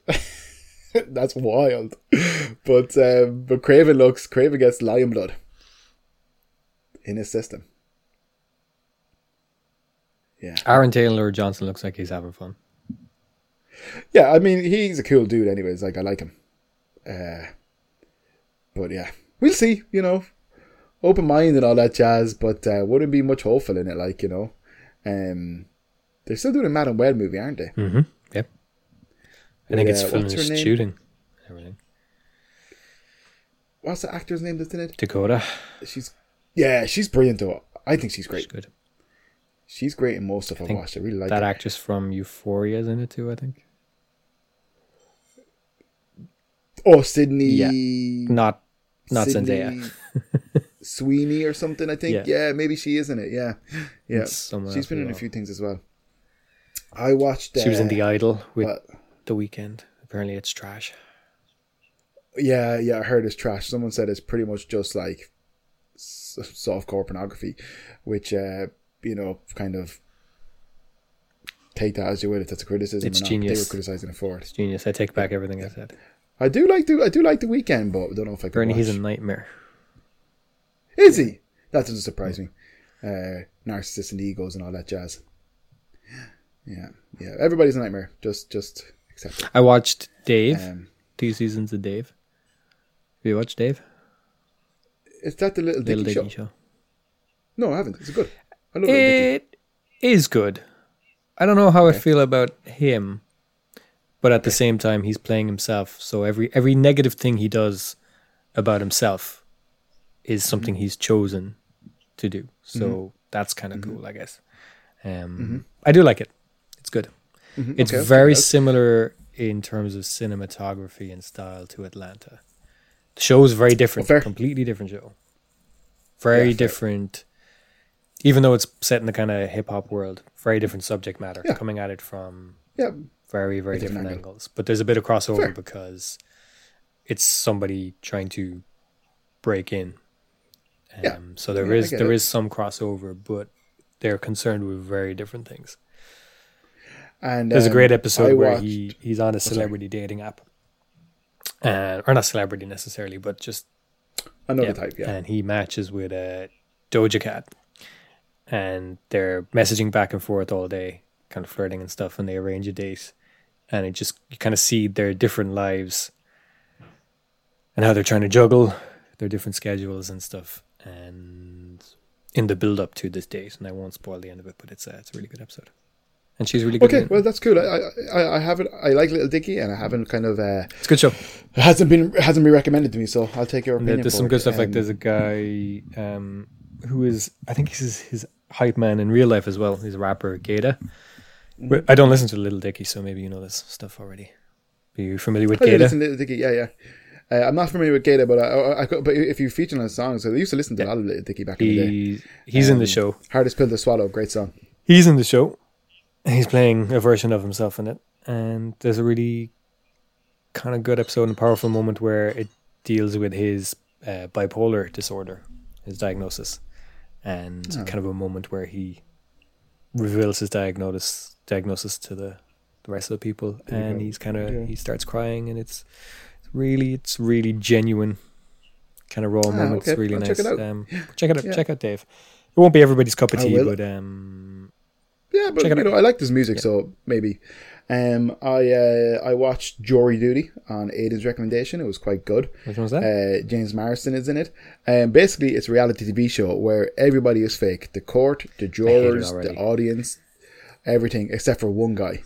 [0.94, 1.94] That's wild.
[2.64, 5.34] But um, but Kraven looks Kraven gets lion blood
[7.04, 7.64] in his system.
[10.40, 10.56] Yeah.
[10.66, 12.56] Aaron Taylor Johnson looks like he's having fun.
[14.12, 16.32] Yeah, I mean he's a cool dude anyways, like I like him.
[17.06, 17.46] Uh
[18.74, 19.10] but yeah.
[19.40, 20.24] We'll see, you know.
[21.02, 23.96] open mind and all that jazz, but uh, wouldn't be much hopeful in it.
[23.96, 24.52] Like you know,
[25.04, 25.66] um,
[26.24, 27.72] they're still doing a Madame Web movie, aren't they?
[27.76, 28.00] Mm-hmm.
[28.34, 28.48] Yep.
[29.68, 30.94] I think With, it's uh, finished shooting.
[31.50, 31.76] Everything.
[33.80, 34.96] What's the actor's name that's in it?
[34.96, 35.42] Dakota.
[35.84, 36.14] She's
[36.54, 37.64] yeah, she's brilliant though.
[37.86, 38.48] I think she's She's great.
[38.48, 38.66] good.
[39.66, 40.96] She's great in most of I've think watched.
[40.96, 41.48] I really like that her.
[41.48, 43.30] actress from Euphoria is in it too.
[43.30, 43.64] I think.
[46.84, 47.46] Oh, Sydney.
[47.46, 47.70] Yeah.
[48.32, 48.62] Not
[49.10, 49.92] not Sydney Zendaya.
[50.82, 51.88] Sweeney or something.
[51.90, 52.14] I think.
[52.26, 52.46] Yeah.
[52.48, 52.52] Yeah.
[52.52, 53.30] maybe she is in it.
[53.32, 53.54] Yeah,
[54.08, 54.24] yeah.
[54.26, 55.80] She's been in a few things as well.
[56.92, 57.58] I watched.
[57.58, 58.86] She was in uh, The Idol with what-
[59.26, 59.80] The Weeknd.
[60.02, 60.92] Apparently, it's trash.
[62.36, 62.98] Yeah, yeah.
[62.98, 63.68] I heard it's trash.
[63.68, 65.30] Someone said it's pretty much just like
[65.96, 67.56] softcore pornography,
[68.04, 68.66] which uh,
[69.02, 70.00] you know, kind of
[71.74, 72.40] take that as you will.
[72.40, 73.30] If that's a criticism, It's not.
[73.30, 74.42] They were criticizing it for it.
[74.42, 74.86] It's genius.
[74.86, 75.96] I take back everything I said.
[76.40, 78.48] I do like the I do like the Weeknd, but I don't know if I
[78.48, 78.52] can.
[78.52, 78.78] Bernie, watch.
[78.78, 79.46] he's a nightmare.
[80.96, 81.40] Is he?
[81.70, 82.48] That doesn't surprise me.
[83.02, 85.20] Uh, narcissist and egos and all that jazz.
[86.66, 86.88] Yeah,
[87.18, 87.34] yeah.
[87.40, 88.10] Everybody's a nightmare.
[88.22, 89.50] Just, just accept it.
[89.54, 90.60] I watched Dave.
[90.62, 92.08] Um, two seasons of Dave.
[93.22, 93.80] Have you watched Dave?
[95.22, 96.44] is that the little Little Dicky Dicky show?
[96.44, 96.48] show.
[97.56, 97.96] No, I haven't.
[98.00, 98.30] It's good.
[98.74, 98.88] I love.
[98.88, 99.56] It
[100.00, 100.60] is good.
[101.38, 101.96] I don't know how Okay.
[101.96, 103.22] I feel about him,
[104.22, 106.00] but at the same time, he's playing himself.
[106.00, 107.96] So every every negative thing he does
[108.54, 109.44] about himself
[110.24, 110.82] is something Mm-hmm.
[110.82, 111.56] he's chosen
[112.16, 112.48] to do.
[112.62, 113.96] So that's kind of Mm-hmm.
[113.96, 114.40] cool, I guess.
[115.04, 116.30] Um, I do like it.
[116.78, 117.08] It's good.
[117.56, 118.38] Mhm, It's okay, very out.
[118.38, 122.38] similar in terms of cinematography and style to Atlanta.
[123.16, 124.20] The show is very different, fair.
[124.20, 125.12] completely different show.
[126.20, 127.24] Very Yeah, different,
[128.24, 130.22] even though it's set in the kind of hip hop world.
[130.36, 131.54] Very different subject matter, Yeah.
[131.54, 132.90] coming at it from Yeah,
[133.32, 134.30] very very different different, angle.
[134.32, 134.48] angles.
[134.54, 135.52] But there's a bit of crossover Fair.
[135.52, 136.18] because
[137.06, 138.62] it's somebody trying to
[139.42, 139.94] break in.
[140.96, 141.18] Um, Yeah.
[141.36, 142.14] So there Yeah, is there it.
[142.14, 143.48] is some crossover, but
[144.00, 145.76] they're concerned with very different things.
[147.20, 149.54] and There's a um, great episode I where watched- he he's on a sorry.
[149.54, 150.40] celebrity dating app,
[151.62, 153.66] uh, or not celebrity necessarily, but just
[154.48, 154.94] another yeah, type.
[154.98, 156.48] Yeah, and he matches with a
[156.90, 157.48] Doja Cat,
[158.46, 162.36] and they're messaging back and forth all day, kind of flirting and stuff, and they
[162.36, 163.12] arrange a date,
[163.72, 166.12] and it just you kind of see their different lives,
[167.76, 168.74] and how they're trying to juggle
[169.18, 171.82] their different schedules and stuff, and
[172.34, 174.54] in the build up to this date, and I won't spoil the end of it,
[174.58, 175.70] but it's a, it's a really good episode,
[176.38, 176.94] and she's really good.
[176.94, 177.58] Okay, well that's cool.
[177.58, 177.80] I,
[178.12, 178.68] I I haven't.
[178.82, 180.38] I like Little Dicky, and I haven't kind of.
[180.38, 181.08] Uh, it's a good show.
[181.08, 184.02] it hasn't been it hasn't been recommended to me, so I'll take your opinion.
[184.02, 184.28] there's some it.
[184.28, 184.58] good stuff.
[184.58, 186.46] like Um, there's a guy um,
[186.88, 189.76] who is, I think he's his, his hype man in real life as well.
[189.76, 190.78] He's a rapper, Gata.
[191.88, 194.30] I don't listen to Little Dicky, so maybe you know this stuff already.
[194.98, 196.36] Are you familiar with yeah, listen to Little Dicky.
[196.36, 196.66] Yeah, yeah.
[197.30, 199.82] Uh, I'm not familiar with Gator, but I, I, I but if you feature on
[199.82, 201.68] his songs, so I used to listen to a lot of Little Dicky back in
[201.68, 201.86] the day.
[201.88, 203.16] He, he's in the Um, show.
[203.30, 204.52] Hardest pill to swallow, great song.
[204.84, 205.58] He's in the show.
[206.26, 209.50] He's playing a version of himself in it, and there's a really
[210.52, 212.48] kind of good episode and powerful moment where it
[212.84, 213.74] deals with his
[214.06, 215.42] uh, bipolar disorder,
[215.84, 216.60] his diagnosis,
[217.24, 217.84] and Oh.
[217.84, 219.00] kind of a moment where he
[219.94, 222.30] reveals his diagnosis diagnosis to the,
[222.84, 224.64] the rest of the people, and he's kind of Yeah.
[224.72, 225.84] he starts crying, and it's
[226.40, 228.16] it's really it's really genuine,
[229.10, 229.88] kind of raw Ah, moments.
[229.88, 230.00] okay.
[230.00, 230.28] Really I'll nice.
[230.36, 230.60] check it out.
[230.60, 231.44] Um, check it out.
[231.44, 231.52] Yeah.
[231.58, 232.02] Check out Dave.
[232.54, 234.72] It won't be everybody's cup of tea, but um,
[235.32, 235.78] Yeah, but you out.
[235.86, 237.38] know, I like this music, so maybe.
[237.90, 241.80] Um, I uh, I watched Jury Duty on Aiden's recommendation.
[241.80, 242.44] It was quite good.
[242.66, 243.02] which one was that?
[243.04, 244.48] Uh, James Marsden is in it.
[244.86, 247.92] Um, basically, it's a reality TV show where everybody is fake.
[247.92, 250.18] The court, the jurors, the audience,
[250.84, 252.22] everything except for one guy.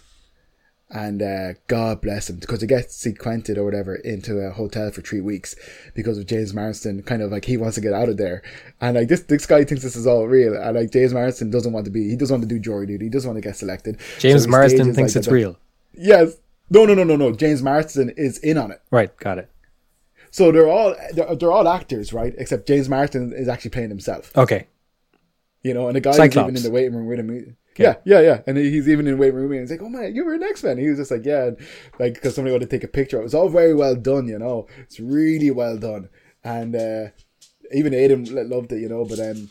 [0.88, 5.00] And uh, God bless him because he gets sequented or whatever into a hotel for
[5.00, 5.56] three weeks
[5.96, 7.02] because of James Marsden.
[7.02, 8.40] Kind of like he wants to get out of there,
[8.80, 11.72] and like this this guy thinks this is all real, and like James Marsden doesn't
[11.72, 12.08] want to be.
[12.08, 13.06] He doesn't want to do jury duty.
[13.06, 13.98] He doesn't want to get selected.
[14.20, 15.58] James So Marsden thinks like, it's real.
[15.92, 16.36] Yes.
[16.70, 17.32] No, no, no, no, no.
[17.32, 18.80] James Marsden is in on it.
[18.92, 19.50] Right, got it.
[20.30, 22.32] So they're all they're, they're all actors, right?
[22.38, 24.36] Except James Marsden is actually playing himself.
[24.36, 24.68] Okay.
[25.62, 26.44] You know, and the guy's Cyclops.
[26.44, 27.56] even in the waiting room with him.
[27.78, 28.42] Yeah, yeah, yeah.
[28.46, 30.62] And he's even in waiting room and he's like, "Oh man, you were an X
[30.62, 31.50] Men." He was just like, "Yeah,"
[31.98, 33.20] like because somebody wanted to take a picture.
[33.20, 34.66] It was all very well done, you know.
[34.78, 36.08] It's really well done,
[36.44, 37.08] and uh,
[37.72, 37.92] even
[38.34, 39.04] lo- loved it, you know.
[39.04, 39.50] But um,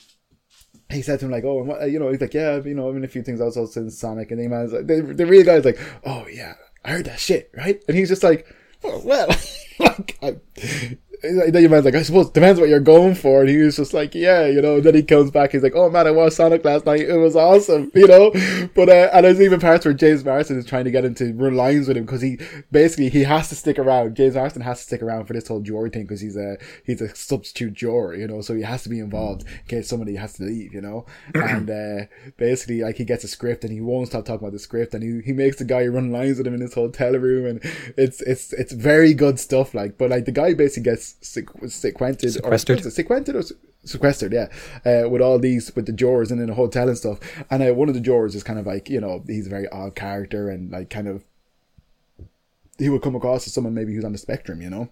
[0.89, 2.89] he said to him like, "Oh, and what, you know," he's like, "Yeah, you know,
[2.89, 5.45] I mean a few things also since Sonic." And the man's like, the, the real
[5.45, 6.53] guy's like, "Oh yeah,
[6.83, 8.45] I heard that shit, right?" And he's just like,
[8.83, 9.27] "Oh well,"
[9.79, 10.37] like I,
[11.25, 13.41] then your man's like, I suppose depends what you're going for.
[13.41, 14.75] And he was just like, yeah, you know.
[14.75, 17.01] And then he comes back, he's like, oh man, I watched Sonic last night.
[17.01, 18.31] It was awesome, you know.
[18.73, 21.33] But uh, and there's even parts where James Marsden is trying to get him to
[21.33, 22.39] run lines with him because he
[22.71, 24.15] basically he has to stick around.
[24.15, 27.01] James Marsden has to stick around for this whole jury thing because he's a he's
[27.01, 28.41] a substitute juror, you know.
[28.41, 31.05] So he has to be involved in case somebody has to leave, you know.
[31.33, 32.05] and uh,
[32.37, 35.03] basically, like he gets a script and he won't stop talking about the script, and
[35.03, 37.59] he, he makes the guy run lines with him in his hotel room, and
[37.97, 39.73] it's it's it's very good stuff.
[39.73, 42.85] Like, but like the guy basically gets sequ- sequented Sequestered.
[42.85, 44.47] or sequestered or se- sequestered, yeah,
[44.85, 47.19] uh, with all these with the jurors and in a hotel and stuff.
[47.49, 49.67] And uh, one of the jurors is kind of like you know he's a very
[49.69, 51.23] odd character and like kind of
[52.77, 54.89] he would come across as someone maybe who's on the spectrum, you know.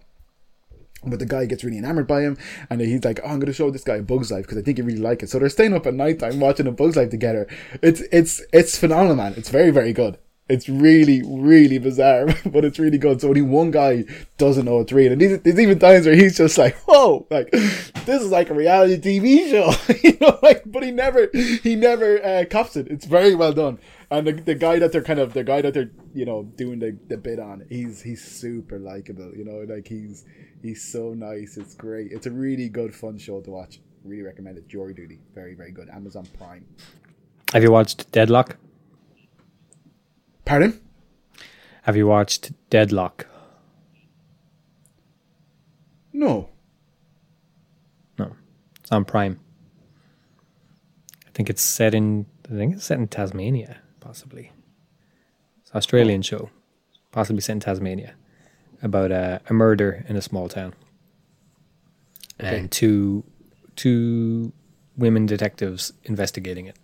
[1.06, 2.38] But the guy gets really enamored by him,
[2.70, 4.78] and he's like, oh, "I'm going to show this guy Bugs Life because I think
[4.78, 7.10] he really like it." So they're staying up at night time watching a Bugs Life
[7.10, 7.46] together.
[7.82, 9.34] It's it's it's phenomenal, man.
[9.36, 10.16] It's very very good.
[10.46, 13.20] It's really really bizarre, but it's really good.
[13.20, 14.04] So only one guy
[14.36, 18.22] doesn't know it's real, and there's, even times where he's just like, "Whoa, like this
[18.22, 19.72] is like a reality TV show,"
[20.04, 20.62] you know, like.
[20.66, 22.88] But he never he never uh, cops it.
[22.88, 23.78] It's very well done.
[24.10, 26.78] And the, the guy that they're kind of the guy that they're you know doing
[26.78, 29.32] the, the bit on, he's he's super likable.
[29.34, 30.26] You know, like he's
[30.62, 31.56] he's so nice.
[31.56, 32.12] It's great.
[32.12, 33.80] It's a really good fun show to watch.
[34.04, 34.68] Really recommend it.
[34.68, 35.88] Jury Duty, very very good.
[35.88, 36.66] Amazon Prime.
[37.54, 38.56] Have you watched Deadloch?
[40.44, 40.80] Pardon?
[41.82, 43.26] Have you watched Deadloch?
[46.12, 46.48] No.
[48.18, 48.32] No,
[48.80, 49.40] it's on Prime.
[51.26, 52.26] I think it's set in.
[52.50, 54.52] I think it's set in Tasmania, possibly.
[55.62, 56.22] It's an Australian oh.
[56.22, 56.50] show,
[57.10, 58.14] possibly set in Tasmania,
[58.82, 60.74] about a, a murder in a small town,
[62.40, 62.58] Okay.
[62.58, 63.24] and two
[63.76, 64.52] two
[64.96, 66.78] women detectives investigating it,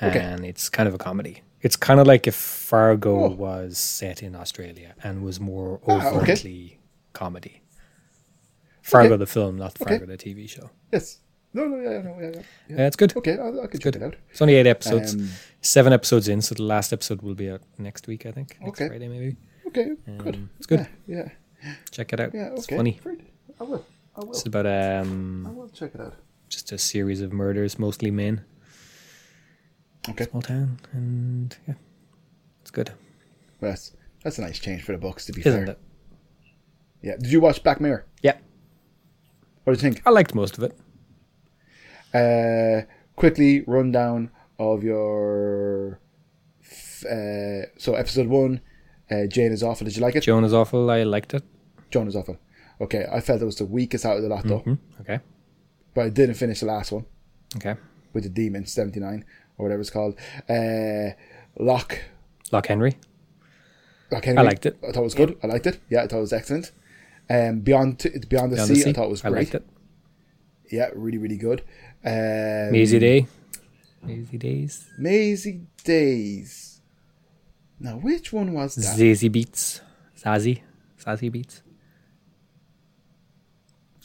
[0.00, 0.20] Okay.
[0.20, 1.42] and it's kind of a comedy.
[1.62, 3.28] It's kind of like if Fargo Oh.
[3.30, 6.16] was set in Australia and was more Ah, okay.
[6.16, 6.78] overtly
[7.12, 7.62] comedy.
[8.82, 9.16] Fargo Okay.
[9.18, 9.98] the film, not Okay.
[9.98, 10.70] Fargo the TV show.
[10.92, 11.18] Yes.
[11.52, 12.42] No, no, yeah, no, yeah, yeah.
[12.68, 12.76] yeah.
[12.78, 13.16] Yeah, it's good.
[13.16, 13.96] Okay, I can check good.
[13.96, 14.14] it out.
[14.30, 15.28] It's only eight episodes, Um,
[15.60, 18.56] seven episodes in, so the last episode will be out next week, I think.
[18.60, 18.88] Next Okay.
[18.88, 19.36] Friday, maybe.
[19.66, 20.36] okay, good.
[20.36, 20.86] Um, it's good.
[21.08, 21.28] Yeah,
[21.90, 22.32] Check it out.
[22.34, 22.52] yeah, yeah.
[22.54, 23.00] It's funny.
[23.60, 23.84] I will.
[24.16, 24.30] I will.
[24.30, 26.14] It's about I um, will check it out.
[26.48, 28.44] just a series of murders, mostly men.
[30.08, 30.24] Okay.
[30.24, 31.74] Small town, and yeah,
[32.62, 32.90] it's good,
[33.60, 33.92] Well, that's
[34.24, 35.26] that's a nice change for the books.
[35.26, 35.72] To be isn't fair.
[35.74, 35.78] it?
[37.02, 37.16] Yeah.
[37.18, 38.06] Did you watch Black Mirror?
[38.22, 38.36] Yeah,
[39.64, 40.02] What do you think?
[40.06, 40.72] I liked most of it.
[42.12, 42.82] Uh,
[43.16, 46.00] quickly rundown of your.
[46.62, 48.60] f- Uh, so episode one,
[49.10, 49.84] uh, Jane is awful.
[49.86, 50.22] Did you like it?
[50.22, 50.90] Joan is awful.
[50.90, 51.42] I liked it.
[51.90, 52.36] Joan is awful.
[52.80, 54.74] Okay, I felt it was the weakest out of the lot though, Hmm?
[55.00, 55.20] Okay,
[55.94, 57.04] but I didn't finish the last one
[57.56, 57.76] okay.
[58.12, 59.24] with the Demon seventy nine
[59.60, 60.18] or whatever it's called.
[60.48, 61.10] Uh,
[61.58, 61.98] Loch.
[62.50, 62.96] Loch Henry.
[64.10, 64.38] Loch Henry.
[64.38, 64.78] I liked it.
[64.82, 65.38] I thought it was good.
[65.42, 65.78] I liked it.
[65.90, 66.72] Yeah, I thought it was excellent.
[67.28, 68.90] Um, Beyond Beyond the, Beyond sea, the Sea.
[68.90, 69.38] I thought it was I great.
[69.38, 69.66] liked it.
[70.72, 71.60] Yeah, really, really good.
[72.04, 73.26] Um, Mazey Day.
[74.02, 74.88] Mazey Days.
[74.98, 76.80] Mazey Days.
[77.78, 78.96] Now, which one was that?
[78.98, 79.80] Zazie Beetz.
[80.18, 80.60] Zazie.
[81.02, 81.62] Zazie Beetz.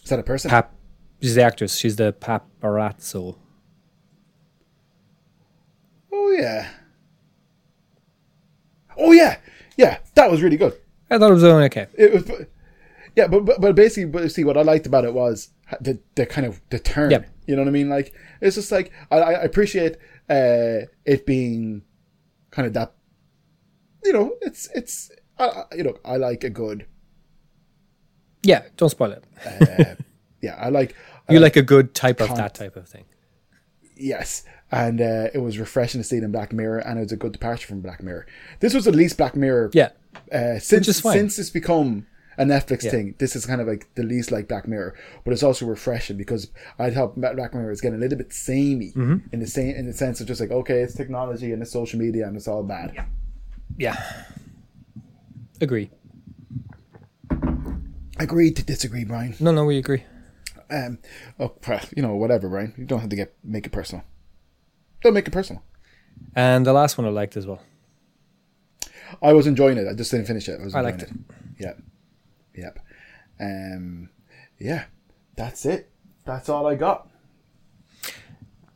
[0.04, 0.50] Is that a person?
[0.50, 0.74] Pap.
[1.22, 1.76] She's the actress.
[1.78, 3.38] She's the paparazzo.
[6.36, 6.70] Oh yeah.
[8.98, 9.38] Oh yeah,
[9.78, 9.98] yeah.
[10.16, 10.74] That was really good.
[11.10, 11.88] I thought it was only okay.
[11.98, 12.48] It was,
[13.16, 15.50] yeah, but but, but basically, but see, what I liked about it was
[15.80, 17.12] the the kind of the turn.
[17.12, 17.30] Yep.
[17.48, 17.90] You know what I mean?
[17.90, 19.98] Like it's just like I, I appreciate
[20.30, 21.84] uh, it being
[22.52, 22.94] kind of that.
[24.04, 26.86] You know, it's it's I, you know I like a good.
[28.44, 29.24] Yeah, don't spoil it.
[29.46, 29.96] Uh,
[30.42, 30.96] yeah, I like.
[31.28, 33.06] I You like a good type of that type of thing.
[33.96, 37.12] Yes, and uh, it was refreshing to see it in Black Mirror, and it was
[37.12, 38.26] a good departure from Black Mirror.
[38.60, 39.72] This was at least Black Mirror.
[39.74, 39.90] Yeah.
[40.32, 42.92] Uh, since since it's become a Netflix Yeah.
[42.92, 46.18] thing, this is kind of like the least like Black Mirror, but it's also refreshing
[46.18, 49.28] because I thought Black Mirror is getting a little bit samey Mm-hmm.
[49.34, 52.00] in the same in the sense of just like okay, it's technology and it's social
[52.00, 53.06] media and it's all bad.
[53.78, 53.96] Yeah.
[55.62, 55.90] Agree.
[58.20, 59.36] Agreed to disagree, Brian.
[59.40, 60.04] No, no, we agree.
[60.70, 61.00] Um,
[61.40, 61.54] oh,
[61.96, 62.74] you know, whatever, Brian.
[62.78, 64.04] You don't have to get make it personal.
[65.04, 65.64] Don't make it personal.
[66.36, 67.62] And the last one I liked as well.
[69.22, 69.88] I was enjoying it.
[69.88, 70.60] I just didn't finish it.
[70.60, 71.10] I was I liked it.
[71.60, 71.82] Yep.
[72.56, 72.80] Yep.
[73.40, 74.10] Um
[74.60, 74.86] yeah.
[75.36, 75.90] That's it.
[76.26, 77.10] That's all I got.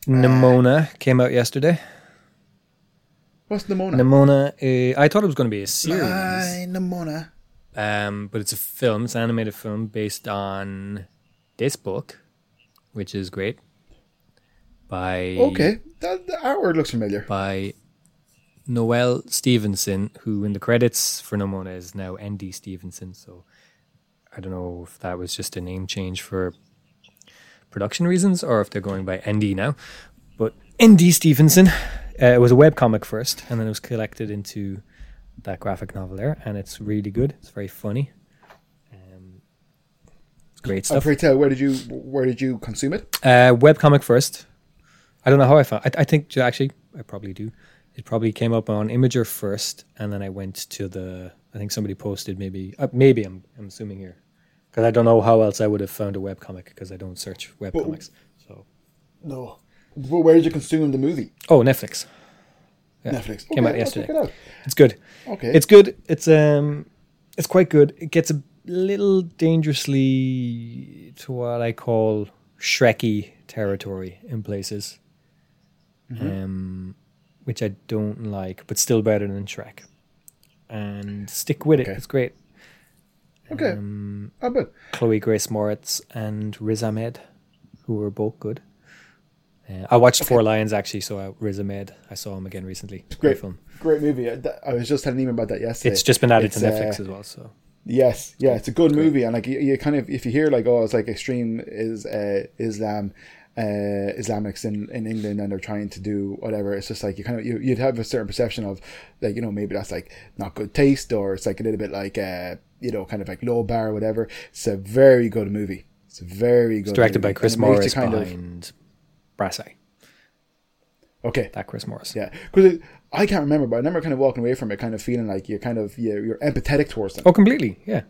[0.08, 1.80] Nimona came out yesterday.
[3.48, 3.96] What's Nimona?
[3.96, 4.48] Nimona,
[4.96, 7.32] uh, I thought it was going to be a series, Aye, Nimona.
[7.76, 9.06] um, but it's a film.
[9.06, 11.08] It's an animated film based on
[11.58, 12.20] this book,
[12.94, 13.58] which is great.
[14.90, 15.80] By Okay.
[16.02, 17.22] That, the artwork looks familiar.
[17.28, 17.74] by
[18.68, 22.52] Noelle Stevenson, who in the credits for Nimona is now N.D.
[22.52, 23.14] Stevenson.
[23.14, 23.46] So
[24.36, 26.54] I don't know if that was just a name change for
[27.72, 29.76] production reasons or if they're going by ND now.
[30.38, 30.54] But
[30.84, 34.82] ND Stevenson, uh, it was a web comic first, and then it was collected into
[35.44, 37.36] that graphic novel there, and it's really good.
[37.40, 38.12] It's very funny.
[38.94, 39.42] Um,
[40.52, 41.04] it's great stuff.
[41.04, 43.18] to tell, where did you where did you consume it?
[43.24, 44.46] Uh, webcomic first.
[45.30, 45.84] I don't know how I found.
[45.86, 47.52] I, I think actually I probably do.
[47.94, 51.32] It probably came up on Imgur first, and then I went to the.
[51.54, 52.74] I think somebody posted maybe.
[52.80, 54.18] Uh, maybe I'm I'm assuming here,
[54.72, 57.16] because I don't know how else I would have found a webcomic because I don't
[57.16, 58.10] search webcomics.
[58.48, 58.66] So
[59.24, 59.60] No.
[59.96, 61.32] Well, where did you consume the movie?
[61.48, 62.08] oh Netflix.
[63.06, 63.12] Yeah.
[63.12, 63.48] Netflix.
[63.50, 64.12] Came out yesterday.
[64.12, 64.32] it out.
[64.66, 65.00] It's good.
[65.28, 65.52] Okay.
[65.54, 65.96] It's good.
[66.08, 66.88] It's um,
[67.38, 67.94] it's quite good.
[68.00, 72.30] It gets a little dangerously to what I call
[72.60, 75.00] Shreky territory in places,
[76.20, 76.96] um,
[77.44, 79.84] which I don't like, but still better than Shrek.
[80.70, 81.88] And stick with it.
[81.88, 82.34] It's great.
[83.52, 83.72] okay.
[83.72, 84.68] Um, I bet.
[84.92, 87.22] Chloe Grace Moretz and Riz Ahmed,
[87.86, 88.62] who were both good.
[89.70, 93.06] Uh, I watched Four Lions actually, so I, Riz Ahmed, I saw him again recently.
[93.20, 93.40] Great.
[93.40, 93.60] film.
[93.80, 94.30] Great movie.
[94.30, 95.94] I, I was just telling Eamon about that yesterday.
[95.94, 97.24] It's just been added It's, to Netflix uh, as well.
[97.24, 97.52] So
[97.86, 100.48] Yes, yeah, it's a good movie, and like you, you kind of if you hear
[100.48, 103.14] like oh it's like extreme is uh, Islam,
[103.64, 106.74] uh, Islamics in, in England, and they're trying to do whatever.
[106.74, 108.80] It's just like you kind of you, you'd have a certain perception of
[109.22, 110.08] like you know maybe that's like
[110.38, 113.28] not good taste, or it's like a little bit like uh, you know kind of
[113.28, 114.30] like low bar or whatever.
[114.50, 115.86] It's a very good movie.
[116.08, 116.90] It's a very good.
[116.92, 118.72] it's directed by Chris Morris kind of- behind
[119.38, 119.76] Brass Eye.
[121.26, 122.16] okay, That Chris Morris.
[122.16, 122.80] yeah, because
[123.12, 125.28] I can't remember, but I remember kind of walking away from it, kind of feeling
[125.28, 127.24] like you're kind of you're, you're empathetic towards them.
[127.26, 127.80] Oh, completely.
[127.86, 128.02] Yeah.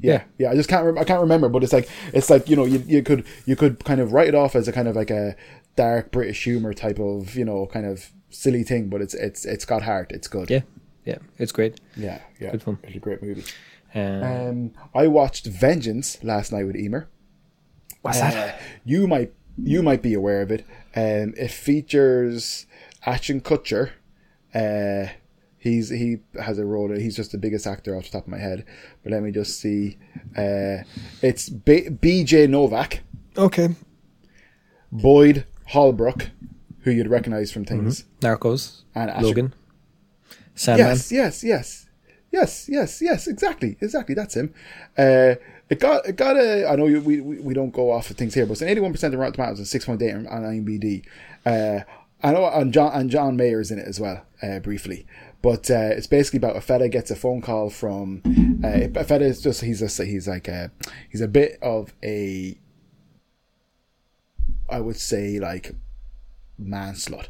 [0.00, 0.50] Yeah, yeah.
[0.50, 0.84] I just can't.
[0.84, 3.56] Rem- I can't remember, but it's like it's like you know you you could you
[3.56, 5.34] could kind of write it off as a kind of like a
[5.76, 9.64] dark British humor type of you know kind of silly thing, but it's it's it's
[9.64, 10.12] got heart.
[10.12, 10.50] It's good.
[10.50, 10.60] Yeah.
[11.04, 11.18] Yeah.
[11.38, 11.80] It's great.
[11.96, 12.50] yeah, yeah.
[12.50, 12.78] Good fun.
[12.82, 13.44] It's a great movie.
[13.94, 17.08] Um, Um, I watched Vengeance last night with Emer.
[18.02, 18.60] what's Uh, that?
[18.84, 20.64] you might you might be aware of it.
[20.94, 22.66] Um, it features
[23.06, 23.90] Ashton Kutcher.
[24.54, 25.12] Uh,
[25.58, 26.90] he's he has a role.
[26.96, 28.64] He's just the biggest actor off the top of my head.
[29.02, 29.98] But let me just see.
[30.36, 30.84] Uh,
[31.22, 32.46] it's B- B.J.
[32.46, 33.00] Novak,
[33.36, 33.68] Okay.
[34.90, 36.30] Boyd Holbrook,
[36.80, 38.82] who you'd recognize from things, Narcos.
[38.94, 39.24] and Ashton.
[39.26, 39.54] Logan.
[40.54, 40.88] Sandman.
[40.88, 41.86] Yes, yes, yes,
[42.32, 43.26] yes, yes, yes.
[43.28, 44.14] Exactly, exactly.
[44.14, 44.52] That's him.
[44.96, 45.34] Uh,
[45.68, 46.66] it got it got a.
[46.68, 48.68] I know you, we, we we don't go off of things here, but it's an
[48.68, 51.04] eighty-one percent of Rotten Tomatoes and six point eight on on IMDb.
[51.44, 51.80] Uh,
[52.22, 55.06] I know, and John and John Mayer is in it as well, uh, briefly.
[55.40, 58.22] But uh, it's basically about a fella gets a phone call from
[58.64, 60.72] uh, a fella is just he's a he's like a
[61.10, 62.58] he's a bit of a
[64.68, 65.74] I would say like
[66.58, 67.28] man slut.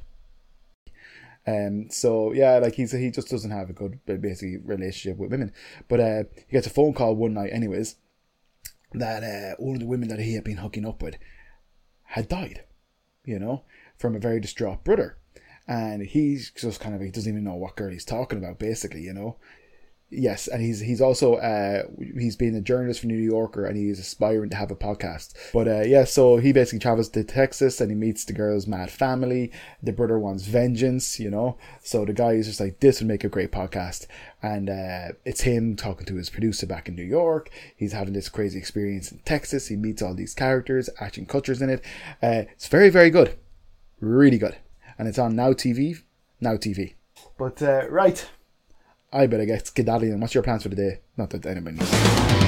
[1.47, 5.53] Um, so yeah, like he's he just doesn't have a good basically relationship with women.
[5.89, 7.97] But uh, he gets a phone call one night, anyways,
[8.93, 11.17] that uh, one of the women that he had been hooking up with
[12.05, 12.65] had died,
[13.25, 13.65] you know,
[13.97, 15.17] from a very distraught brother,
[15.69, 19.03] and he's just kind of he doesn't even know what girl he's talking about, basically,
[19.03, 19.37] you know.
[20.11, 21.83] Yes, and he's he's also uh
[22.19, 25.35] he's been a journalist for New Yorker and he's aspiring to have a podcast.
[25.53, 28.91] But uh yeah, so he basically travels to Texas and he meets the girl's mad
[28.91, 29.53] family.
[29.83, 31.59] The brother wants vengeance, you know.
[31.83, 34.07] So the guy is just like this would make a great podcast.
[34.43, 37.51] And uh it's him talking to his producer back in New York.
[37.77, 39.69] He's having this crazy experience in Texas.
[39.69, 41.85] He meets all these characters, Ashton Kutcher's in it.
[42.23, 43.37] Uh it's very, very good.
[44.01, 44.57] Really good.
[44.99, 46.03] And it's on Now TV.
[46.41, 46.95] Now TV.
[47.37, 48.29] But uh right.
[49.13, 50.21] I better get skedaddling.
[50.21, 51.01] What's your plans for the day?
[51.17, 52.48] Not that anybody needs.